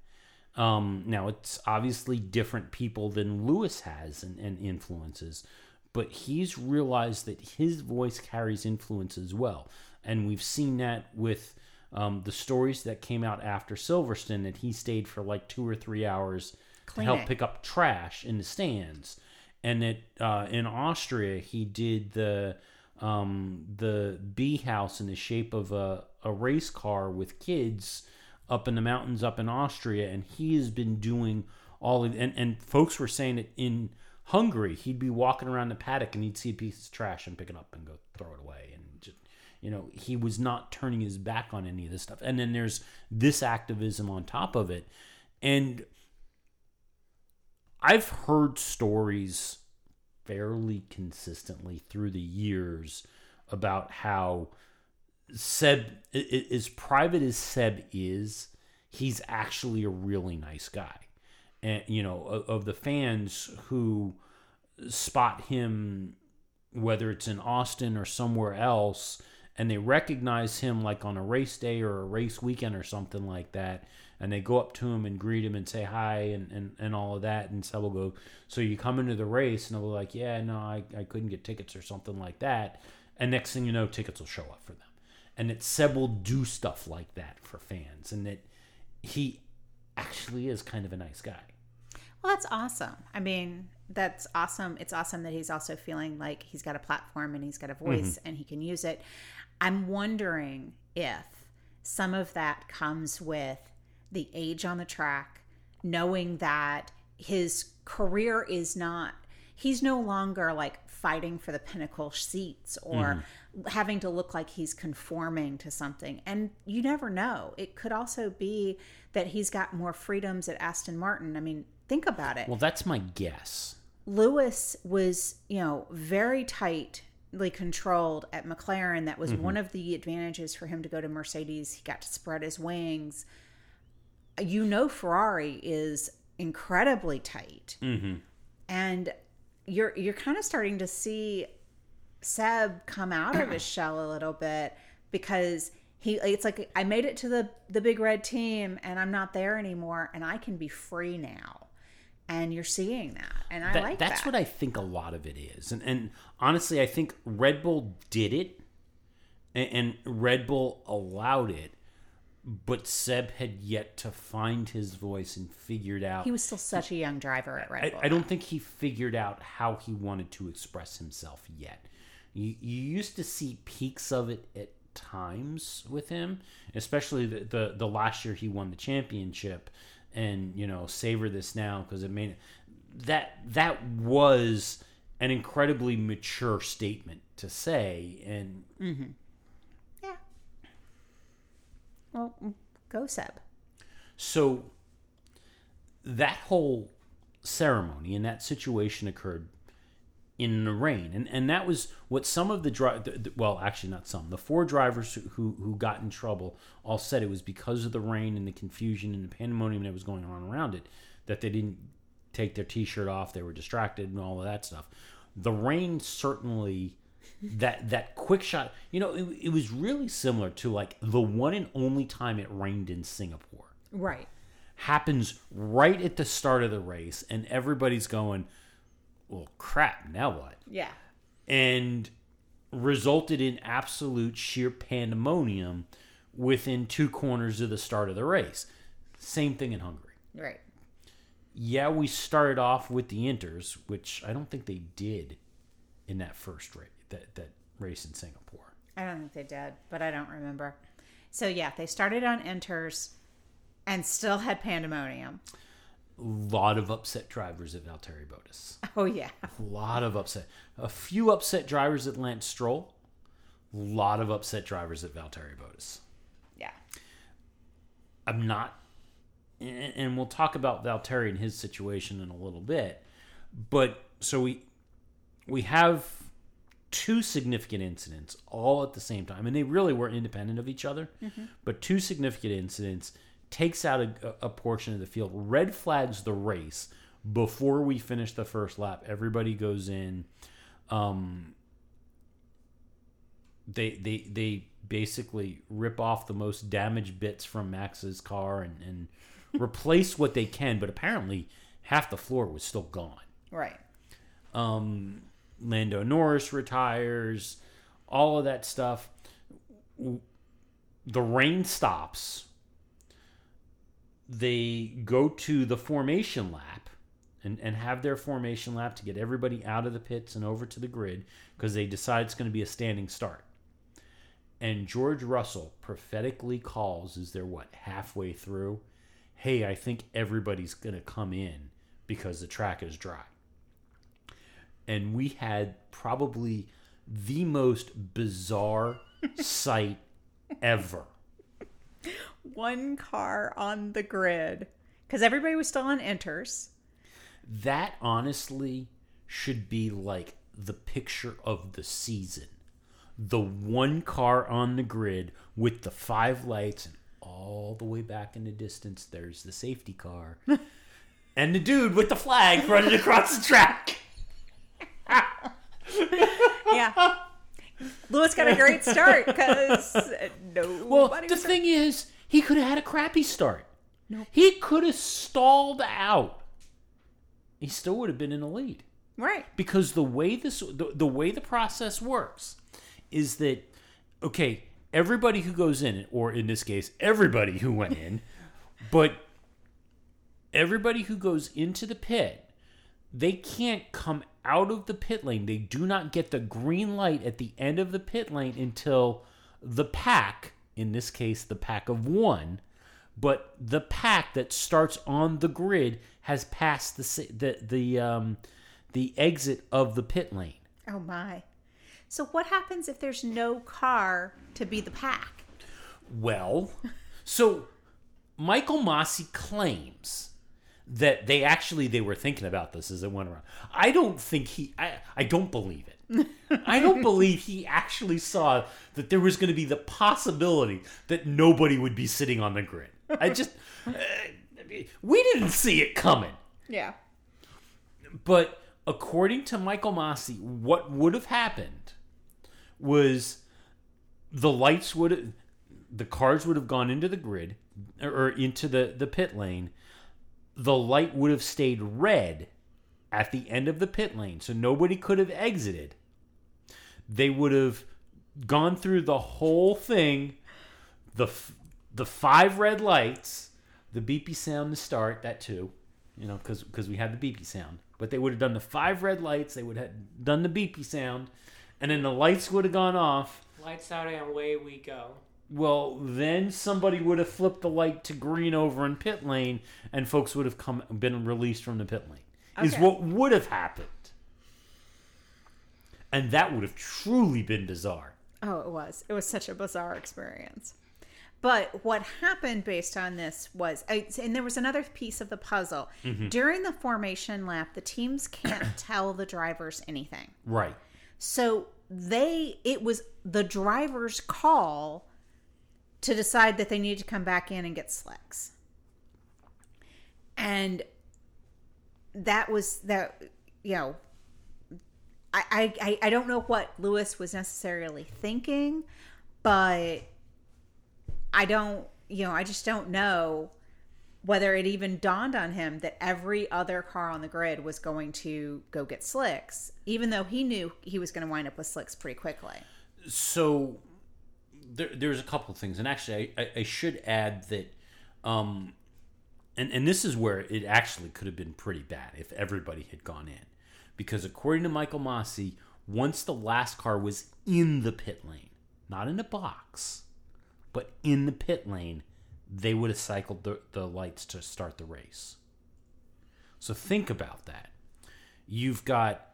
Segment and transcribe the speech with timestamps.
[0.56, 5.44] Um, now it's obviously different people than Lewis has and, and influences,
[5.92, 9.68] but he's realized that his voice carries influence as well,
[10.04, 11.54] and we've seen that with
[11.92, 15.74] um, the stories that came out after Silverstone that he stayed for like two or
[15.74, 16.56] three hours
[16.94, 17.26] to help Cleaning.
[17.26, 19.18] pick up trash in the stands,
[19.62, 22.56] and that uh, in Austria he did the
[23.00, 28.02] um, the bee house in the shape of a, a race car with kids
[28.48, 31.44] up in the mountains up in Austria, and he has been doing
[31.80, 33.90] all of and, and folks were saying that in
[34.30, 37.36] Hungary he'd be walking around the paddock and he'd see a piece of trash and
[37.36, 39.16] pick it up and go throw it away and just
[39.60, 42.52] you know he was not turning his back on any of this stuff and then
[42.52, 44.88] there's this activism on top of it
[45.42, 45.84] and
[47.82, 49.58] I've heard stories
[50.24, 53.06] fairly consistently through the years
[53.50, 54.48] about how
[55.34, 58.48] Seb, as private as Seb is,
[58.90, 60.94] he's actually a really nice guy.
[61.62, 64.14] And, you know, of, of the fans who
[64.88, 66.14] spot him,
[66.72, 69.20] whether it's in Austin or somewhere else,
[69.58, 73.26] and they recognize him like on a race day or a race weekend or something
[73.26, 73.84] like that,
[74.18, 76.94] and they go up to him and greet him and say hi and, and, and
[76.94, 78.14] all of that, and Seb will go,
[78.48, 79.70] So you come into the race?
[79.70, 82.82] And they'll be like, Yeah, no, I, I couldn't get tickets or something like that.
[83.16, 84.88] And next thing you know, tickets will show up for them.
[85.36, 88.44] And that Seb will do stuff like that for fans, and that
[89.02, 89.40] he
[89.96, 91.40] actually is kind of a nice guy.
[92.22, 92.96] Well, that's awesome.
[93.14, 94.76] I mean, that's awesome.
[94.80, 97.74] It's awesome that he's also feeling like he's got a platform and he's got a
[97.74, 97.86] mm-hmm.
[97.86, 99.00] voice and he can use it.
[99.60, 101.24] I'm wondering if
[101.82, 103.58] some of that comes with
[104.12, 105.40] the age on the track,
[105.82, 109.14] knowing that his career is not,
[109.54, 113.24] he's no longer like fighting for the pinnacle seats or
[113.56, 113.68] mm-hmm.
[113.68, 116.20] having to look like he's conforming to something.
[116.26, 117.54] And you never know.
[117.56, 118.78] It could also be
[119.12, 121.36] that he's got more freedoms at Aston Martin.
[121.36, 122.48] I mean, think about it.
[122.48, 123.74] Well, that's my guess.
[124.06, 129.06] Lewis was, you know, very tightly controlled at McLaren.
[129.06, 129.42] That was mm-hmm.
[129.42, 131.72] one of the advantages for him to go to Mercedes.
[131.74, 133.26] He got to spread his wings.
[134.40, 138.14] You know, Ferrari is incredibly tight, mm-hmm.
[138.68, 139.12] and
[139.66, 141.46] you're you're kind of starting to see
[142.22, 144.76] Seb come out of his shell a little bit
[145.10, 149.10] because he it's like I made it to the the big red team and I'm
[149.10, 151.66] not there anymore and I can be free now.
[152.30, 153.32] And you're seeing that.
[153.50, 154.26] And I like That- like that's that.
[154.26, 155.72] what I think a lot of it is.
[155.72, 158.60] And, and honestly, I think Red Bull did it
[159.54, 161.74] and, and Red Bull allowed it.
[162.66, 166.24] but Seb had yet to find his voice and figured out.
[166.24, 168.00] He was still such a young driver at Red I, Bull.
[168.04, 171.84] I don't think he figured out how he wanted to express himself yet.
[172.32, 176.40] You, you used to see peaks of it at times with him,
[176.74, 179.68] especially the, the, the last year he won the championship,
[180.14, 182.36] and you know savor this now because it made
[183.06, 184.82] that that was
[185.20, 188.64] an incredibly mature statement to say, and
[190.02, 190.16] Yeah.
[192.12, 192.54] Well, mm,
[192.88, 193.32] go Seb.
[194.16, 194.64] So
[196.04, 196.90] that whole
[197.42, 199.48] ceremony and that situation occurred
[200.40, 203.00] in the rain, and and that was what some of the dri-
[203.36, 207.22] well, actually not some, the four drivers who, who who got in trouble all said
[207.22, 210.24] it was because of the rain and the confusion and the pandemonium that was going
[210.24, 210.88] on around it
[211.26, 211.76] that they didn't
[212.32, 214.88] take their t-shirt off, they were distracted and all of that stuff.
[215.36, 216.96] The rain certainly
[217.42, 221.54] that that quick shot, you know, it, it was really similar to like the one
[221.54, 224.26] and only time it rained in Singapore Right.
[224.76, 228.46] happens right at the start of the race, and everybody's going,
[229.30, 230.10] "Well, crap!
[230.10, 230.90] Now what?" Yeah.
[231.48, 232.10] And
[232.72, 235.86] resulted in absolute sheer pandemonium
[236.36, 238.66] within two corners of the start of the race.
[239.18, 240.14] Same thing in Hungary.
[240.34, 240.60] Right.
[241.52, 245.36] Yeah, we started off with the Inters, which I don't think they did
[246.06, 248.74] in that first race, that that race in Singapore.
[248.96, 250.76] I don't think they did, but I don't remember.
[251.30, 253.10] So yeah, they started on Inters
[253.86, 255.40] and still had pandemonium.
[256.20, 258.76] A lot of upset drivers at Valtteri Bottas.
[258.96, 259.30] Oh yeah.
[259.42, 260.46] A lot of upset.
[260.76, 262.92] A few upset drivers at Lance Stroll.
[263.72, 266.00] A lot of upset drivers at Valtteri Bottas.
[266.58, 266.72] Yeah.
[268.26, 268.78] I'm not,
[269.60, 273.02] and and we'll talk about Valtteri and his situation in a little bit.
[273.70, 274.62] But so we
[275.46, 276.04] we have
[276.90, 280.84] two significant incidents all at the same time, and they really were independent of each
[280.84, 281.08] other.
[281.22, 281.44] Mm-hmm.
[281.64, 283.12] But two significant incidents
[283.50, 286.88] takes out a, a portion of the field, red flags the race
[287.30, 289.04] before we finish the first lap.
[289.06, 290.24] Everybody goes in.
[290.88, 291.54] Um,
[293.72, 299.08] they they they basically rip off the most damaged bits from Max's car and, and
[299.60, 301.48] replace what they can, but apparently
[301.82, 303.20] half the floor was still gone.
[303.50, 303.76] Right.
[304.54, 305.22] Um,
[305.62, 307.58] Lando Norris retires,
[308.08, 309.08] all of that stuff.
[311.06, 312.46] The rain stops.
[314.30, 316.88] They go to the formation lap
[317.42, 320.66] and, and have their formation lap to get everybody out of the pits and over
[320.66, 321.24] to the grid
[321.56, 323.44] because they decide it's going to be a standing start.
[324.60, 328.80] And George Russell prophetically calls, as they're what, halfway through?
[329.34, 331.70] Hey, I think everybody's going to come in
[332.06, 333.24] because the track is dry
[334.90, 336.66] and we had probably
[337.06, 338.98] the most bizarre
[339.36, 339.98] sight
[340.60, 341.04] ever.
[342.42, 344.66] One car on the grid
[345.06, 346.68] because everybody was still on Inters.
[347.46, 348.88] That honestly
[349.26, 352.46] should be like the picture of the season.
[353.18, 358.36] The one car on the grid with the five lights, and all the way back
[358.36, 360.38] in the distance, there's the safety car.
[361.36, 363.98] and the dude with the flag running across the track.
[366.72, 367.16] Yeah.
[368.10, 369.96] Lewis got a great start because
[370.54, 373.66] nobody Well, the thing is, he could have had a crappy start.
[374.30, 376.42] He could have stalled out.
[377.58, 378.84] He still would have been in the lead
[379.18, 379.44] right.
[379.56, 382.54] because the way this the, the way the process works
[383.10, 383.68] is that
[384.22, 384.62] okay,
[384.92, 388.20] everybody who goes in, or in this case, everybody who went in,
[388.92, 389.12] but
[390.54, 392.48] everybody who goes into the pit,
[393.12, 395.46] they can't come out of the pit lane.
[395.46, 399.24] They do not get the green light at the end of the pit lane until
[399.60, 402.60] the pack, in this case, the pack of one,
[403.16, 408.36] but the pack that starts on the grid has passed the the the um,
[408.92, 410.54] the exit of the pit lane.
[410.88, 411.42] Oh my.
[412.08, 415.44] So what happens if there's no car to be the pack?
[416.18, 416.70] Well,
[417.24, 417.68] so
[418.36, 420.30] Michael Masi claims
[420.88, 423.42] that they actually they were thinking about this as it went around.
[423.72, 425.99] I don't think he I, I don't believe it.
[426.66, 431.26] I don't believe he actually saw that there was going to be the possibility that
[431.26, 432.90] nobody would be sitting on the grid.
[433.20, 433.50] I just
[433.86, 433.92] uh,
[435.02, 436.32] we didn't see it coming.
[436.68, 436.94] Yeah.
[438.24, 441.92] But according to Michael Masi, what would have happened
[442.78, 443.38] was
[444.32, 445.32] the lights would have,
[445.94, 447.56] the cars would have gone into the grid
[448.02, 449.70] or into the, the pit lane.
[450.56, 452.48] The light would have stayed red
[453.12, 455.94] at the end of the pit lane, so nobody could have exited.
[457.12, 457.84] They would have
[458.46, 460.36] gone through the whole thing.
[461.16, 461.52] The f-
[461.92, 463.50] the five red lights,
[463.92, 465.72] the beepy sound to start that too,
[466.16, 467.78] you know, because because we had the beepy sound.
[467.98, 469.54] But they would have done the five red lights.
[469.54, 469.90] They would have
[470.22, 471.28] done the beepy sound,
[471.80, 473.44] and then the lights would have gone off.
[473.62, 475.10] Lights out and away we go.
[475.50, 479.60] Well, then somebody would have flipped the light to green over in pit lane,
[479.92, 482.20] and folks would have come been released from the pit lane.
[482.64, 483.88] Is what would have happened,
[486.12, 488.14] and that would have truly been bizarre.
[488.42, 489.04] Oh, it was.
[489.08, 490.74] It was such a bizarre experience.
[491.42, 495.88] But what happened based on this was, and there was another piece of the puzzle.
[496.04, 496.28] Mm-hmm.
[496.28, 500.30] During the formation lap, the teams can't tell the drivers anything.
[500.44, 500.74] Right.
[501.18, 505.06] So they, it was the driver's call
[506.02, 508.52] to decide that they needed to come back in and get slicks.
[510.36, 510.82] And
[512.14, 513.22] that was that,
[513.62, 513.96] you know,
[515.32, 518.84] I, I, I- don't know what Lewis was necessarily thinking,
[519.42, 520.02] but
[521.32, 523.50] I don't, you know, I just don't know
[524.22, 528.12] whether it even dawned on him that every other car on the grid was going
[528.12, 531.66] to go get slicks, even though he knew he was going to wind up with
[531.66, 532.56] slicks pretty quickly.
[533.06, 533.78] so
[534.72, 537.72] there, there's a couple of things, and actually, I, I should add that,
[538.24, 538.74] um,
[539.56, 543.02] and and this is where it actually could have been pretty bad if everybody had
[543.02, 543.46] gone in,
[544.00, 548.48] because according to Michael Masi, once the last car was in the pit lane,
[548.88, 550.04] not in the box,
[550.72, 552.02] but in the pit lane,
[552.50, 555.36] they would have cycled the, the lights to start the race.
[556.58, 557.72] So think about that.
[558.48, 559.26] You've got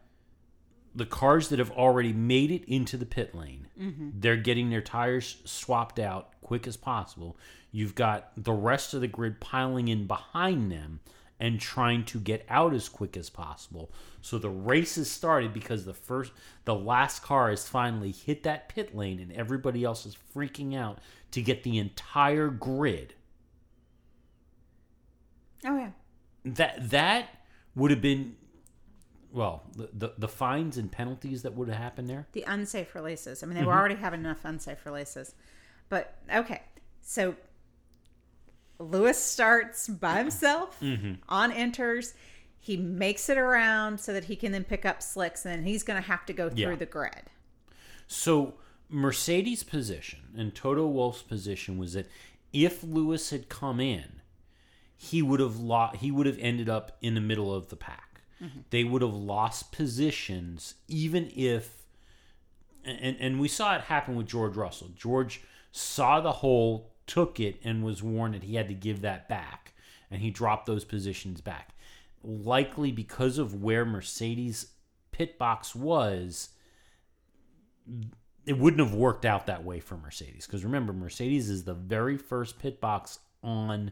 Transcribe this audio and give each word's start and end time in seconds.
the 0.93 1.05
cars 1.05 1.47
that 1.47 1.59
have 1.59 1.71
already 1.71 2.11
made 2.11 2.51
it 2.51 2.65
into 2.65 2.97
the 2.97 3.05
pit 3.05 3.33
lane. 3.33 3.69
Mm-hmm. 3.79 4.09
They're 4.15 4.35
getting 4.35 4.69
their 4.69 4.81
tires 4.81 5.37
swapped 5.45 5.97
out 5.97 6.33
quick 6.41 6.67
as 6.67 6.75
possible. 6.75 7.37
You've 7.71 7.95
got 7.95 8.33
the 8.35 8.51
rest 8.51 8.93
of 8.93 8.99
the 8.99 9.07
grid 9.07 9.39
piling 9.39 9.87
in 9.87 10.07
behind 10.07 10.69
them 10.73 10.99
and 11.39 11.59
trying 11.59 12.03
to 12.05 12.19
get 12.19 12.45
out 12.49 12.73
as 12.73 12.89
quick 12.89 13.15
as 13.15 13.29
possible. 13.29 13.91
So 14.21 14.37
the 14.37 14.49
race 14.49 14.95
has 14.95 15.09
started 15.09 15.53
because 15.53 15.85
the 15.85 15.93
first 15.93 16.31
the 16.65 16.75
last 16.75 17.21
car 17.21 17.49
has 17.49 17.67
finally 17.67 18.11
hit 18.11 18.43
that 18.43 18.69
pit 18.69 18.95
lane 18.95 19.19
and 19.19 19.31
everybody 19.31 19.83
else 19.83 20.05
is 20.05 20.17
freaking 20.35 20.75
out 20.75 20.99
to 21.31 21.41
get 21.41 21.63
the 21.63 21.77
entire 21.77 22.49
grid. 22.49 23.13
Oh 25.65 25.77
yeah, 25.77 25.91
That 26.43 26.89
that 26.89 27.29
would 27.75 27.91
have 27.91 28.01
been 28.01 28.35
well, 29.31 29.63
the, 29.75 29.89
the 29.93 30.13
the 30.17 30.27
fines 30.27 30.77
and 30.77 30.91
penalties 30.91 31.43
that 31.43 31.53
would 31.53 31.67
have 31.67 31.77
happened 31.77 32.09
there. 32.09 32.27
the 32.31 32.43
unsafe 32.47 32.95
releases. 32.95 33.43
I 33.43 33.45
mean, 33.45 33.53
they 33.53 33.61
mm-hmm. 33.61 33.69
were 33.69 33.75
already 33.75 33.95
having 33.95 34.21
enough 34.21 34.43
unsafe 34.43 34.85
releases, 34.85 35.35
but 35.89 36.15
okay. 36.33 36.61
So 37.01 37.35
Lewis 38.79 39.21
starts 39.21 39.87
by 39.87 40.17
himself 40.19 40.79
mm-hmm. 40.79 41.13
on 41.27 41.51
Inters. 41.51 42.13
He 42.59 42.77
makes 42.77 43.29
it 43.29 43.37
around 43.37 43.99
so 43.99 44.13
that 44.13 44.25
he 44.25 44.35
can 44.35 44.51
then 44.51 44.63
pick 44.63 44.85
up 44.85 45.01
slicks, 45.01 45.45
and 45.45 45.53
then 45.53 45.63
he's 45.65 45.83
going 45.83 46.01
to 46.01 46.07
have 46.07 46.25
to 46.25 46.33
go 46.33 46.49
through 46.49 46.71
Yeah. 46.71 46.75
the 46.75 46.85
grid. 46.85 47.23
So 48.07 48.55
Mercedes' 48.89 49.63
position 49.63 50.19
and 50.37 50.53
Toto 50.53 50.85
Wolff's 50.87 51.21
position 51.21 51.77
was 51.77 51.93
that 51.93 52.07
if 52.53 52.83
Lewis 52.83 53.29
had 53.29 53.49
come 53.49 53.79
in, 53.79 54.21
he 54.95 55.21
would 55.21 55.39
have 55.39 55.57
lo- 55.57 55.91
he 55.93 56.11
would 56.11 56.25
have 56.25 56.39
ended 56.39 56.69
up 56.69 56.97
in 57.01 57.13
the 57.13 57.21
middle 57.21 57.53
of 57.53 57.69
the 57.69 57.75
pack. 57.75 58.21
Mm-hmm. 58.41 58.59
They 58.69 58.83
would 58.83 59.01
have 59.01 59.13
lost 59.13 59.71
positions 59.71 60.75
even 60.87 61.31
if 61.35 61.85
and 62.83 63.17
and 63.19 63.39
we 63.39 63.47
saw 63.47 63.75
it 63.75 63.81
happen 63.81 64.15
with 64.15 64.27
George 64.27 64.55
Russell. 64.55 64.89
George 64.95 65.41
saw 65.71 66.21
the 66.21 66.31
hole, 66.31 66.93
took 67.07 67.39
it 67.39 67.59
and 67.63 67.83
was 67.83 68.03
warned 68.03 68.35
that 68.35 68.43
he 68.43 68.55
had 68.55 68.67
to 68.67 68.73
give 68.73 69.01
that 69.01 69.27
back 69.27 69.73
and 70.11 70.21
he 70.21 70.29
dropped 70.29 70.65
those 70.65 70.85
positions 70.85 71.41
back. 71.41 71.73
Likely 72.23 72.91
because 72.91 73.37
of 73.37 73.61
where 73.63 73.85
Mercedes 73.85 74.67
pit 75.11 75.37
box 75.37 75.73
was, 75.73 76.49
it 78.45 78.57
wouldn't 78.57 78.85
have 78.85 78.93
worked 78.93 79.25
out 79.25 79.47
that 79.47 79.63
way 79.63 79.79
for 79.79 79.97
Mercedes 79.97 80.45
because 80.45 80.63
remember 80.63 80.93
Mercedes 80.93 81.49
is 81.49 81.63
the 81.63 81.73
very 81.73 82.17
first 82.17 82.59
pit 82.59 82.79
box 82.79 83.19
on 83.43 83.91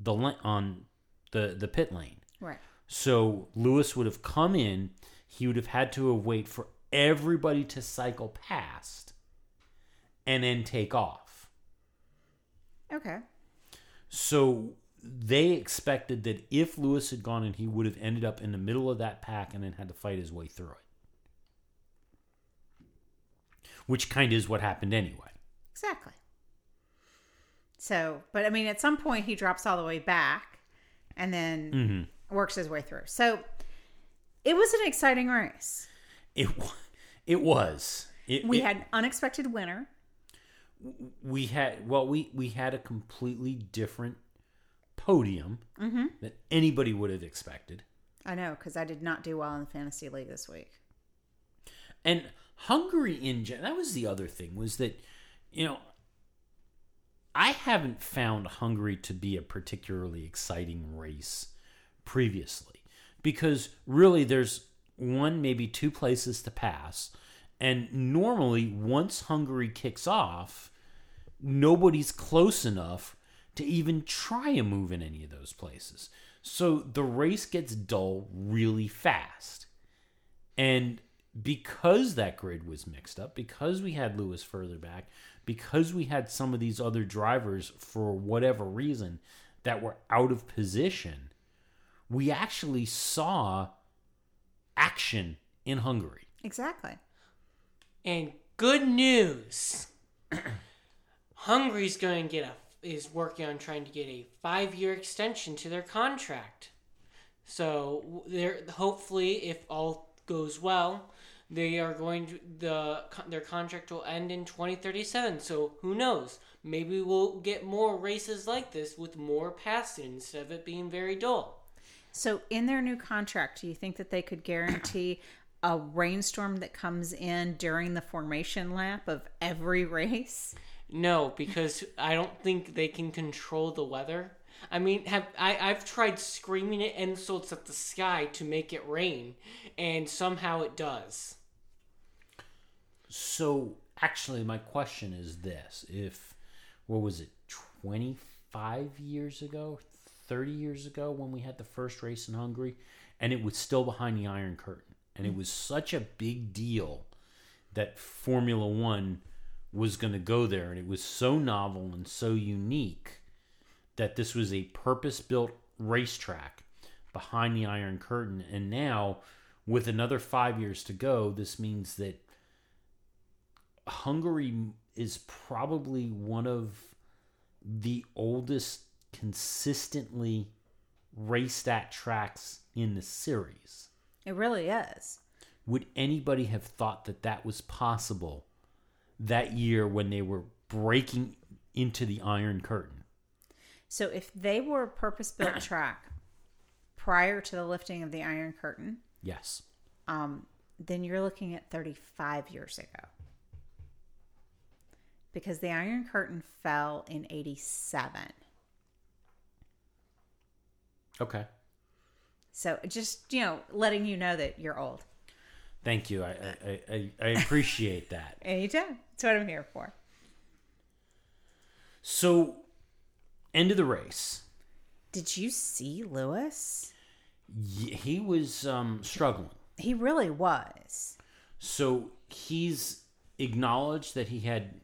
the 0.00 0.12
on 0.12 0.84
the 1.32 1.54
the 1.58 1.68
pit 1.68 1.92
lane. 1.92 2.20
Right. 2.40 2.58
So 2.86 3.48
Lewis 3.54 3.96
would 3.96 4.06
have 4.06 4.22
come 4.22 4.54
in, 4.54 4.90
he 5.26 5.46
would 5.46 5.56
have 5.56 5.66
had 5.66 5.92
to 5.92 6.14
have 6.14 6.24
wait 6.24 6.48
for 6.48 6.68
everybody 6.92 7.64
to 7.64 7.82
cycle 7.82 8.36
past 8.46 9.14
and 10.26 10.44
then 10.44 10.64
take 10.64 10.94
off. 10.94 11.23
Okay. 12.94 13.18
So 14.08 14.74
they 15.02 15.50
expected 15.50 16.24
that 16.24 16.46
if 16.50 16.78
Lewis 16.78 17.10
had 17.10 17.22
gone 17.22 17.44
in, 17.44 17.54
he 17.54 17.66
would 17.66 17.86
have 17.86 17.98
ended 18.00 18.24
up 18.24 18.40
in 18.40 18.52
the 18.52 18.58
middle 18.58 18.90
of 18.90 18.98
that 18.98 19.20
pack 19.22 19.54
and 19.54 19.62
then 19.62 19.72
had 19.72 19.88
to 19.88 19.94
fight 19.94 20.18
his 20.18 20.32
way 20.32 20.46
through 20.46 20.70
it. 20.70 20.76
Which 23.86 24.08
kind 24.08 24.32
of 24.32 24.38
is 24.38 24.48
what 24.48 24.60
happened 24.60 24.94
anyway. 24.94 25.28
Exactly. 25.72 26.12
So, 27.76 28.22
but 28.32 28.46
I 28.46 28.50
mean, 28.50 28.66
at 28.66 28.80
some 28.80 28.96
point 28.96 29.26
he 29.26 29.34
drops 29.34 29.66
all 29.66 29.76
the 29.76 29.84
way 29.84 29.98
back, 29.98 30.58
and 31.18 31.34
then 31.34 31.72
mm-hmm. 31.72 32.34
works 32.34 32.54
his 32.54 32.66
way 32.66 32.80
through. 32.80 33.02
So, 33.04 33.40
it 34.42 34.56
was 34.56 34.72
an 34.72 34.80
exciting 34.86 35.28
race. 35.28 35.86
It 36.34 36.48
it 37.26 37.42
was. 37.42 38.06
It, 38.26 38.46
We 38.46 38.58
it- 38.58 38.64
had 38.64 38.76
an 38.76 38.84
unexpected 38.94 39.52
winner. 39.52 39.86
We 41.22 41.46
had 41.46 41.88
well 41.88 42.06
we 42.06 42.30
we 42.34 42.50
had 42.50 42.74
a 42.74 42.78
completely 42.78 43.54
different 43.54 44.16
podium 44.96 45.58
mm-hmm. 45.80 46.06
than 46.20 46.32
anybody 46.50 46.92
would 46.92 47.10
have 47.10 47.22
expected. 47.22 47.82
I 48.26 48.34
know 48.34 48.56
because 48.58 48.76
I 48.76 48.84
did 48.84 49.02
not 49.02 49.22
do 49.22 49.38
well 49.38 49.54
in 49.54 49.60
the 49.60 49.66
fantasy 49.66 50.08
league 50.08 50.28
this 50.28 50.48
week. 50.48 50.72
And 52.04 52.24
Hungary 52.56 53.14
in 53.14 53.44
gen- 53.44 53.62
that 53.62 53.76
was 53.76 53.92
the 53.94 54.06
other 54.06 54.26
thing 54.26 54.54
was 54.54 54.76
that 54.76 55.02
you 55.52 55.64
know 55.64 55.78
I 57.34 57.50
haven't 57.50 58.02
found 58.02 58.46
Hungary 58.46 58.96
to 58.98 59.12
be 59.12 59.36
a 59.36 59.42
particularly 59.42 60.24
exciting 60.24 60.96
race 60.96 61.48
previously 62.04 62.82
because 63.22 63.70
really 63.86 64.24
there's 64.24 64.66
one 64.96 65.42
maybe 65.42 65.66
two 65.66 65.90
places 65.90 66.42
to 66.42 66.50
pass 66.50 67.10
and 67.60 67.92
normally 67.92 68.68
once 68.68 69.22
Hungary 69.22 69.68
kicks 69.68 70.06
off 70.06 70.70
nobody's 71.44 72.10
close 72.10 72.64
enough 72.64 73.16
to 73.54 73.64
even 73.64 74.02
try 74.02 74.50
a 74.50 74.62
move 74.62 74.90
in 74.90 75.02
any 75.02 75.22
of 75.22 75.30
those 75.30 75.52
places. 75.52 76.10
So 76.42 76.78
the 76.78 77.02
race 77.02 77.46
gets 77.46 77.74
dull 77.74 78.28
really 78.32 78.88
fast. 78.88 79.66
And 80.58 81.00
because 81.40 82.14
that 82.14 82.36
grid 82.36 82.66
was 82.66 82.86
mixed 82.86 83.20
up, 83.20 83.34
because 83.34 83.82
we 83.82 83.92
had 83.92 84.18
Lewis 84.18 84.42
further 84.42 84.76
back, 84.76 85.08
because 85.44 85.92
we 85.92 86.04
had 86.04 86.30
some 86.30 86.54
of 86.54 86.60
these 86.60 86.80
other 86.80 87.04
drivers 87.04 87.72
for 87.78 88.12
whatever 88.12 88.64
reason 88.64 89.20
that 89.62 89.82
were 89.82 89.96
out 90.10 90.32
of 90.32 90.46
position, 90.46 91.30
we 92.08 92.30
actually 92.30 92.84
saw 92.84 93.68
action 94.76 95.36
in 95.64 95.78
Hungary. 95.78 96.28
Exactly. 96.42 96.98
And 98.04 98.32
good 98.56 98.86
news. 98.86 99.88
Hungary's 101.44 101.98
going 101.98 102.26
to 102.26 102.32
get 102.32 102.46
a 102.46 102.52
is 102.82 103.12
working 103.12 103.44
on 103.44 103.58
trying 103.58 103.84
to 103.84 103.90
get 103.90 104.06
a 104.06 104.26
five 104.42 104.74
year 104.74 104.94
extension 104.94 105.56
to 105.56 105.68
their 105.68 105.82
contract. 105.82 106.70
So 107.44 108.22
they're 108.26 108.60
hopefully, 108.70 109.46
if 109.46 109.58
all 109.68 110.14
goes 110.26 110.60
well, 110.60 111.10
They 111.50 111.78
are 111.78 111.92
going 111.92 112.26
to 112.28 112.40
the 112.58 113.04
their 113.28 113.42
contract 113.42 113.90
will 113.90 114.04
end 114.04 114.32
in 114.32 114.46
2037. 114.46 115.40
So 115.40 115.72
who 115.82 115.94
knows? 115.94 116.38
Maybe 116.62 117.02
we'll 117.02 117.40
get 117.40 117.62
more 117.62 117.98
races 117.98 118.46
like 118.46 118.72
this 118.72 118.96
with 118.96 119.16
more 119.16 119.50
passing 119.50 120.14
instead 120.14 120.46
of 120.46 120.50
it 120.50 120.64
being 120.64 120.90
very 120.90 121.14
dull. 121.14 121.66
So, 122.10 122.40
in 122.48 122.64
their 122.66 122.80
new 122.80 122.96
contract, 122.96 123.60
do 123.60 123.66
you 123.66 123.74
think 123.74 123.96
that 123.96 124.10
they 124.10 124.22
could 124.22 124.44
guarantee 124.44 125.20
a 125.62 125.76
rainstorm 125.76 126.58
that 126.58 126.72
comes 126.72 127.12
in 127.12 127.56
during 127.56 127.92
the 127.92 128.00
formation 128.00 128.72
lap 128.72 129.08
of 129.08 129.22
every 129.42 129.84
race? 129.84 130.54
No, 130.90 131.32
because 131.36 131.84
I 131.98 132.14
don't 132.14 132.38
think 132.42 132.74
they 132.74 132.88
can 132.88 133.10
control 133.10 133.70
the 133.70 133.84
weather. 133.84 134.32
I 134.70 134.78
mean, 134.78 135.04
have 135.06 135.26
I? 135.38 135.56
I've 135.60 135.84
tried 135.84 136.18
screaming 136.18 136.82
at 136.82 136.94
insults 136.94 137.52
at 137.52 137.66
the 137.66 137.72
sky 137.72 138.26
to 138.32 138.44
make 138.44 138.72
it 138.72 138.88
rain, 138.88 139.34
and 139.76 140.08
somehow 140.08 140.62
it 140.62 140.76
does. 140.76 141.36
So, 143.08 143.76
actually, 144.00 144.44
my 144.44 144.58
question 144.58 145.12
is 145.12 145.38
this: 145.38 145.84
If 145.88 146.34
what 146.86 147.02
was 147.02 147.20
it, 147.20 147.30
twenty 147.48 148.16
five 148.50 148.98
years 149.00 149.42
ago, 149.42 149.80
30 150.28 150.52
years 150.52 150.86
ago 150.86 151.10
when 151.10 151.32
we 151.32 151.40
had 151.40 151.58
the 151.58 151.64
first 151.64 152.02
race 152.02 152.28
in 152.28 152.34
Hungary, 152.34 152.76
and 153.20 153.32
it 153.32 153.42
was 153.42 153.56
still 153.56 153.84
behind 153.84 154.18
the 154.18 154.26
Iron 154.26 154.56
Curtain. 154.56 154.94
And 155.16 155.26
it 155.26 155.34
was 155.34 155.48
such 155.48 155.94
a 155.94 156.00
big 156.00 156.52
deal 156.52 157.06
that 157.74 157.98
Formula 157.98 158.66
One 158.66 159.20
was 159.74 159.96
going 159.96 160.12
to 160.12 160.18
go 160.18 160.46
there. 160.46 160.70
And 160.70 160.78
it 160.78 160.86
was 160.86 161.02
so 161.02 161.38
novel 161.38 161.90
and 161.92 162.06
so 162.06 162.34
unique 162.34 163.20
that 163.96 164.16
this 164.16 164.34
was 164.34 164.52
a 164.52 164.62
purpose 164.64 165.20
built 165.20 165.52
racetrack 165.78 166.64
behind 167.12 167.56
the 167.56 167.66
Iron 167.66 167.98
Curtain. 167.98 168.44
And 168.50 168.70
now, 168.70 169.18
with 169.66 169.88
another 169.88 170.18
five 170.18 170.60
years 170.60 170.84
to 170.84 170.92
go, 170.92 171.30
this 171.30 171.58
means 171.58 171.96
that 171.96 172.22
Hungary 173.86 174.54
is 174.96 175.18
probably 175.18 176.08
one 176.08 176.46
of 176.46 176.76
the 177.64 178.04
oldest 178.14 178.82
consistently 179.12 180.48
raced 181.16 181.68
at 181.68 181.92
tracks 181.92 182.60
in 182.74 182.94
the 182.94 183.02
series. 183.02 183.88
It 184.24 184.34
really 184.34 184.68
is. 184.68 185.20
Would 185.66 185.86
anybody 185.96 186.44
have 186.44 186.64
thought 186.64 187.04
that 187.06 187.22
that 187.22 187.44
was 187.44 187.60
possible 187.60 188.46
that 189.20 189.52
year 189.52 189.86
when 189.86 190.10
they 190.10 190.22
were 190.22 190.42
breaking 190.68 191.36
into 191.74 192.04
the 192.06 192.20
Iron 192.20 192.60
Curtain? 192.60 193.04
So, 193.88 194.06
if 194.08 194.32
they 194.34 194.60
were 194.60 194.82
a 194.84 194.88
purpose 194.88 195.30
built 195.32 195.60
track 195.60 196.04
prior 196.96 197.40
to 197.40 197.56
the 197.56 197.64
lifting 197.64 198.02
of 198.02 198.10
the 198.10 198.22
Iron 198.22 198.54
Curtain, 198.60 198.98
Yes. 199.22 199.62
um, 200.08 200.46
then 200.78 201.04
you're 201.04 201.20
looking 201.20 201.54
at 201.54 201.70
35 201.70 202.48
years 202.50 202.78
ago. 202.78 203.08
Because 205.32 205.58
the 205.58 205.70
Iron 205.70 206.04
Curtain 206.10 206.42
fell 206.62 207.04
in 207.08 207.26
87. 207.30 208.20
Okay. 211.20 211.44
So 212.52 212.78
just, 212.88 213.32
you 213.32 213.40
know, 213.40 213.60
letting 213.72 214.06
you 214.06 214.16
know 214.16 214.36
that 214.36 214.58
you're 214.58 214.78
old. 214.78 215.04
Thank 215.84 216.10
you. 216.10 216.24
I 216.24 216.56
I, 216.66 216.80
I, 216.90 217.10
I 217.22 217.28
appreciate 217.28 218.10
that. 218.10 218.38
Anytime. 218.42 218.98
That's 219.12 219.24
what 219.24 219.36
I'm 219.36 219.48
here 219.48 219.66
for. 219.72 219.92
So, 222.02 222.56
end 223.54 223.70
of 223.70 223.76
the 223.76 223.84
race. 223.84 224.42
Did 225.12 225.36
you 225.36 225.50
see 225.50 226.02
Lewis? 226.02 226.92
He 227.66 228.20
was 228.20 228.66
um, 228.66 229.00
struggling. 229.02 229.50
He 229.76 229.94
really 229.94 230.30
was. 230.30 231.16
So 231.58 232.10
he's 232.28 233.02
acknowledged 233.38 234.14
that 234.14 234.28
he 234.28 234.40
had 234.40 234.80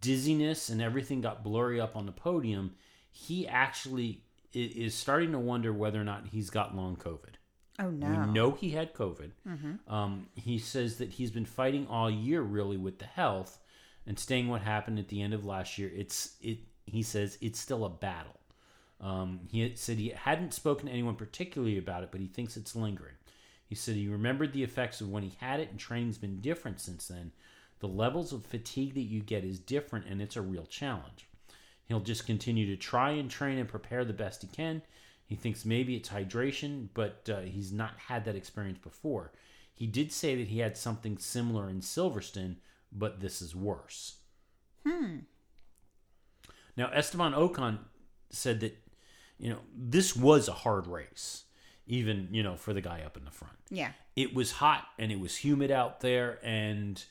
dizziness 0.00 0.68
and 0.68 0.80
everything 0.80 1.20
got 1.20 1.42
blurry 1.42 1.80
up 1.80 1.96
on 1.96 2.06
the 2.06 2.12
podium. 2.12 2.74
He 3.10 3.48
actually 3.48 4.22
is 4.52 4.94
starting 4.94 5.32
to 5.32 5.38
wonder 5.38 5.72
whether 5.72 6.00
or 6.00 6.04
not 6.04 6.28
he's 6.28 6.50
got 6.50 6.76
long 6.76 6.96
COVID. 6.96 7.34
Oh 7.80 7.90
no. 7.90 8.08
We 8.08 8.32
know 8.32 8.50
he 8.52 8.70
had 8.70 8.94
COVID. 8.94 9.30
Um, 9.92 10.28
he 10.34 10.58
says 10.58 10.98
that 10.98 11.10
he's 11.10 11.30
been 11.30 11.46
fighting 11.46 11.86
all 11.88 12.10
year, 12.10 12.42
really, 12.42 12.76
with 12.76 12.98
the 12.98 13.06
health 13.06 13.58
and 14.06 14.18
staying 14.18 14.48
what 14.48 14.62
happened 14.62 14.98
at 14.98 15.08
the 15.08 15.22
end 15.22 15.34
of 15.34 15.44
last 15.44 15.78
year. 15.78 15.90
It's 15.94 16.36
it. 16.40 16.58
He 16.84 17.02
says 17.02 17.38
it's 17.40 17.58
still 17.58 17.84
a 17.84 17.90
battle. 17.90 18.36
Um, 19.00 19.40
he 19.50 19.72
said 19.76 19.96
he 19.98 20.10
hadn't 20.10 20.52
spoken 20.52 20.86
to 20.86 20.92
anyone 20.92 21.14
particularly 21.14 21.78
about 21.78 22.02
it, 22.02 22.10
but 22.10 22.20
he 22.20 22.26
thinks 22.26 22.56
it's 22.56 22.76
lingering. 22.76 23.14
He 23.66 23.74
said 23.74 23.94
he 23.94 24.08
remembered 24.08 24.52
the 24.52 24.64
effects 24.64 25.00
of 25.00 25.08
when 25.08 25.22
he 25.22 25.32
had 25.38 25.60
it, 25.60 25.70
and 25.70 25.78
training's 25.78 26.18
been 26.18 26.40
different 26.40 26.80
since 26.80 27.06
then. 27.06 27.32
The 27.78 27.88
levels 27.88 28.32
of 28.32 28.44
fatigue 28.44 28.94
that 28.94 29.02
you 29.02 29.20
get 29.20 29.44
is 29.44 29.58
different, 29.58 30.06
and 30.06 30.20
it's 30.20 30.36
a 30.36 30.42
real 30.42 30.66
challenge. 30.66 31.28
He'll 31.84 32.00
just 32.00 32.26
continue 32.26 32.66
to 32.66 32.76
try 32.76 33.12
and 33.12 33.30
train 33.30 33.58
and 33.58 33.68
prepare 33.68 34.04
the 34.04 34.12
best 34.12 34.42
he 34.42 34.48
can. 34.48 34.82
He 35.30 35.36
thinks 35.36 35.64
maybe 35.64 35.94
it's 35.94 36.08
hydration, 36.08 36.88
but 36.92 37.30
uh, 37.32 37.42
he's 37.42 37.70
not 37.72 37.92
had 38.08 38.24
that 38.24 38.34
experience 38.34 38.78
before. 38.78 39.30
He 39.72 39.86
did 39.86 40.10
say 40.10 40.34
that 40.34 40.48
he 40.48 40.58
had 40.58 40.76
something 40.76 41.18
similar 41.18 41.70
in 41.70 41.80
Silverstone, 41.82 42.56
but 42.90 43.20
this 43.20 43.40
is 43.40 43.54
worse. 43.54 44.16
Hmm. 44.84 45.18
Now, 46.76 46.90
Esteban 46.92 47.32
Ocon 47.32 47.78
said 48.30 48.58
that, 48.60 48.76
you 49.38 49.50
know, 49.50 49.60
this 49.72 50.16
was 50.16 50.48
a 50.48 50.52
hard 50.52 50.88
race, 50.88 51.44
even, 51.86 52.26
you 52.32 52.42
know, 52.42 52.56
for 52.56 52.72
the 52.72 52.80
guy 52.80 53.02
up 53.06 53.16
in 53.16 53.24
the 53.24 53.30
front 53.30 53.54
Yeah. 53.70 53.92
it 54.16 54.34
was 54.34 54.50
hot 54.50 54.84
and 54.98 55.12
it 55.12 55.20
was 55.20 55.36
humid 55.36 55.70
out 55.70 56.00
there 56.00 56.40
and 56.42 57.02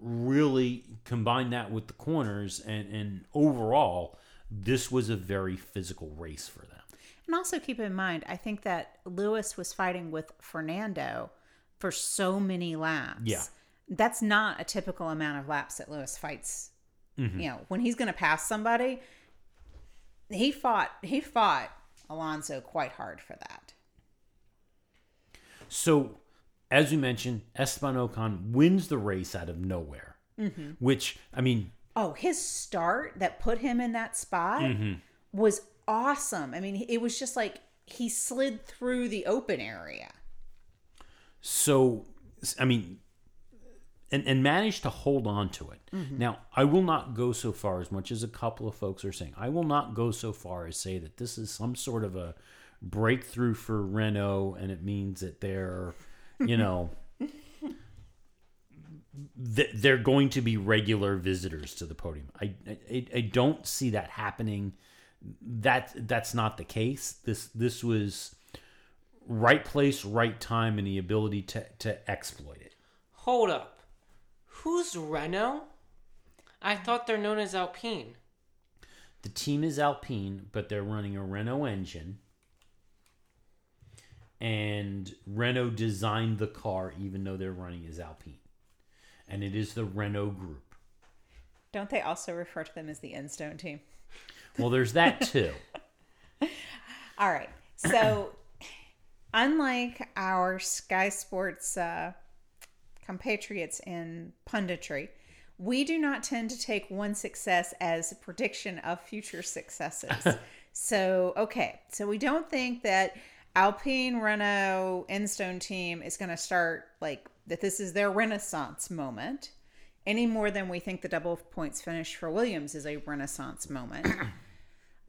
really 0.00 0.84
combine 1.04 1.50
that 1.50 1.70
with 1.70 1.86
the 1.86 1.92
corners 1.92 2.58
and, 2.58 2.92
and 2.92 3.24
overall 3.32 4.18
this 4.50 4.90
was 4.90 5.08
a 5.10 5.16
very 5.16 5.56
physical 5.56 6.08
race 6.16 6.48
for 6.48 6.60
them 6.66 6.79
And 7.30 7.36
also 7.36 7.60
keep 7.60 7.78
in 7.78 7.94
mind, 7.94 8.24
I 8.26 8.34
think 8.34 8.62
that 8.62 8.98
Lewis 9.04 9.56
was 9.56 9.72
fighting 9.72 10.10
with 10.10 10.32
Fernando 10.40 11.30
for 11.78 11.92
so 11.92 12.40
many 12.40 12.74
laps. 12.74 13.20
Yeah. 13.22 13.44
That's 13.88 14.20
not 14.20 14.60
a 14.60 14.64
typical 14.64 15.10
amount 15.10 15.38
of 15.38 15.46
laps 15.46 15.76
that 15.76 15.88
Lewis 15.88 16.18
fights. 16.18 16.70
Mm-hmm. 17.16 17.38
You 17.38 17.48
know, 17.50 17.60
when 17.68 17.78
he's 17.78 17.94
going 17.94 18.08
to 18.08 18.12
pass 18.12 18.48
somebody, 18.48 18.98
he 20.28 20.50
fought 20.50 20.90
he 21.02 21.20
fought 21.20 21.70
Alonso 22.08 22.60
quite 22.60 22.90
hard 22.90 23.20
for 23.20 23.34
that. 23.34 23.74
so 25.68 26.18
as 26.68 26.90
we 26.90 26.96
mentioned 26.96 27.42
esteban 27.54 27.94
ocon 27.94 28.50
wins 28.50 28.88
the 28.88 28.98
race 28.98 29.36
out 29.36 29.48
of 29.48 29.58
nowhere 29.58 30.16
mm-hmm. 30.36 30.70
which 30.80 31.16
i 31.32 31.40
mean 31.40 31.70
Oh, 31.96 32.12
his 32.12 32.40
start 32.40 33.14
that 33.16 33.40
put 33.40 33.58
him 33.58 33.80
in 33.80 33.92
that 33.92 34.16
spot 34.16 34.62
mm-hmm. 34.62 34.94
was 35.32 35.62
awesome. 35.90 36.54
I 36.54 36.60
mean, 36.60 36.86
it 36.88 37.00
was 37.00 37.18
just 37.18 37.36
like 37.36 37.60
he 37.84 38.08
slid 38.08 38.64
through 38.64 39.08
the 39.08 39.26
open 39.26 39.60
area. 39.60 40.10
so 41.40 42.06
i 42.58 42.64
mean 42.64 42.98
and, 44.12 44.26
and 44.26 44.42
managed 44.42 44.82
to 44.82 44.90
hold 44.90 45.26
on 45.26 45.48
to 45.48 45.70
it 45.70 45.80
mm-hmm. 45.92 46.18
now 46.18 46.38
i 46.54 46.64
will 46.64 46.82
not 46.82 47.14
go 47.14 47.32
so 47.32 47.52
far 47.52 47.80
as 47.80 47.90
much 47.90 48.10
as 48.10 48.22
a 48.22 48.28
couple 48.28 48.68
of 48.68 48.74
folks 48.74 49.04
are 49.04 49.12
saying 49.12 49.32
i 49.36 49.48
will 49.48 49.64
not 49.64 49.94
go 49.94 50.10
so 50.10 50.32
far 50.32 50.66
as 50.66 50.76
say 50.76 50.98
that 50.98 51.16
this 51.16 51.38
is 51.38 51.50
some 51.50 51.74
sort 51.74 52.04
of 52.04 52.16
a 52.16 52.34
breakthrough 52.82 53.54
for 53.54 53.86
renault 53.86 54.56
and 54.60 54.70
it 54.70 54.82
means 54.82 55.20
that 55.20 55.40
they're 55.40 55.94
you 56.40 56.56
know 56.56 56.90
th- 59.54 59.70
they're 59.74 59.98
going 59.98 60.28
to 60.28 60.40
be 60.40 60.56
regular 60.56 61.16
visitors 61.16 61.74
to 61.74 61.84
the 61.84 61.94
podium 61.94 62.28
I, 62.40 62.54
I 62.90 63.06
i 63.14 63.20
don't 63.20 63.66
see 63.66 63.90
that 63.90 64.10
happening 64.10 64.72
that 65.42 65.92
that's 66.08 66.34
not 66.34 66.56
the 66.56 66.64
case 66.64 67.12
this 67.24 67.46
this 67.48 67.84
was 67.84 68.34
right 69.26 69.64
place 69.64 70.04
right 70.04 70.40
time 70.40 70.78
and 70.78 70.86
the 70.86 70.98
ability 70.98 71.42
to 71.42 71.64
to 71.78 72.10
exploit 72.10 72.58
it 72.60 72.74
Hold 73.24 73.50
up. 73.50 73.80
Who's 74.46 74.96
Renault? 74.96 75.64
I 76.62 76.74
thought 76.74 77.06
they're 77.06 77.18
known 77.18 77.38
as 77.38 77.54
Alpine. 77.54 78.14
The 79.20 79.28
team 79.28 79.62
is 79.62 79.78
Alpine, 79.78 80.46
but 80.52 80.70
they're 80.70 80.82
running 80.82 81.18
a 81.18 81.22
Renault 81.22 81.66
engine. 81.66 82.18
And 84.40 85.14
Renault 85.26 85.70
designed 85.70 86.38
the 86.38 86.46
car, 86.46 86.94
even 86.98 87.24
though 87.24 87.36
they're 87.36 87.52
running 87.52 87.84
as 87.86 88.00
Alpine. 88.00 88.38
And 89.28 89.44
it 89.44 89.54
is 89.54 89.74
the 89.74 89.84
Renault 89.84 90.30
group. 90.30 90.74
Don't 91.72 91.90
they 91.90 92.00
also 92.00 92.32
refer 92.32 92.64
to 92.64 92.74
them 92.74 92.88
as 92.88 93.00
the 93.00 93.12
Enstone 93.12 93.58
team? 93.58 93.80
Well, 94.60 94.70
there's 94.70 94.92
that 94.94 95.20
too. 95.22 95.52
All 97.18 97.30
right. 97.30 97.50
So, 97.76 98.30
unlike 99.34 100.08
our 100.16 100.58
Sky 100.58 101.08
Sports 101.08 101.76
uh, 101.76 102.12
compatriots 103.04 103.80
in 103.86 104.32
punditry, 104.48 105.08
we 105.58 105.84
do 105.84 105.98
not 105.98 106.22
tend 106.22 106.50
to 106.50 106.58
take 106.58 106.90
one 106.90 107.14
success 107.14 107.74
as 107.80 108.12
a 108.12 108.14
prediction 108.16 108.78
of 108.80 109.00
future 109.00 109.42
successes. 109.42 110.34
so, 110.72 111.34
okay. 111.36 111.80
So, 111.90 112.06
we 112.06 112.18
don't 112.18 112.48
think 112.48 112.82
that 112.82 113.16
Alpine 113.56 114.16
Renault 114.16 115.06
Enstone 115.10 115.60
team 115.60 116.02
is 116.02 116.16
going 116.16 116.30
to 116.30 116.36
start 116.36 116.84
like 117.00 117.28
that 117.46 117.60
this 117.60 117.80
is 117.80 117.92
their 117.92 118.10
renaissance 118.10 118.90
moment, 118.90 119.50
any 120.06 120.26
more 120.26 120.50
than 120.50 120.68
we 120.68 120.78
think 120.78 121.02
the 121.02 121.08
double 121.08 121.36
points 121.36 121.82
finish 121.82 122.14
for 122.14 122.30
Williams 122.30 122.74
is 122.74 122.86
a 122.86 122.96
renaissance 122.98 123.68
moment. 123.68 124.06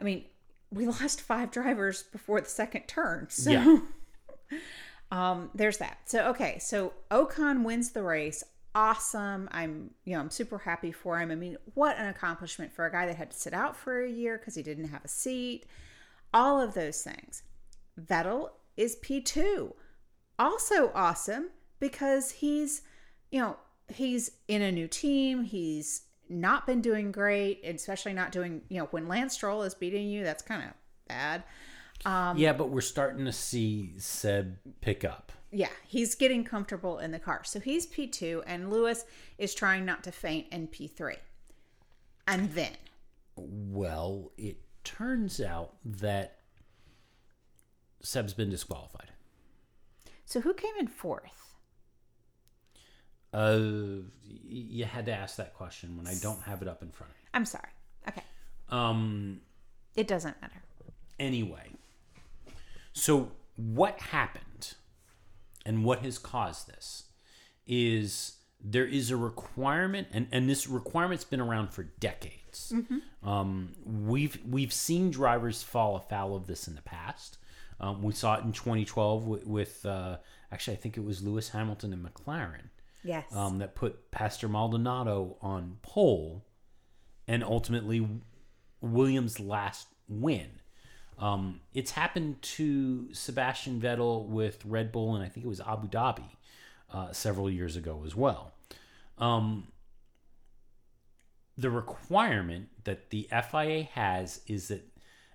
I 0.01 0.03
mean, 0.03 0.25
we 0.71 0.85
lost 0.99 1.21
five 1.21 1.51
drivers 1.51 2.03
before 2.03 2.41
the 2.41 2.49
second 2.49 2.87
turn. 2.87 3.27
So 3.29 3.51
Yeah. 3.51 3.77
um, 5.11 5.49
there's 5.55 5.77
that. 5.77 5.99
So 6.05 6.29
okay, 6.29 6.57
so 6.59 6.93
Ocon 7.09 7.63
wins 7.63 7.91
the 7.91 8.03
race. 8.03 8.43
Awesome. 8.73 9.49
I'm 9.51 9.91
you 10.05 10.15
know, 10.15 10.21
I'm 10.21 10.29
super 10.29 10.57
happy 10.57 10.91
for 10.91 11.19
him. 11.19 11.31
I 11.31 11.35
mean, 11.35 11.57
what 11.73 11.97
an 11.97 12.07
accomplishment 12.07 12.73
for 12.73 12.85
a 12.85 12.91
guy 12.91 13.05
that 13.05 13.15
had 13.15 13.31
to 13.31 13.37
sit 13.37 13.53
out 13.53 13.75
for 13.75 14.03
a 14.03 14.09
year 14.09 14.37
because 14.37 14.55
he 14.55 14.63
didn't 14.63 14.89
have 14.89 15.05
a 15.05 15.09
seat. 15.09 15.65
All 16.33 16.59
of 16.59 16.73
those 16.73 17.01
things. 17.01 17.43
Vettel 17.99 18.49
is 18.77 18.95
P2. 18.97 19.73
Also 20.39 20.91
awesome 20.95 21.49
because 21.79 22.31
he's, 22.31 22.81
you 23.31 23.41
know, 23.41 23.57
he's 23.93 24.31
in 24.47 24.61
a 24.61 24.71
new 24.71 24.87
team. 24.87 25.43
He's 25.43 26.03
not 26.31 26.65
been 26.65 26.81
doing 26.81 27.11
great, 27.11 27.61
especially 27.63 28.13
not 28.13 28.31
doing, 28.31 28.61
you 28.69 28.79
know, 28.79 28.85
when 28.91 29.07
Lance 29.07 29.33
Stroll 29.33 29.61
is 29.63 29.73
beating 29.75 30.07
you, 30.09 30.23
that's 30.23 30.41
kind 30.41 30.63
of 30.63 30.69
bad. 31.07 31.43
Um, 32.05 32.37
yeah, 32.37 32.53
but 32.53 32.69
we're 32.69 32.81
starting 32.81 33.25
to 33.25 33.31
see 33.31 33.93
Seb 33.97 34.57
pick 34.81 35.03
up. 35.05 35.31
yeah, 35.51 35.67
he's 35.85 36.15
getting 36.15 36.43
comfortable 36.43 36.97
in 36.99 37.11
the 37.11 37.19
car. 37.19 37.43
So 37.43 37.59
he's 37.59 37.85
P2, 37.85 38.43
and 38.47 38.71
Lewis 38.71 39.05
is 39.37 39.53
trying 39.53 39.85
not 39.85 40.03
to 40.05 40.11
faint 40.11 40.47
in 40.51 40.67
P3. 40.67 41.17
And 42.27 42.51
then, 42.53 42.71
Well, 43.35 44.31
it 44.37 44.57
turns 44.83 45.39
out 45.41 45.75
that 45.85 46.39
Seb's 48.01 48.33
been 48.33 48.49
disqualified. 48.49 49.11
so 50.25 50.41
who 50.41 50.53
came 50.53 50.73
in 50.79 50.87
fourth? 50.87 51.50
Uh, 53.33 53.59
you 54.47 54.83
had 54.85 55.05
to 55.05 55.13
ask 55.13 55.37
that 55.37 55.53
question 55.53 55.95
when 55.97 56.07
I 56.07 56.15
don't 56.21 56.41
have 56.43 56.61
it 56.61 56.67
up 56.67 56.81
in 56.81 56.89
front 56.91 57.11
of 57.11 57.17
I'm 57.33 57.45
sorry. 57.45 57.69
Okay. 58.09 58.23
Um, 58.69 59.41
It 59.95 60.07
doesn't 60.07 60.39
matter. 60.41 60.61
anyway, 61.19 61.69
so 62.93 63.31
what 63.55 63.99
happened 63.99 64.73
and 65.65 65.85
what 65.85 65.99
has 65.99 66.17
caused 66.17 66.67
this 66.67 67.03
is 67.67 68.37
there 68.63 68.85
is 68.85 69.11
a 69.11 69.17
requirement, 69.17 70.07
and, 70.11 70.27
and 70.31 70.49
this 70.49 70.67
requirement's 70.67 71.23
been 71.23 71.39
around 71.41 71.69
for 71.73 71.83
decades. 71.83 72.73
Um, 73.23 73.71
we've 73.85 74.37
we've 74.47 74.73
seen 74.73 75.09
drivers 75.09 75.63
fall 75.63 75.95
afoul 75.95 76.35
of 76.35 76.47
this 76.47 76.67
in 76.67 76.75
the 76.75 76.81
past. 76.81 77.37
Um, 77.79 78.03
we 78.03 78.13
saw 78.13 78.35
it 78.35 78.43
in 78.43 78.51
2012 78.51 79.25
with, 79.25 79.47
with 79.47 79.85
uh, 79.85 80.17
actually 80.51 80.73
I 80.77 80.79
think 80.79 80.97
it 80.97 81.03
was 81.03 81.23
Lewis 81.23 81.49
Hamilton 81.49 81.93
and 81.93 82.05
McLaren 82.05 82.69
Yes. 83.03 83.25
um, 83.35 83.59
that 83.59 83.75
put 83.75 84.11
Pastor 84.11 84.47
Maldonado 84.47 85.37
on 85.41 85.77
pole 85.81 86.45
and 87.27 87.43
ultimately 87.43 88.07
Williams' 88.81 89.39
last 89.39 89.87
win. 90.07 90.49
Um, 91.17 91.61
it's 91.73 91.91
happened 91.91 92.41
to 92.41 93.13
Sebastian 93.13 93.79
Vettel 93.79 94.27
with 94.27 94.65
Red 94.65 94.91
Bull, 94.91 95.15
and 95.15 95.23
I 95.23 95.29
think 95.29 95.45
it 95.45 95.49
was 95.49 95.61
Abu 95.61 95.87
Dhabi 95.87 96.25
uh, 96.91 97.11
several 97.11 97.49
years 97.49 97.75
ago 97.75 98.03
as 98.05 98.15
well. 98.15 98.53
Um, 99.17 99.67
the 101.57 101.69
requirement 101.69 102.69
that 102.85 103.11
the 103.11 103.29
FIA 103.29 103.83
has 103.93 104.41
is 104.47 104.69
that 104.69 104.87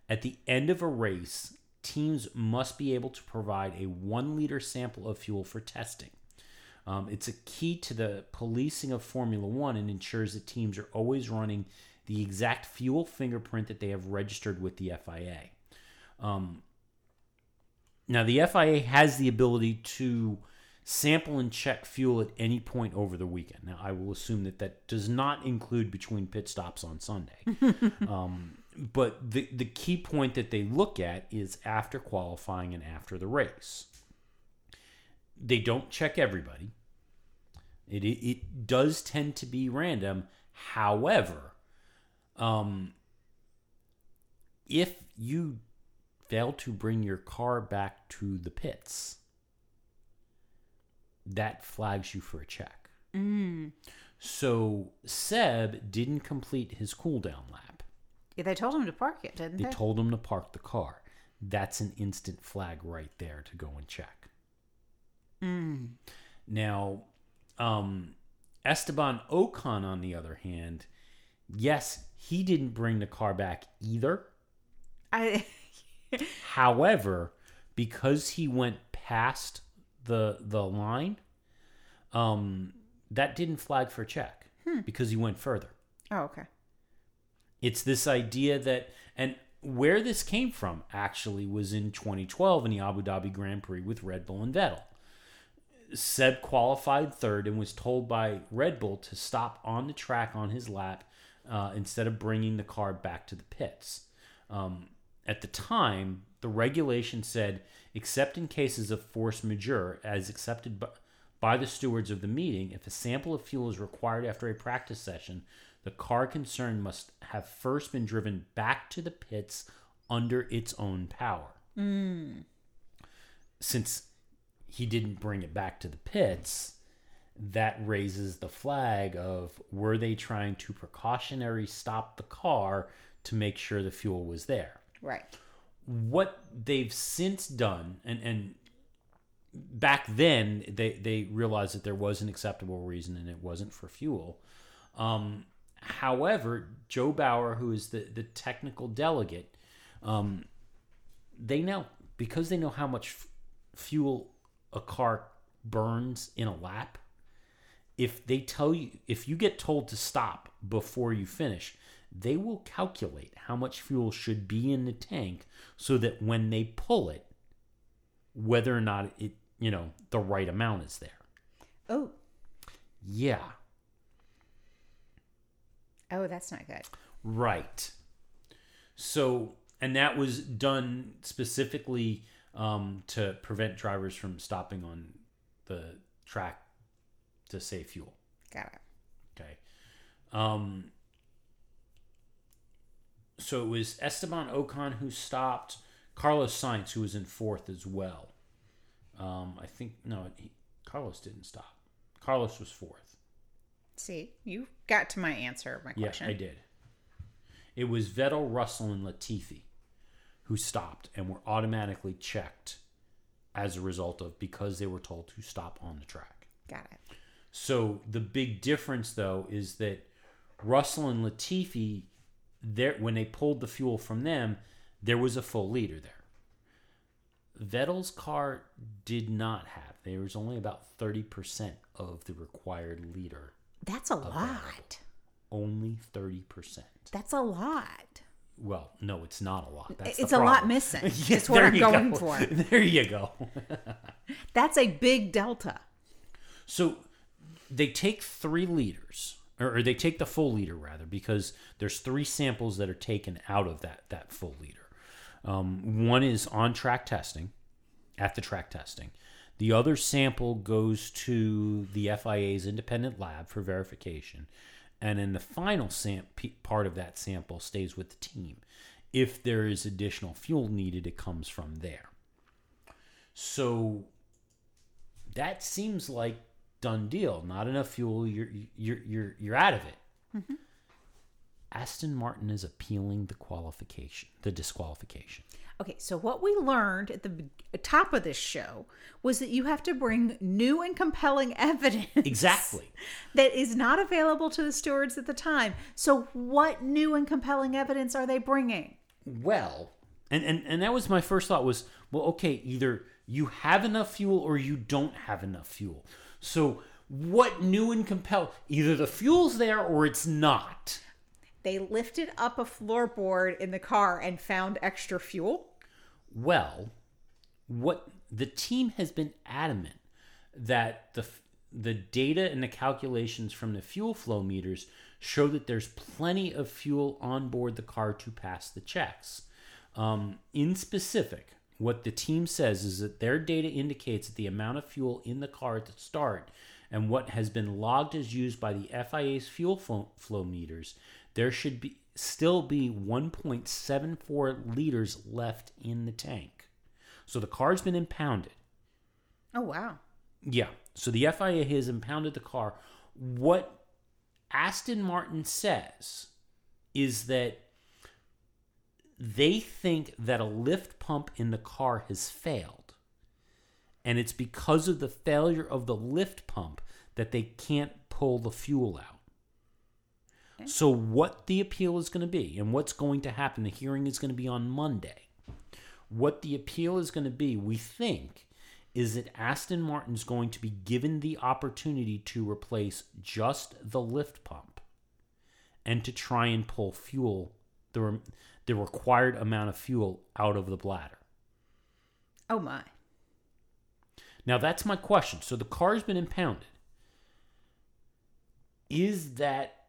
at 0.09 0.23
the 0.23 0.37
end 0.47 0.71
of 0.71 0.83
a 0.83 0.89
race, 0.89 1.57
teams 1.83 2.29
must 2.35 2.79
be 2.79 2.95
able 2.95 3.11
to 3.11 3.23
provide 3.23 3.75
a 3.79 3.87
one 3.87 4.37
liter 4.37 4.59
sample 4.59 5.09
of 5.09 5.19
fuel 5.19 5.45
for 5.45 5.61
testing. 5.61 6.11
Um, 6.87 7.09
it's 7.11 7.29
a 7.29 7.33
key 7.33 7.77
to 7.79 7.95
the 7.95 8.25
policing 8.33 8.93
of 8.93 9.03
Formula 9.03 9.47
One 9.47 9.77
and 9.77 9.91
ensures 9.91 10.35
that 10.35 10.47
teams 10.47 10.79
are 10.79 10.89
always 10.93 11.29
running 11.29 11.65
the 12.07 12.23
exact 12.23 12.67
fuel 12.67 13.05
fingerprint 13.05 13.67
that 13.69 13.81
they 13.81 13.89
have 13.89 14.07
registered 14.07 14.63
with 14.63 14.77
the 14.77 14.93
FIA. 15.05 15.51
Um, 16.21 16.63
now, 18.09 18.23
the 18.23 18.41
FIA 18.47 18.81
has 18.81 19.17
the 19.17 19.27
ability 19.29 19.75
to 19.75 20.39
sample 20.85 21.41
and 21.41 21.51
check 21.51 21.85
fuel 21.85 22.21
at 22.21 22.29
any 22.39 22.61
point 22.61 22.95
over 22.95 23.17
the 23.17 23.27
weekend. 23.27 23.65
Now, 23.65 23.79
I 23.83 23.91
will 23.91 24.13
assume 24.13 24.45
that 24.45 24.61
that 24.61 24.87
does 24.87 25.09
not 25.09 25.45
include 25.45 25.91
between 25.91 26.29
pit 26.29 26.49
stops 26.49 26.85
on 26.85 27.01
Sunday. 27.01 27.45
um, 28.09 28.59
but 28.77 29.33
the, 29.33 29.49
the 29.53 29.65
key 29.65 29.97
point 29.97 30.35
that 30.35 30.53
they 30.53 30.63
look 30.63 31.01
at 31.01 31.27
is 31.33 31.59
after 31.65 31.99
qualifying 31.99 32.73
and 32.73 32.85
after 32.85 33.19
the 33.19 33.27
race. 33.27 33.87
They 35.41 35.59
don't 35.59 35.91
check 35.91 36.19
everybody. 36.19 36.73
It, 37.89 38.05
it, 38.05 38.27
it 38.29 38.67
does 38.67 39.03
tend 39.03 39.37
to 39.37 39.47
be 39.47 39.69
random. 39.69 40.25
However, 40.53 41.53
um, 42.37 42.95
if 44.67 44.95
you 45.17 45.59
fail 46.29 46.53
to 46.53 46.73
bring 46.73 47.03
your 47.03 47.17
car 47.19 47.61
back 47.61 48.09
to 48.09 48.39
the 48.39 48.51
pits, 48.51 49.19
that 51.27 51.65
flags 51.65 52.15
you 52.15 52.21
for 52.21 52.41
a 52.41 52.47
check. 52.47 52.91
Mm. 53.15 53.73
So 54.19 54.93
Seb 55.05 55.91
didn't 55.91 56.21
complete 56.21 56.73
his 56.73 56.95
cooldown 56.95 57.53
lap. 57.53 57.83
Yeah, 58.37 58.45
they 58.45 58.55
told 58.55 58.75
him 58.75 58.87
to 58.87 58.93
park 58.93 59.19
it, 59.25 59.37
didn't 59.37 59.59
They 59.59 59.65
they? 59.65 59.71
told 59.71 59.99
him 59.99 60.11
to 60.11 60.17
park 60.17 60.53
the 60.53 60.59
car. 60.59 61.03
That's 61.41 61.81
an 61.81 61.93
instant 61.97 62.45
flag 62.45 62.81
right 62.83 63.11
there 63.19 63.43
to 63.51 63.57
go 63.57 63.73
and 63.79 63.87
check. 63.87 64.26
Mm. 65.43 65.89
Now, 66.49 67.03
um, 67.59 68.15
Esteban 68.65 69.21
Ocon, 69.31 69.85
on 69.85 70.01
the 70.01 70.15
other 70.15 70.35
hand, 70.43 70.87
yes, 71.55 72.05
he 72.17 72.43
didn't 72.43 72.71
bring 72.71 72.99
the 72.99 73.07
car 73.07 73.35
back 73.35 73.65
either. 73.81 74.25
I 75.13 75.47
However, 76.53 77.33
because 77.75 78.31
he 78.31 78.49
went 78.49 78.77
past 78.93 79.61
the 80.05 80.39
the 80.41 80.65
line, 80.65 81.19
um, 82.13 82.73
that 83.11 83.37
didn't 83.37 83.59
flag 83.59 83.91
for 83.91 84.05
check 84.05 84.47
because 84.85 85.11
he 85.11 85.17
went 85.17 85.39
further. 85.39 85.69
Oh, 86.11 86.21
okay. 86.23 86.43
It's 87.63 87.83
this 87.83 88.07
idea 88.07 88.59
that, 88.59 88.91
and 89.17 89.35
where 89.61 90.03
this 90.03 90.23
came 90.23 90.51
from 90.51 90.85
actually 90.93 91.47
was 91.47 91.73
in 91.73 91.91
2012 91.91 92.65
in 92.65 92.71
the 92.71 92.81
Abu 92.81 93.03
Dhabi 93.03 93.33
Grand 93.33 93.63
Prix 93.63 93.81
with 93.81 94.03
Red 94.03 94.27
Bull 94.27 94.43
and 94.43 94.55
Vettel. 94.55 94.83
Seb 95.95 96.41
qualified 96.43 97.15
third 97.15 97.47
and 97.47 97.59
was 97.59 97.73
told 97.73 98.09
by 98.09 98.41
Red 98.51 98.81
Bull 98.81 98.97
to 98.99 99.17
stop 99.17 99.61
on 99.65 99.87
the 99.87 99.93
track 99.93 100.33
on 100.35 100.51
his 100.51 100.69
lap 100.69 101.05
uh, 101.49 101.73
instead 101.75 102.07
of 102.07 102.19
bringing 102.19 102.57
the 102.57 102.63
car 102.63 102.93
back 102.93 103.27
to 103.29 103.35
the 103.35 103.45
pits. 103.45 104.03
Um, 104.51 104.89
at 105.27 105.41
the 105.41 105.47
time, 105.47 106.23
the 106.41 106.49
regulation 106.49 107.23
said, 107.23 107.63
except 107.95 108.37
in 108.39 108.49
cases 108.49 108.91
of 108.91 109.03
force 109.03 109.43
majeure, 109.43 110.01
as 110.05 110.29
accepted 110.29 110.79
by, 110.79 110.89
by 111.41 111.57
the 111.57 111.67
stewards 111.67 112.11
of 112.11 112.21
the 112.21 112.29
meeting, 112.29 112.71
if 112.73 112.87
a 112.87 112.91
sample 112.91 113.35
of 113.35 113.43
fuel 113.43 113.71
is 113.71 113.79
required 113.79 114.25
after 114.25 114.49
a 114.49 114.55
practice 114.55 115.01
session, 115.01 115.43
the 115.85 115.91
car 115.91 116.27
concerned 116.27 116.83
must 116.83 117.13
have 117.31 117.49
first 117.49 117.93
been 117.93 118.07
driven 118.07 118.47
back 118.55 118.91
to 118.91 119.03
the 119.03 119.11
pits 119.11 119.71
under 120.11 120.49
its 120.51 120.75
own 120.79 121.07
power. 121.07 121.53
Since 123.61 124.03
he 124.77 124.87
didn't 124.87 125.21
bring 125.21 125.43
it 125.43 125.53
back 125.55 125.81
to 125.81 125.89
the 125.89 125.97
pits, 125.99 126.75
that 127.39 127.79
raises 127.85 128.37
the 128.39 128.49
flag 128.49 129.17
of 129.17 129.61
were 129.73 129.97
they 129.99 130.15
trying 130.15 130.55
to 130.57 130.73
precautionary 130.73 131.67
stop 131.67 132.17
the 132.17 132.23
car 132.25 132.89
to 133.25 133.35
make 133.35 133.57
sure 133.59 133.83
the 133.83 133.91
fuel 133.91 134.25
was 134.25 134.47
there? 134.47 134.81
Right. 135.03 135.25
what 135.87 136.41
they've 136.65 136.93
since 136.93 137.47
done 137.47 137.97
and 138.05 138.21
and 138.23 138.55
back 139.55 140.05
then 140.09 140.65
they 140.69 140.93
they 141.01 141.29
realized 141.31 141.75
that 141.75 141.85
there 141.85 141.95
was 141.95 142.21
an 142.23 142.29
acceptable 142.29 142.81
reason 142.81 143.17
and 143.17 143.29
it 143.29 143.41
wasn't 143.43 143.73
for 143.73 143.87
fuel 143.89 144.39
um 144.97 145.45
however 146.01 146.69
jo 146.89 147.13
bauer 147.13 147.55
who 147.55 147.71
is 147.73 147.89
the 147.91 148.07
the 148.15 148.25
technical 148.25 148.89
delegate 148.89 149.55
um 150.03 150.45
they 151.39 151.61
know 151.63 151.85
because 152.17 152.49
they 152.49 152.57
know 152.57 152.71
how 152.71 152.87
much 152.87 153.09
f- 153.11 153.29
fuel 153.77 154.33
a 154.73 154.81
car 154.81 155.29
burns 155.65 156.31
in 156.37 156.47
a 156.47 156.57
lap 156.57 156.99
if 157.99 158.27
they 158.27 158.39
tell 158.41 158.75
you 158.75 158.91
if 159.09 159.27
you 159.29 159.37
get 159.37 159.59
told 159.59 159.89
to 159.89 159.97
stop 159.97 160.51
before 160.67 161.13
you 161.13 161.27
finish 161.27 161.77
they 162.13 162.37
will 162.37 162.59
calculate 162.59 163.33
how 163.47 163.57
much 163.57 163.81
fuel 163.81 164.11
should 164.11 164.47
be 164.47 164.73
in 164.73 164.85
the 164.85 164.93
tank 164.93 165.47
so 165.77 165.99
that 165.99 166.23
when 166.23 166.51
they 166.51 166.65
pull 166.77 167.11
it 167.11 167.27
whether 168.35 168.77
or 168.77 168.81
not 168.81 169.11
it 169.19 169.33
you 169.59 169.71
know 169.71 169.91
the 170.11 170.19
right 170.19 170.49
amount 170.49 170.85
is 170.85 170.99
there 170.99 171.11
Oh, 171.89 172.11
yeah 173.01 173.53
oh, 176.11 176.27
that's 176.27 176.51
not 176.51 176.67
good. 176.67 176.83
Right. 177.23 177.91
So, 178.95 179.55
and 179.81 179.95
that 179.97 180.17
was 180.17 180.41
done 180.41 181.15
specifically 181.23 182.25
um, 182.57 183.05
to 183.09 183.37
prevent 183.43 183.77
drivers 183.77 184.17
from 184.17 184.39
stopping 184.39 184.83
on 184.83 185.09
the 185.67 185.97
track 186.25 186.63
to 187.51 187.61
save 187.61 187.87
fuel. 187.89 188.15
Got 188.53 188.73
it. 188.73 189.41
Okay. 189.41 189.57
Um, 190.33 190.91
so 193.39 193.63
it 193.63 193.69
was 193.69 193.99
Esteban 194.01 194.49
Ocon 194.49 194.95
who 194.95 195.11
stopped, 195.11 195.77
Carlos 196.15 196.59
Sainz 196.59 196.93
who 196.93 197.03
was 197.03 197.15
in 197.15 197.25
fourth 197.25 197.69
as 197.69 197.87
well. 197.87 198.33
Um, 199.19 199.59
I 199.63 199.67
think 199.67 199.93
no, 200.05 200.27
he, 200.37 200.51
Carlos 200.85 201.21
didn't 201.21 201.45
stop. 201.45 201.77
Carlos 202.21 202.59
was 202.59 202.71
fourth. 202.71 203.17
See, 203.97 204.33
you 204.45 204.67
got 204.87 205.09
to 205.11 205.21
my 205.21 205.31
answer, 205.31 205.81
my 205.85 205.93
Yeah, 205.97 206.07
question. 206.09 206.29
I 206.29 206.33
did. 206.33 206.57
It 207.77 207.85
was 207.85 208.09
Vettel, 208.09 208.53
Russell, 208.53 208.93
and 208.93 209.05
Latifi 209.07 209.63
who 210.47 210.57
stopped 210.57 211.11
and 211.15 211.29
were 211.29 211.41
automatically 211.47 212.15
checked 212.15 212.79
as 213.55 213.77
a 213.77 213.81
result 213.81 214.21
of 214.21 214.39
because 214.39 214.79
they 214.79 214.87
were 214.87 215.01
told 215.01 215.29
to 215.29 215.43
stop 215.43 215.79
on 215.83 215.97
the 215.99 216.05
track. 216.05 216.47
Got 216.69 216.87
it. 216.91 217.17
So 217.51 218.01
the 218.09 218.21
big 218.21 218.61
difference, 218.61 219.13
though, 219.13 219.47
is 219.51 219.77
that 219.77 220.07
Russell 220.63 221.09
and 221.09 221.25
Latifi, 221.25 222.03
there 222.63 222.97
when 222.99 223.15
they 223.15 223.25
pulled 223.25 223.61
the 223.61 223.67
fuel 223.67 223.99
from 223.99 224.25
them, 224.25 224.59
there 225.03 225.19
was 225.19 225.37
a 225.37 225.43
full 225.43 225.71
leader 225.71 226.01
there. 226.01 226.13
Vettel's 227.59 228.11
car 228.11 228.63
did 229.05 229.31
not 229.31 229.67
have. 229.69 229.95
There 230.05 230.21
was 230.21 230.37
only 230.37 230.57
about 230.57 230.87
thirty 230.99 231.23
percent 231.23 231.77
of 231.97 232.25
the 232.25 232.35
required 232.35 233.15
liter. 233.17 233.55
That's 233.83 234.11
a 234.11 234.17
lot. 234.17 234.99
Only 235.51 235.97
thirty 236.13 236.43
percent. 236.49 236.87
That's 237.11 237.33
a 237.33 237.41
lot. 237.41 238.21
Well, 238.59 238.91
no, 239.01 239.23
it's 239.25 239.41
not 239.43 239.69
a 239.69 239.71
lot. 239.71 239.95
That's 239.99 240.19
it's 240.19 240.33
a 240.33 240.39
lot 240.39 240.67
missing. 240.67 241.03
Yeah, 241.27 241.37
That's 241.37 241.51
what 241.51 241.63
I'm 241.63 241.79
going 241.79 242.11
go. 242.11 242.17
for. 242.17 242.39
There 242.71 242.83
you 242.83 243.07
go. 243.09 243.33
That's 244.55 244.79
a 244.79 244.89
big 244.89 245.31
delta. 245.33 245.81
So 246.65 246.97
they 247.71 247.89
take 247.89 248.23
three 248.23 248.67
liters, 248.67 249.37
or, 249.61 249.77
or 249.77 249.83
they 249.83 249.95
take 249.95 250.19
the 250.19 250.27
full 250.27 250.53
liter 250.53 250.77
rather, 250.77 251.05
because 251.05 251.53
there's 251.79 251.99
three 252.01 252.25
samples 252.25 252.79
that 252.79 252.89
are 252.89 252.95
taken 252.95 253.41
out 253.49 253.67
of 253.67 253.83
that 253.83 254.05
that 254.09 254.33
full 254.33 254.55
liter. 254.61 254.89
Um, 255.45 256.09
one 256.09 256.23
is 256.23 256.47
on 256.49 256.73
track 256.73 257.07
testing, 257.07 257.53
at 258.19 258.35
the 258.35 258.41
track 258.41 258.71
testing. 258.71 259.11
The 259.59 259.73
other 259.73 259.97
sample 259.97 260.55
goes 260.55 261.11
to 261.13 261.87
the 261.93 262.11
FIA's 262.23 262.67
independent 262.67 263.19
lab 263.19 263.49
for 263.49 263.61
verification, 263.63 264.47
and 265.07 265.21
then 265.21 265.35
the 265.35 265.39
final 265.39 265.89
sam- 265.89 266.27
part 266.65 266.85
of 266.85 266.97
that 266.97 267.17
sample 267.17 267.61
stays 267.61 267.97
with 267.97 268.09
the 268.11 268.17
team. 268.17 268.57
If 269.13 269.41
there 269.41 269.65
is 269.65 269.87
additional 269.87 270.35
fuel 270.35 270.67
needed, 270.67 271.07
it 271.07 271.17
comes 271.17 271.47
from 271.47 271.77
there. 271.77 272.09
So 273.33 274.07
that 275.37 275.63
seems 275.63 276.11
like 276.11 276.39
done 276.81 277.09
deal. 277.09 277.45
Not 277.47 277.69
enough 277.69 277.87
fuel, 277.91 278.27
you're 278.27 278.49
you're 278.77 278.99
you're 279.07 279.37
you're 279.39 279.55
out 279.55 279.75
of 279.75 279.81
it. 279.87 280.39
Mm-hmm. 280.39 280.55
Aston 281.71 282.17
Martin 282.17 282.51
is 282.51 282.65
appealing 282.65 283.27
the 283.27 283.35
qualification, 283.35 284.29
the 284.43 284.51
disqualification. 284.51 285.45
Okay, 285.81 285.97
so 285.99 286.17
what 286.17 286.43
we 286.43 286.55
learned 286.57 287.11
at 287.11 287.23
the 287.23 287.45
top 287.83 288.15
of 288.15 288.25
this 288.25 288.37
show 288.37 288.87
was 289.23 289.41
that 289.41 289.51
you 289.51 289.65
have 289.65 289.83
to 289.83 289.95
bring 289.95 290.39
new 290.41 290.81
and 290.83 290.97
compelling 290.97 291.55
evidence. 291.57 292.09
Exactly. 292.15 292.91
That 293.35 293.53
is 293.53 293.77
not 293.77 293.99
available 293.99 294.49
to 294.51 294.63
the 294.63 294.73
stewards 294.73 295.19
at 295.19 295.27
the 295.27 295.35
time. 295.35 295.75
So, 295.95 296.29
what 296.33 296.83
new 296.83 297.15
and 297.15 297.27
compelling 297.27 297.77
evidence 297.77 298.15
are 298.15 298.27
they 298.27 298.39
bringing? 298.39 298.97
Well, 299.25 299.93
and, 300.31 300.45
and 300.45 300.63
and 300.67 300.83
that 300.83 300.93
was 300.95 301.11
my 301.11 301.21
first 301.21 301.49
thought 301.49 301.65
was, 301.65 301.85
well, 302.11 302.25
okay, 302.25 302.61
either 302.65 303.05
you 303.27 303.47
have 303.47 303.85
enough 303.85 304.15
fuel 304.15 304.39
or 304.39 304.57
you 304.57 304.77
don't 304.77 305.15
have 305.15 305.43
enough 305.43 305.67
fuel. 305.67 306.05
So 306.41 306.83
what 307.09 307.63
new 307.63 307.93
and 307.93 308.07
compel 308.07 308.53
either 308.69 308.97
the 308.97 309.07
fuel's 309.07 309.59
there 309.59 309.81
or 309.81 310.07
it's 310.07 310.27
not. 310.27 311.01
They 311.67 311.81
lifted 311.81 312.31
up 312.39 312.61
a 312.61 312.65
floorboard 312.65 313.59
in 313.59 313.73
the 313.73 313.81
car 313.81 314.21
and 314.21 314.41
found 314.41 314.79
extra 314.83 315.19
fuel. 315.19 315.67
Well, 316.33 316.91
what 317.67 318.07
the 318.31 318.47
team 318.47 318.91
has 318.91 319.11
been 319.11 319.33
adamant 319.45 319.99
that 320.55 321.13
the 321.15 321.27
the 321.73 321.93
data 321.93 322.49
and 322.49 322.63
the 322.63 322.69
calculations 322.69 323.53
from 323.53 323.73
the 323.73 323.83
fuel 323.83 324.15
flow 324.15 324.45
meters 324.45 324.87
show 325.19 325.49
that 325.49 325.67
there's 325.67 325.89
plenty 325.89 326.55
of 326.55 326.71
fuel 326.71 327.19
on 327.21 327.49
board 327.49 327.75
the 327.75 327.83
car 327.83 328.13
to 328.13 328.31
pass 328.31 328.71
the 328.71 328.81
checks. 328.81 329.43
Um, 329.97 330.39
in 330.55 330.77
specific, 330.77 331.49
what 331.79 332.05
the 332.05 332.13
team 332.13 332.47
says 332.47 332.85
is 332.85 333.01
that 333.01 333.19
their 333.19 333.41
data 333.41 333.67
indicates 333.67 334.29
that 334.29 334.37
the 334.37 334.47
amount 334.47 334.79
of 334.79 334.85
fuel 334.85 335.21
in 335.25 335.41
the 335.41 335.49
car 335.49 335.79
at 335.79 335.87
the 335.87 335.93
start 335.97 336.53
and 336.93 337.11
what 337.11 337.31
has 337.31 337.51
been 337.51 337.79
logged 337.81 338.15
as 338.15 338.33
used 338.33 338.61
by 338.61 338.73
the 338.73 338.89
FIA's 339.11 339.49
fuel 339.49 339.77
flow, 339.77 340.13
flow 340.17 340.45
meters, 340.45 340.95
there 341.37 341.53
should 341.53 341.81
be 341.81 341.99
still 342.17 342.63
be 342.63 342.89
1.74 342.91 344.75
liters 344.75 345.19
left 345.31 345.71
in 345.81 346.07
the 346.07 346.13
tank. 346.13 346.65
So 347.27 347.39
the 347.39 347.47
car's 347.47 347.83
been 347.83 347.95
impounded. 347.95 348.53
Oh, 349.55 349.61
wow. 349.61 349.99
Yeah. 350.43 350.69
So 350.95 351.11
the 351.11 351.29
FIA 351.37 351.65
has 351.65 351.89
impounded 351.89 352.33
the 352.35 352.41
car. 352.41 352.75
What 353.15 353.85
Aston 354.51 355.03
Martin 355.03 355.45
says 355.45 356.29
is 356.95 357.27
that 357.27 357.59
they 359.19 359.61
think 359.61 360.15
that 360.19 360.41
a 360.41 360.45
lift 360.45 360.99
pump 360.99 361.31
in 361.37 361.51
the 361.51 361.59
car 361.59 362.05
has 362.09 362.31
failed. 362.31 362.95
And 364.05 364.19
it's 364.19 364.33
because 364.33 364.89
of 364.89 365.01
the 365.01 365.09
failure 365.09 365.67
of 365.69 365.85
the 365.85 365.97
lift 365.97 366.47
pump 366.47 366.81
that 367.17 367.33
they 367.33 367.43
can't 367.43 367.93
pull 368.09 368.39
the 368.39 368.51
fuel 368.51 368.99
out. 369.03 369.16
So, 370.65 370.89
what 370.89 371.47
the 371.47 371.61
appeal 371.61 371.99
is 371.99 372.09
going 372.09 372.23
to 372.23 372.27
be 372.27 372.59
and 372.59 372.73
what's 372.73 372.95
going 372.95 373.21
to 373.23 373.31
happen, 373.31 373.65
the 373.65 373.71
hearing 373.71 374.07
is 374.07 374.19
going 374.19 374.31
to 374.31 374.35
be 374.35 374.49
on 374.49 374.71
Monday. 374.71 375.29
What 376.09 376.41
the 376.43 376.55
appeal 376.55 376.99
is 376.99 377.11
going 377.11 377.25
to 377.25 377.31
be, 377.31 377.57
we 377.57 377.77
think, 377.77 378.47
is 378.95 379.15
that 379.15 379.29
Aston 379.39 379.83
Martin's 379.83 380.25
going 380.25 380.49
to 380.51 380.61
be 380.61 380.71
given 380.71 381.21
the 381.21 381.37
opportunity 381.43 382.19
to 382.19 382.51
replace 382.51 383.05
just 383.23 383.75
the 383.83 384.01
lift 384.01 384.43
pump 384.45 384.81
and 385.85 386.03
to 386.05 386.13
try 386.13 386.47
and 386.47 386.67
pull 386.67 386.93
fuel, 386.93 387.53
the, 387.93 388.01
re- 388.01 388.19
the 388.65 388.75
required 388.75 389.37
amount 389.37 389.69
of 389.69 389.77
fuel 389.77 390.23
out 390.39 390.57
of 390.57 390.71
the 390.71 390.77
bladder. 390.79 391.19
Oh, 392.49 392.59
my. 392.59 392.83
Now, 394.47 394.57
that's 394.57 394.87
my 394.87 394.97
question. 394.97 395.43
So 395.43 395.57
the 395.57 395.65
car's 395.65 396.03
been 396.03 396.17
impounded. 396.17 396.67
Is 398.89 399.35
that 399.35 399.86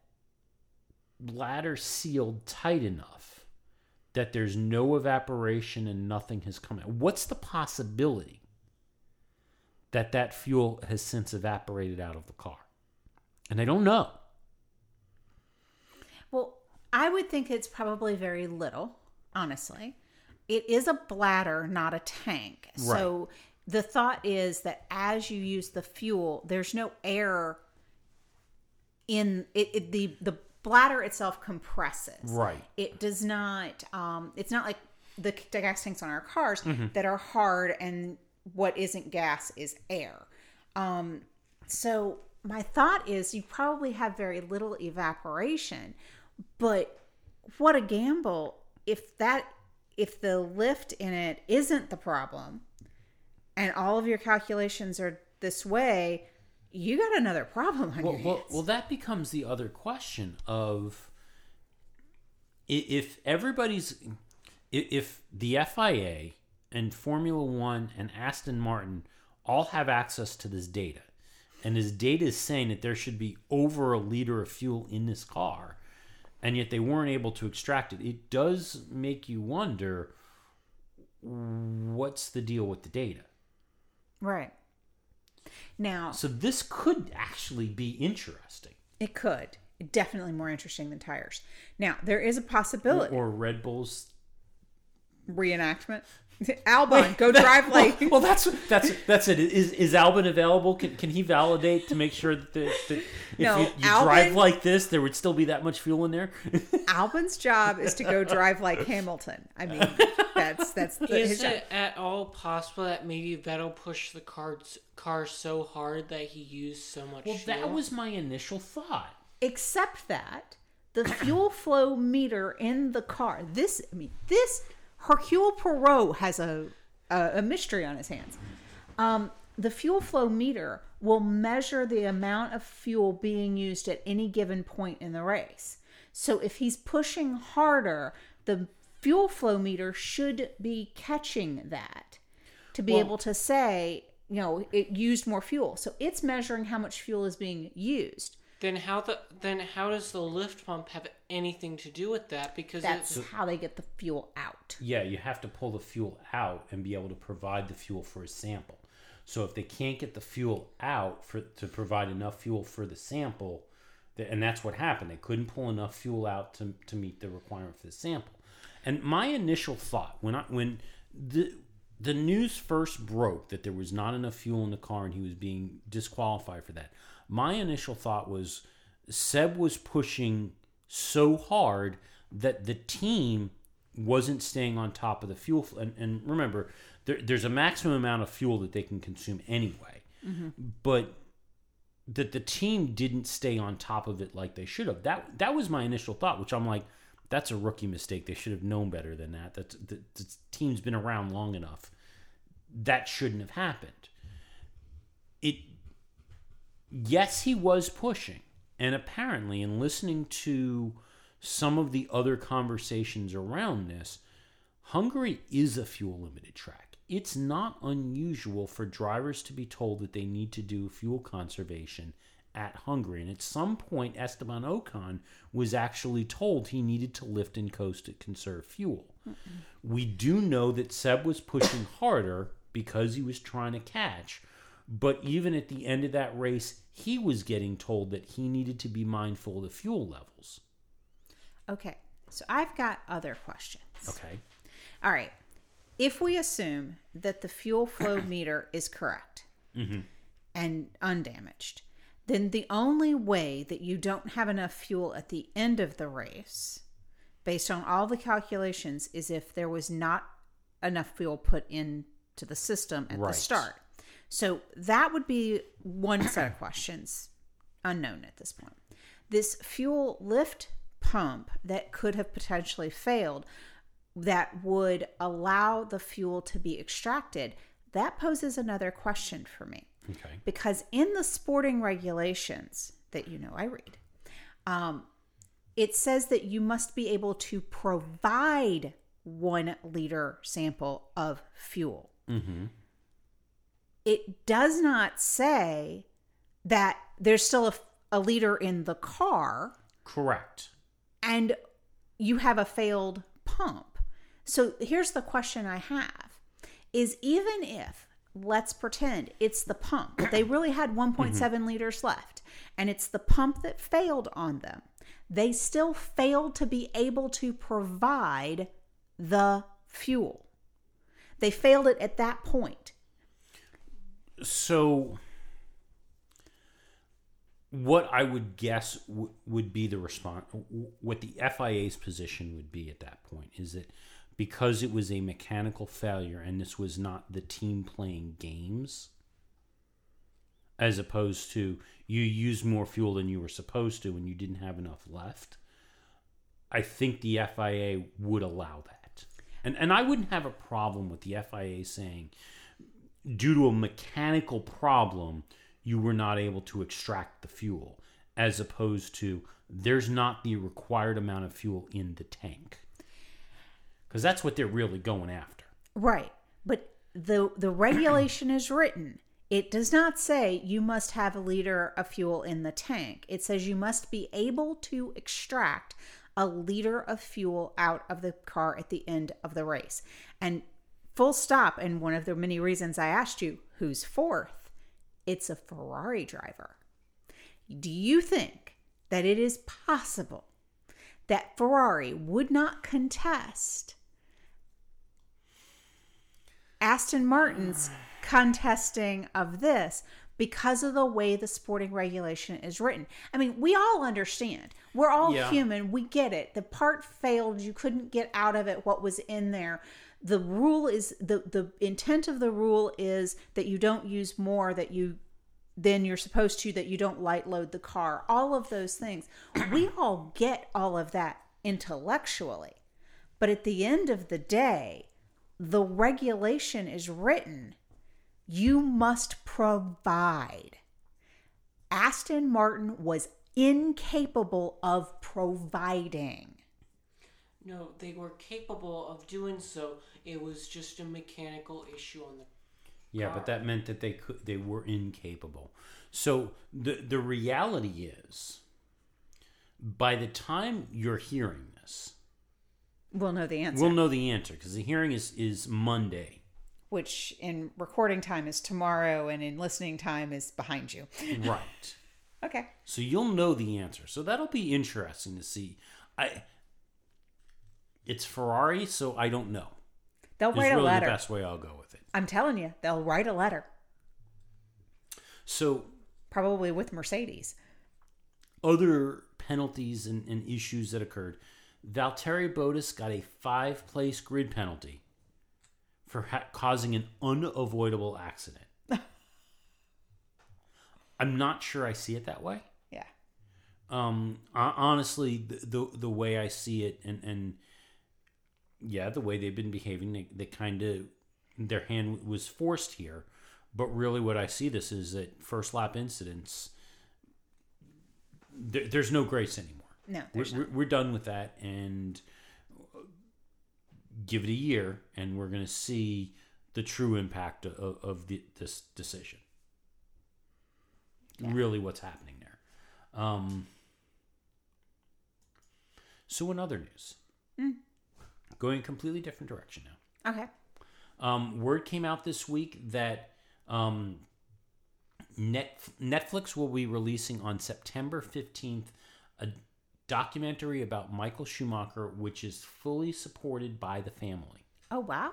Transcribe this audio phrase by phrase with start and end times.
[1.20, 3.46] bladder sealed tight enough
[4.12, 6.88] that there's no evaporation and nothing has come out?
[6.88, 8.42] What's the possibility
[9.90, 12.58] that that fuel has since evaporated out of the car?
[13.50, 14.10] And I don't know.
[16.30, 16.58] Well,
[16.92, 18.98] I would think it's probably very little,
[19.34, 19.96] honestly.
[20.48, 22.68] It is a bladder, not a tank.
[22.76, 23.28] So
[23.66, 27.58] the thought is that as you use the fuel, there's no air
[29.06, 30.38] in it, it the the
[30.68, 32.30] bladder itself compresses.
[32.30, 32.62] Right.
[32.76, 34.76] It does not um it's not like
[35.16, 36.86] the, gas tanks on our cars Mm-hmm.
[36.92, 38.16] that are hard and
[38.54, 40.26] what isn't gas is air.
[40.76, 41.22] Um
[41.66, 45.94] so my thought is you probably have very little evaporation,
[46.58, 47.00] but
[47.58, 48.56] what a gamble
[48.86, 49.44] if that
[49.96, 52.60] if the lift in it isn't the problem
[53.56, 56.24] and all of your calculations are this way,
[56.72, 58.44] you got another problem on Well, your hands.
[58.50, 61.10] well, that becomes the other question of
[62.66, 63.96] if everybody's
[64.70, 66.32] if the FIA
[66.70, 69.04] and Formula One and Aston Martin
[69.46, 71.00] all have access to this data,
[71.64, 75.06] and this data is saying that there should be over a liter of fuel in
[75.06, 75.78] this car,
[76.42, 80.10] and yet they weren't able to extract it, it does make you wonder
[81.22, 83.20] what's the deal with the data.
[84.20, 84.52] right.
[85.78, 88.74] Now, So this could actually be interesting.
[89.00, 89.58] it could.
[89.92, 91.42] Definitely more interesting than tires.
[91.78, 93.14] Now, there is a possibility.
[93.14, 94.08] Or Red Bull's
[95.30, 96.02] reenactment.
[96.66, 98.00] Albon, go drive like.
[98.12, 99.40] well, that's that's that's it.
[99.40, 100.76] Is is Albon available?
[100.76, 104.02] Can can he validate to make sure that, the, that if No, you, you Albon-
[104.04, 106.30] drive like this, there would still be that much fuel in there?
[106.86, 109.48] Albon's job is to go drive like Hamilton.
[109.56, 109.88] I mean,
[110.36, 111.52] that's that's the, his Is job.
[111.52, 114.58] it at all possible that maybe Vettel pushed the car,
[114.94, 117.56] car so hard that he used so much well, fuel?
[117.58, 119.12] that was my initial thought.
[119.40, 120.56] Except that
[120.92, 123.42] the fuel flow meter in the car.
[123.52, 124.62] This, I mean, this
[125.08, 126.66] Hercule Poirot has a
[127.10, 128.36] a, a mystery on his hands.
[128.98, 134.28] Um, the fuel flow meter will measure the amount of fuel being used at any
[134.28, 135.78] given point in the race.
[136.12, 138.12] So if he's pushing harder,
[138.44, 138.68] the
[139.00, 142.18] fuel flow meter should be catching that
[142.74, 145.76] to be Well- able to say, you know, it used more fuel.
[145.76, 148.36] So it's measuring how much fuel is being used.
[148.60, 152.56] Then how the then how does the lift pump have anything to do with that?
[152.56, 154.76] Because That's it's, how they get the fuel out.
[154.80, 158.02] Yeah, you have to pull the fuel out and be able to provide the fuel
[158.02, 158.78] for a sample.
[159.24, 162.96] So if they can't get the fuel out for to provide enough fuel for the
[162.96, 163.64] sample,
[164.16, 165.10] th- and that's what happened.
[165.10, 168.32] They couldn't pull enough fuel out to, to meet the requirement for the sample.
[168.84, 170.80] And my initial thought when I when
[171.12, 171.52] the
[172.00, 175.20] the news first broke that there was not enough fuel in the car and he
[175.20, 176.92] was being disqualified for that.
[177.28, 178.62] My initial thought was
[179.08, 180.52] Seb was pushing
[180.86, 181.98] so hard
[182.32, 183.50] that the team
[183.96, 185.66] wasn't staying on top of the fuel.
[185.78, 186.70] And, and remember,
[187.04, 190.02] there, there's a maximum amount of fuel that they can consume anyway.
[190.26, 190.48] Mm-hmm.
[190.82, 191.14] But
[192.06, 195.02] that the team didn't stay on top of it like they should have.
[195.02, 196.84] That that was my initial thought, which I'm like,
[197.28, 198.26] that's a rookie mistake.
[198.26, 199.54] They should have known better than that.
[199.54, 201.90] That the, the team's been around long enough.
[202.74, 204.08] That shouldn't have happened.
[205.42, 205.56] It
[206.90, 208.40] yes, he was pushing.
[208.78, 210.92] And apparently, in listening to
[211.40, 214.18] some of the other conversations around this,
[214.82, 216.96] Hungary is a fuel limited track.
[217.08, 222.12] It's not unusual for drivers to be told that they need to do fuel conservation
[222.54, 223.22] at Hungary.
[223.22, 225.20] And at some point, Esteban Ocon
[225.52, 229.06] was actually told he needed to lift and coast to conserve fuel.
[229.82, 234.42] We do know that Seb was pushing harder because he was trying to catch.
[234.88, 238.78] But even at the end of that race, he was getting told that he needed
[238.80, 240.60] to be mindful of the fuel levels.
[241.68, 241.96] Okay.
[242.30, 243.84] So I've got other questions.
[244.08, 244.38] Okay.
[245.02, 245.32] All right.
[245.98, 249.44] If we assume that the fuel flow meter is correct
[249.76, 250.00] mm-hmm.
[250.54, 251.82] and undamaged,
[252.26, 256.08] then the only way that you don't have enough fuel at the end of the
[256.08, 256.80] race,
[257.44, 260.24] based on all the calculations, is if there was not
[260.82, 262.04] enough fuel put into
[262.46, 263.28] the system at Right.
[263.28, 263.74] the start.
[264.28, 267.30] So that would be one set of questions
[267.84, 268.76] unknown at this point.
[269.30, 270.68] This fuel lift
[271.00, 273.46] pump that could have potentially failed
[274.16, 277.54] that would allow the fuel to be extracted,
[277.92, 279.86] that poses another question for me.
[280.10, 280.40] Okay.
[280.44, 283.96] Because in the sporting regulations that you know I read,
[284.66, 285.04] um,
[285.76, 292.10] it says that you must be able to provide one liter sample of fuel.
[294.04, 296.06] It does not say
[296.64, 297.74] that there's still a,
[298.12, 299.74] a liter in the car
[300.04, 300.70] Correct.
[301.22, 301.56] and
[302.18, 303.98] you have a failed pump.
[304.44, 306.38] So here's the question I have
[306.92, 310.30] is even if let's pretend it's the pump.
[310.30, 311.66] They really had 1.7 mm-hmm.
[311.66, 312.42] liters left
[312.76, 314.82] and it's the pump that failed on them.
[315.30, 318.68] They still failed to be able to provide
[319.18, 320.46] the fuel.
[321.40, 322.92] They failed it at that point.
[324.42, 325.18] So,
[327.70, 330.46] what I would guess w- would be the response,
[331.00, 333.90] what the FIA's position would be at that point is that
[334.36, 339.10] because it was a mechanical failure and this was not the team playing games,
[340.78, 344.56] as opposed to you used more fuel than you were supposed to and you didn't
[344.56, 345.56] have enough left,
[346.70, 349.24] I think the FIA would allow that.
[349.64, 352.30] And, and I wouldn't have a problem with the FIA saying,
[353.36, 355.44] due to a mechanical problem,
[355.82, 357.98] you were not able to extract the fuel,
[358.36, 362.80] as opposed to there's not the required amount of fuel in the tank.
[364.08, 365.64] Because that's what they're really going after.
[365.94, 366.32] Right.
[366.64, 369.18] But the the regulation is written.
[369.50, 373.24] It does not say you must have a liter of fuel in the tank.
[373.28, 375.94] It says you must be able to extract
[376.36, 380.02] a liter of fuel out of the car at the end of the race.
[380.40, 380.62] And
[381.18, 384.70] full stop, and one of the many reasons I asked you who's fourth
[385.26, 386.76] it's a Ferrari driver.
[387.68, 388.76] Do you think
[389.08, 390.44] that it is possible
[391.26, 393.96] that Ferrari would not contest
[396.80, 397.90] Aston Martin's
[398.22, 400.04] contesting of this
[400.36, 403.08] because of the way the sporting regulation is written.
[403.34, 404.72] I mean, we all understand.
[404.94, 405.50] We're all Yeah.
[405.50, 405.90] human.
[405.90, 406.54] We get it.
[406.54, 407.60] The part failed.
[407.60, 409.82] You couldn't get out of it what was in there.
[410.22, 414.74] The rule is the the intent of the rule is that you don't use more
[414.74, 415.16] that you
[415.76, 418.24] than you're supposed to that you don't light load the car.
[418.28, 419.28] All of those things.
[419.70, 422.74] We all get all of that intellectually.
[423.38, 425.10] But at the end of the day,
[425.58, 427.76] the regulation is written
[428.50, 430.78] you must provide.
[431.90, 436.57] Aston Martin was incapable of providing.
[437.68, 439.98] No, they were capable of doing so.
[440.24, 442.44] It was just a mechanical issue on the.
[443.12, 445.72] Yeah, but that meant that they could they were incapable.
[446.10, 448.60] So the the reality is
[449.80, 452.14] by the time you're hearing this,
[453.12, 456.42] We'll know the answer, we'll know the answer because the hearing is is Monday.
[456.90, 461.06] which in recording time is tomorrow and in listening time is behind you.
[461.40, 461.94] right.
[462.44, 462.68] Okay.
[462.84, 464.06] So you'll know the answer.
[464.06, 465.76] So that'll be interesting to see.
[466.16, 466.44] I
[468.08, 469.68] it's Ferrari, so I don't know.
[470.38, 471.06] They'll write a really letter.
[471.06, 472.00] the best way I'll go with it.
[472.14, 473.64] I'm telling you, they'll write a letter,
[475.44, 475.84] So
[476.30, 477.54] probably with Mercedes.
[478.64, 481.38] other penalties and, and issues that occurred.
[481.88, 485.02] Valtteri Bottas got a five place grid penalty
[486.08, 488.64] for ha- causing an unavoidable accident.
[491.20, 492.60] I'm not sure I see it that way.
[492.90, 493.04] Yeah.
[493.90, 497.54] Um, ho- honestly, the, the the way I see it, and and
[498.80, 501.06] yeah, the way they've been behaving, they, they kind of
[501.58, 503.24] their hand was forced here.
[503.74, 506.70] But really, what I see this is that first lap incidents.
[508.52, 509.86] There, there's no grace anymore.
[510.06, 512.20] No, We're, we're, we're done with that, and
[514.26, 516.34] give it a year, and we're going to see
[516.74, 519.38] the true impact of, of the, this decision.
[521.40, 523.22] Really, what's happening there.
[523.22, 523.66] Um,
[526.26, 527.14] so, in other news,
[528.58, 530.30] going a completely different direction now.
[530.30, 530.44] Okay.
[531.20, 533.30] Um, word came out this week that
[533.68, 534.16] um,
[535.36, 538.86] Net, Netflix will be releasing on September 15th
[539.40, 539.48] a
[540.08, 544.64] documentary about Michael Schumacher, which is fully supported by the family.
[544.90, 545.32] Oh wow.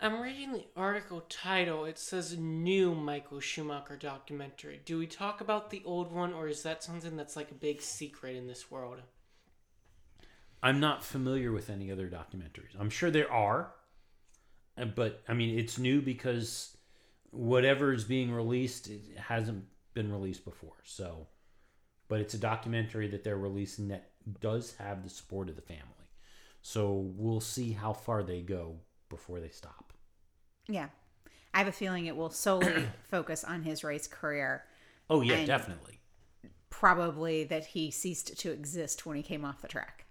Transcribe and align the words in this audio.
I'm 0.00 0.20
reading 0.20 0.52
the 0.52 0.64
article 0.76 1.24
title. 1.28 1.84
It 1.84 1.98
says 1.98 2.38
new 2.38 2.94
Michael 2.94 3.40
Schumacher 3.40 3.96
documentary. 3.96 4.80
Do 4.84 4.98
we 4.98 5.08
talk 5.08 5.40
about 5.40 5.70
the 5.70 5.82
old 5.84 6.12
one, 6.12 6.32
or 6.32 6.46
is 6.46 6.62
that 6.62 6.84
something 6.84 7.16
that's 7.16 7.34
like 7.34 7.50
a 7.50 7.54
big 7.54 7.82
secret 7.82 8.36
in 8.36 8.46
this 8.46 8.70
world? 8.70 9.00
I'm 10.62 10.80
not 10.80 11.04
familiar 11.04 11.52
with 11.52 11.70
any 11.70 11.90
other 11.92 12.08
documentaries. 12.08 12.78
I'm 12.78 12.90
sure 12.90 13.10
there 13.10 13.30
are, 13.32 13.72
uh, 14.76 14.86
but 14.86 15.22
I 15.28 15.34
mean, 15.34 15.58
it's 15.58 15.78
new 15.78 16.00
because 16.00 16.76
whatever 17.30 17.92
is 17.92 18.04
being 18.04 18.32
released 18.32 18.88
it 18.88 19.02
hasn't 19.16 19.64
been 19.94 20.10
released 20.10 20.44
before. 20.44 20.76
So, 20.84 21.26
but 22.08 22.20
it's 22.20 22.34
a 22.34 22.38
documentary 22.38 23.08
that 23.08 23.24
they're 23.24 23.38
releasing 23.38 23.88
that 23.88 24.10
does 24.40 24.74
have 24.76 25.02
the 25.02 25.10
support 25.10 25.48
of 25.48 25.56
the 25.56 25.62
family. 25.62 25.84
So 26.62 27.12
we'll 27.16 27.40
see 27.40 27.72
how 27.72 27.92
far 27.92 28.22
they 28.22 28.40
go 28.40 28.76
before 29.08 29.40
they 29.40 29.48
stop. 29.48 29.92
Yeah. 30.68 30.88
I 31.54 31.58
have 31.58 31.68
a 31.68 31.72
feeling 31.72 32.06
it 32.06 32.16
will 32.16 32.30
solely 32.30 32.86
focus 33.10 33.44
on 33.44 33.62
his 33.62 33.82
race 33.84 34.06
career. 34.06 34.64
Oh 35.08 35.22
yeah, 35.22 35.44
definitely. 35.44 36.00
Probably 36.68 37.44
that 37.44 37.66
he 37.66 37.90
ceased 37.90 38.38
to 38.38 38.50
exist 38.52 39.06
when 39.06 39.16
he 39.16 39.22
came 39.22 39.44
off 39.44 39.62
the 39.62 39.68
track. 39.68 40.04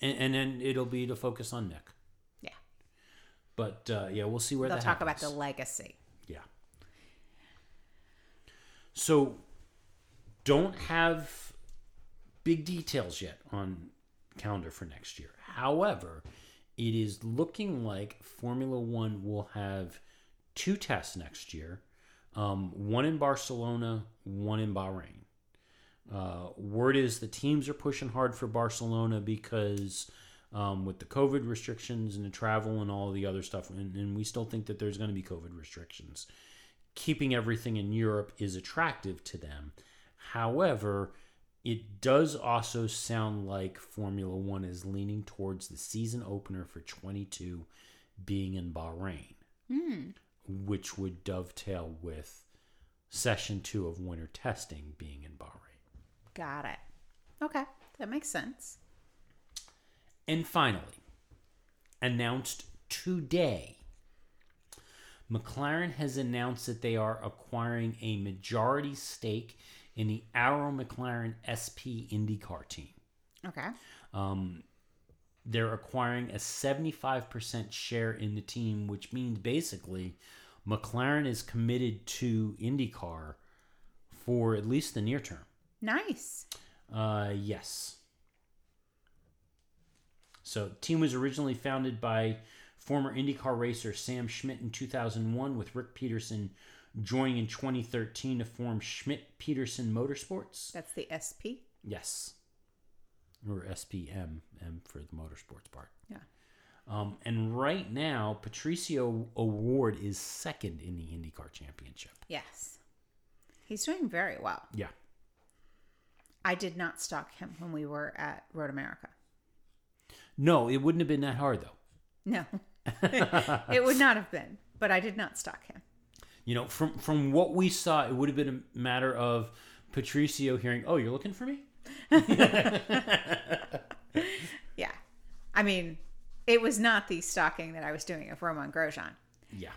And, 0.00 0.18
and 0.18 0.34
then 0.34 0.60
it'll 0.62 0.84
be 0.86 1.06
to 1.06 1.16
focus 1.16 1.52
on 1.52 1.68
Mick. 1.68 1.92
Yeah. 2.40 2.50
But 3.56 3.90
uh, 3.90 4.08
yeah, 4.12 4.24
we'll 4.24 4.40
see 4.40 4.56
where 4.56 4.68
They'll 4.68 4.78
that 4.78 4.84
talk 4.84 5.00
about 5.00 5.18
the 5.18 5.28
legacy. 5.28 5.96
Yeah. 6.26 6.38
So 8.92 9.36
don't 10.44 10.76
have 10.76 11.52
big 12.44 12.64
details 12.64 13.20
yet 13.20 13.40
on 13.52 13.88
calendar 14.36 14.70
for 14.70 14.84
next 14.84 15.18
year. 15.18 15.30
However, 15.54 16.22
it 16.76 16.94
is 16.94 17.22
looking 17.24 17.84
like 17.84 18.22
Formula 18.22 18.78
One 18.78 19.22
will 19.24 19.48
have 19.54 20.00
two 20.54 20.76
tests 20.76 21.16
next 21.16 21.54
year. 21.54 21.80
Um, 22.34 22.72
one 22.72 23.04
in 23.04 23.18
Barcelona, 23.18 24.06
one 24.24 24.58
in 24.58 24.74
Bahrain. 24.74 25.23
Uh, 26.12 26.48
word 26.56 26.96
is 26.96 27.18
the 27.18 27.26
teams 27.26 27.68
are 27.68 27.74
pushing 27.74 28.10
hard 28.10 28.34
for 28.34 28.46
Barcelona 28.46 29.20
because 29.20 30.10
um, 30.52 30.84
with 30.84 30.98
the 30.98 31.04
COVID 31.04 31.48
restrictions 31.48 32.16
and 32.16 32.24
the 32.24 32.30
travel 32.30 32.80
and 32.80 32.90
all 32.90 33.10
the 33.10 33.26
other 33.26 33.42
stuff, 33.42 33.70
and, 33.70 33.94
and 33.96 34.16
we 34.16 34.24
still 34.24 34.44
think 34.44 34.66
that 34.66 34.78
there's 34.78 34.98
going 34.98 35.08
to 35.08 35.14
be 35.14 35.22
COVID 35.22 35.56
restrictions. 35.56 36.26
Keeping 36.94 37.34
everything 37.34 37.76
in 37.76 37.92
Europe 37.92 38.32
is 38.38 38.54
attractive 38.54 39.24
to 39.24 39.38
them. 39.38 39.72
However, 40.32 41.12
it 41.64 42.00
does 42.00 42.36
also 42.36 42.86
sound 42.86 43.46
like 43.46 43.78
Formula 43.78 44.36
One 44.36 44.64
is 44.64 44.84
leaning 44.84 45.24
towards 45.24 45.68
the 45.68 45.76
season 45.78 46.22
opener 46.24 46.64
for 46.64 46.80
22 46.80 47.66
being 48.24 48.54
in 48.54 48.72
Bahrain, 48.72 49.34
which 50.46 50.96
would 50.98 51.24
dovetail 51.24 51.96
with 52.00 52.44
session 53.08 53.60
two 53.60 53.88
of 53.88 53.98
winter 53.98 54.28
testing 54.32 54.92
being 54.98 55.22
in 55.24 55.32
Bahrain. 55.32 55.63
Got 56.34 56.64
it. 56.64 56.78
Okay. 57.42 57.64
That 57.98 58.08
makes 58.08 58.28
sense. 58.28 58.78
And 60.26 60.46
finally, 60.46 60.82
announced 62.02 62.64
today, 62.88 63.78
McLaren 65.30 65.92
has 65.94 66.16
announced 66.16 66.66
that 66.66 66.82
they 66.82 66.96
are 66.96 67.20
acquiring 67.24 67.96
a 68.00 68.16
majority 68.18 68.94
stake 68.94 69.58
in 69.96 70.08
the 70.08 70.24
Arrow 70.34 70.72
McLaren 70.72 71.34
SP 71.46 72.10
IndyCar 72.10 72.66
team. 72.68 72.88
Okay. 73.46 73.68
Um, 74.12 74.64
They're 75.46 75.72
acquiring 75.74 76.30
a 76.30 76.36
75% 76.36 77.70
share 77.70 78.12
in 78.12 78.34
the 78.34 78.40
team, 78.40 78.86
which 78.86 79.12
means 79.12 79.38
basically 79.38 80.16
McLaren 80.66 81.26
is 81.26 81.42
committed 81.42 82.06
to 82.06 82.56
IndyCar 82.60 83.34
for 84.10 84.54
at 84.54 84.66
least 84.66 84.94
the 84.94 85.02
near 85.02 85.20
term. 85.20 85.44
Nice. 85.84 86.46
Uh, 86.92 87.32
yes. 87.36 87.96
So, 90.42 90.70
team 90.80 91.00
was 91.00 91.12
originally 91.12 91.54
founded 91.54 92.00
by 92.00 92.38
former 92.78 93.14
IndyCar 93.14 93.58
racer 93.58 93.92
Sam 93.92 94.26
Schmidt 94.26 94.60
in 94.60 94.70
2001, 94.70 95.58
with 95.58 95.74
Ric 95.74 95.94
Peterson 95.94 96.50
joining 97.02 97.38
in 97.38 97.46
2013 97.46 98.38
to 98.38 98.44
form 98.44 98.80
Schmidt 98.80 99.36
Peterson 99.38 99.92
Motorsports. 99.92 100.72
That's 100.72 100.92
the 100.94 101.06
SP. 101.12 101.68
Yes. 101.82 102.32
Or 103.48 103.66
SPM, 103.70 104.40
M 104.62 104.80
for 104.84 105.00
the 105.00 105.14
motorsports 105.14 105.70
part. 105.70 105.90
Yeah. 106.10 106.16
Um, 106.88 107.18
and 107.26 107.58
right 107.58 107.90
now, 107.92 108.38
Patricio 108.40 109.26
O'Ward 109.36 109.98
is 110.02 110.16
second 110.18 110.80
in 110.80 110.96
the 110.96 111.02
IndyCar 111.02 111.52
Championship. 111.52 112.12
Yes. 112.28 112.78
He's 113.66 113.84
doing 113.84 114.08
very 114.08 114.36
well. 114.40 114.62
Yeah. 114.74 114.88
I 116.44 116.54
did 116.54 116.76
not 116.76 117.00
stalk 117.00 117.34
him 117.36 117.54
when 117.58 117.72
we 117.72 117.86
were 117.86 118.12
at 118.16 118.44
Road 118.52 118.70
America. 118.70 119.08
No, 120.36 120.68
it 120.68 120.78
wouldn't 120.78 121.00
have 121.00 121.08
been 121.08 121.22
that 121.22 121.36
hard, 121.36 121.62
though. 121.62 121.76
No. 122.24 122.44
it 123.02 123.84
would 123.84 123.98
not 123.98 124.16
have 124.16 124.30
been, 124.30 124.58
but 124.78 124.90
I 124.90 125.00
did 125.00 125.16
not 125.16 125.38
stalk 125.38 125.66
him. 125.66 125.80
You 126.44 126.54
know, 126.54 126.66
from 126.66 126.98
from 126.98 127.32
what 127.32 127.54
we 127.54 127.70
saw, 127.70 128.06
it 128.06 128.14
would 128.14 128.28
have 128.28 128.36
been 128.36 128.62
a 128.74 128.78
matter 128.78 129.14
of 129.14 129.50
Patricio 129.92 130.58
hearing, 130.58 130.84
"Oh, 130.86 130.96
you're 130.96 131.10
looking 131.10 131.32
for 131.32 131.46
me." 131.46 131.60
Yeah. 134.76 134.90
I 135.54 135.62
mean, 135.62 135.98
it 136.46 136.60
was 136.60 136.78
not 136.78 137.08
the 137.08 137.20
stalking 137.20 137.72
that 137.72 137.84
I 137.84 137.92
was 137.92 138.04
doing 138.04 138.30
of 138.30 138.42
Romain 138.42 138.70
Grosjean. 138.70 139.12
Yeah. 139.52 139.70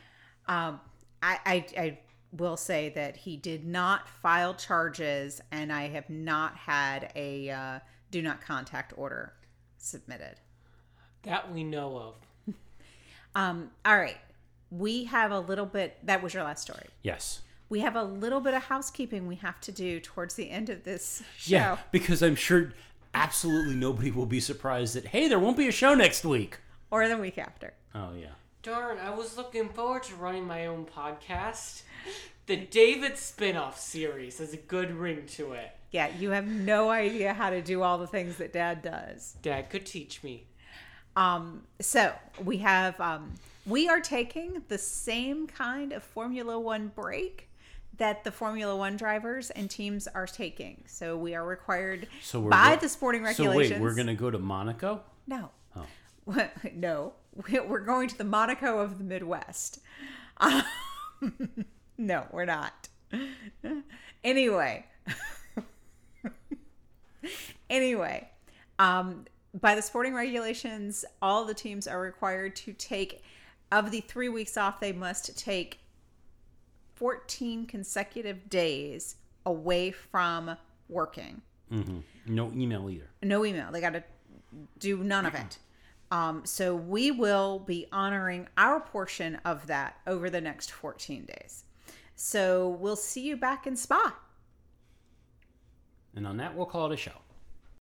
Um, 0.48 0.80
I, 1.22 1.40
I, 1.46 1.66
I 1.78 2.00
will 2.32 2.58
say 2.58 2.90
that 2.90 3.18
he 3.18 3.38
did 3.38 3.66
not 3.66 4.08
file 4.08 4.54
charges, 4.54 5.42
and 5.52 5.72
I 5.72 5.88
have 5.88 6.10
not 6.10 6.56
had 6.56 7.12
a 7.16 7.50
uh, 7.50 7.80
do 8.12 8.22
not 8.22 8.42
contact 8.42 8.94
order 8.98 9.34
submitted. 9.78 10.36
That 11.24 11.52
we 11.52 11.64
know 11.64 11.98
of. 11.98 12.56
Um, 13.36 13.70
all 13.86 13.96
right. 13.96 14.18
We 14.72 15.04
have 15.04 15.32
a 15.32 15.40
little 15.40 15.68
bit, 15.68 16.00
that 16.04 16.24
was 16.24 16.34
your 16.34 16.42
last 16.44 16.64
story. 16.64 16.88
Yes. 17.04 17.42
We 17.70 17.82
have 17.82 17.96
a 17.96 18.02
little 18.02 18.40
bit 18.40 18.56
of 18.56 18.64
housekeeping 18.64 19.28
we 19.28 19.36
have 19.36 19.62
to 19.62 19.72
do 19.72 20.00
towards 20.00 20.34
the 20.34 20.50
end 20.50 20.72
of 20.72 20.84
this 20.84 21.22
show. 21.38 21.56
Yeah, 21.56 21.78
because 21.92 22.24
I'm 22.24 22.34
sure 22.36 22.74
absolutely 23.14 23.76
nobody 23.76 24.10
will 24.10 24.26
be 24.26 24.40
surprised 24.40 24.96
that 24.96 25.08
hey, 25.08 25.28
there 25.28 25.38
won't 25.38 25.56
be 25.56 25.68
a 25.68 25.72
show 25.72 25.94
next 25.94 26.26
week. 26.26 26.58
Or 26.90 27.08
the 27.08 27.16
week 27.16 27.38
after. 27.38 27.74
Oh 27.94 28.14
yeah. 28.20 28.30
Darn, 28.64 28.98
I 28.98 29.12
was 29.16 29.38
looking 29.38 29.70
forward 29.70 30.04
to 30.04 30.16
running 30.16 30.46
my 30.46 30.66
own 30.66 30.86
podcast. 30.86 31.84
The 32.48 32.58
David 32.58 33.18
spin-off 33.18 33.80
series 33.80 34.40
has 34.40 34.54
a 34.54 34.58
good 34.58 34.92
ring 34.92 35.26
to 35.34 35.54
it. 35.54 35.72
Yeah, 35.92 36.10
you 36.18 36.32
have 36.32 36.48
no 36.48 36.90
idea 36.90 37.34
how 37.34 37.50
to 37.50 37.62
do 37.62 37.82
all 37.82 37.98
the 37.98 38.08
things 38.08 38.38
that 38.38 38.52
dad 38.52 38.82
does. 38.82 39.36
Dad 39.42 39.70
could 39.70 39.86
teach 39.86 40.22
me. 40.24 40.48
Um, 41.16 41.64
so 41.80 42.14
we 42.44 42.58
have 42.58 43.00
um, 43.02 43.34
we 43.66 43.88
are 43.90 44.02
taking 44.02 44.62
the 44.68 44.78
same 44.78 45.48
kind 45.48 45.92
of 45.94 46.04
Formula 46.04 46.60
One 46.60 46.92
break 46.94 47.50
that 47.98 48.24
the 48.24 48.32
Formula 48.32 48.76
One 48.76 48.98
drivers 48.98 49.50
and 49.50 49.70
teams 49.70 50.08
are 50.08 50.28
taking. 50.28 50.84
So 50.88 51.18
we 51.18 51.34
are 51.36 51.46
required 51.46 52.08
So 52.22 52.40
we're 52.42 52.52
by 52.52 52.76
go- 52.76 52.82
the 52.82 52.90
sporting 52.90 53.24
regulations. 53.24 53.70
So 53.70 53.76
wait, 53.76 53.82
we're 53.82 53.96
gonna 53.96 54.14
go 54.14 54.30
to 54.30 54.38
Monaco. 54.40 55.02
no, 55.26 55.50
Oh. 55.76 55.86
no, 56.74 57.14
we're 57.50 57.80
going 57.80 58.08
to 58.10 58.18
the 58.18 58.24
Monaco 58.24 58.80
of 58.80 58.98
the 58.98 59.04
Midwest. 59.04 59.80
Um, 60.38 60.64
no, 61.98 62.26
we're 62.32 62.46
not. 62.46 62.90
Anyway, 64.24 64.86
anyway, 67.70 68.30
um, 68.80 69.26
by 69.60 69.76
the 69.76 69.82
sporting 69.82 70.14
regulations, 70.14 71.06
all 71.22 71.46
the 71.46 71.54
teams 71.54 71.88
are 71.88 72.00
required 72.00 72.56
to 72.58 72.74
take, 72.74 73.24
of 73.72 73.92
the 73.92 74.02
three 74.02 74.30
weeks 74.30 74.58
off, 74.58 74.80
they 74.80 74.92
must 74.92 75.38
take 75.38 75.80
14 76.96 77.66
consecutive 77.66 78.50
days 78.50 79.16
away 79.46 79.92
from 79.92 80.58
working. 80.90 81.42
hmm 81.70 82.00
No 82.26 82.52
email 82.52 82.90
either. 82.90 83.10
No 83.24 83.46
email. 83.46 83.72
They 83.72 83.82
got 83.82 83.94
to 83.94 84.04
do 84.80 84.98
none 84.98 85.26
of 85.26 85.36
it. 85.36 85.58
Um, 86.12 86.46
so 86.46 86.76
we 86.76 87.12
will 87.12 87.60
be 87.60 87.88
honoring 87.92 88.48
our 88.58 88.80
portion 88.80 89.36
of 89.44 89.68
that 89.68 89.98
over 90.08 90.30
the 90.30 90.42
next 90.42 90.72
14 90.72 91.26
days. 91.26 91.66
So 92.16 92.70
we'll 92.70 92.96
see 92.96 93.22
you 93.22 93.38
back 93.38 93.68
in 93.68 93.76
Spa. 93.76 94.16
And 96.16 96.26
on 96.26 96.38
that, 96.38 96.56
we'll 96.56 96.66
call 96.66 96.92
it 96.92 96.94
a 96.94 96.98
show. 96.98 97.12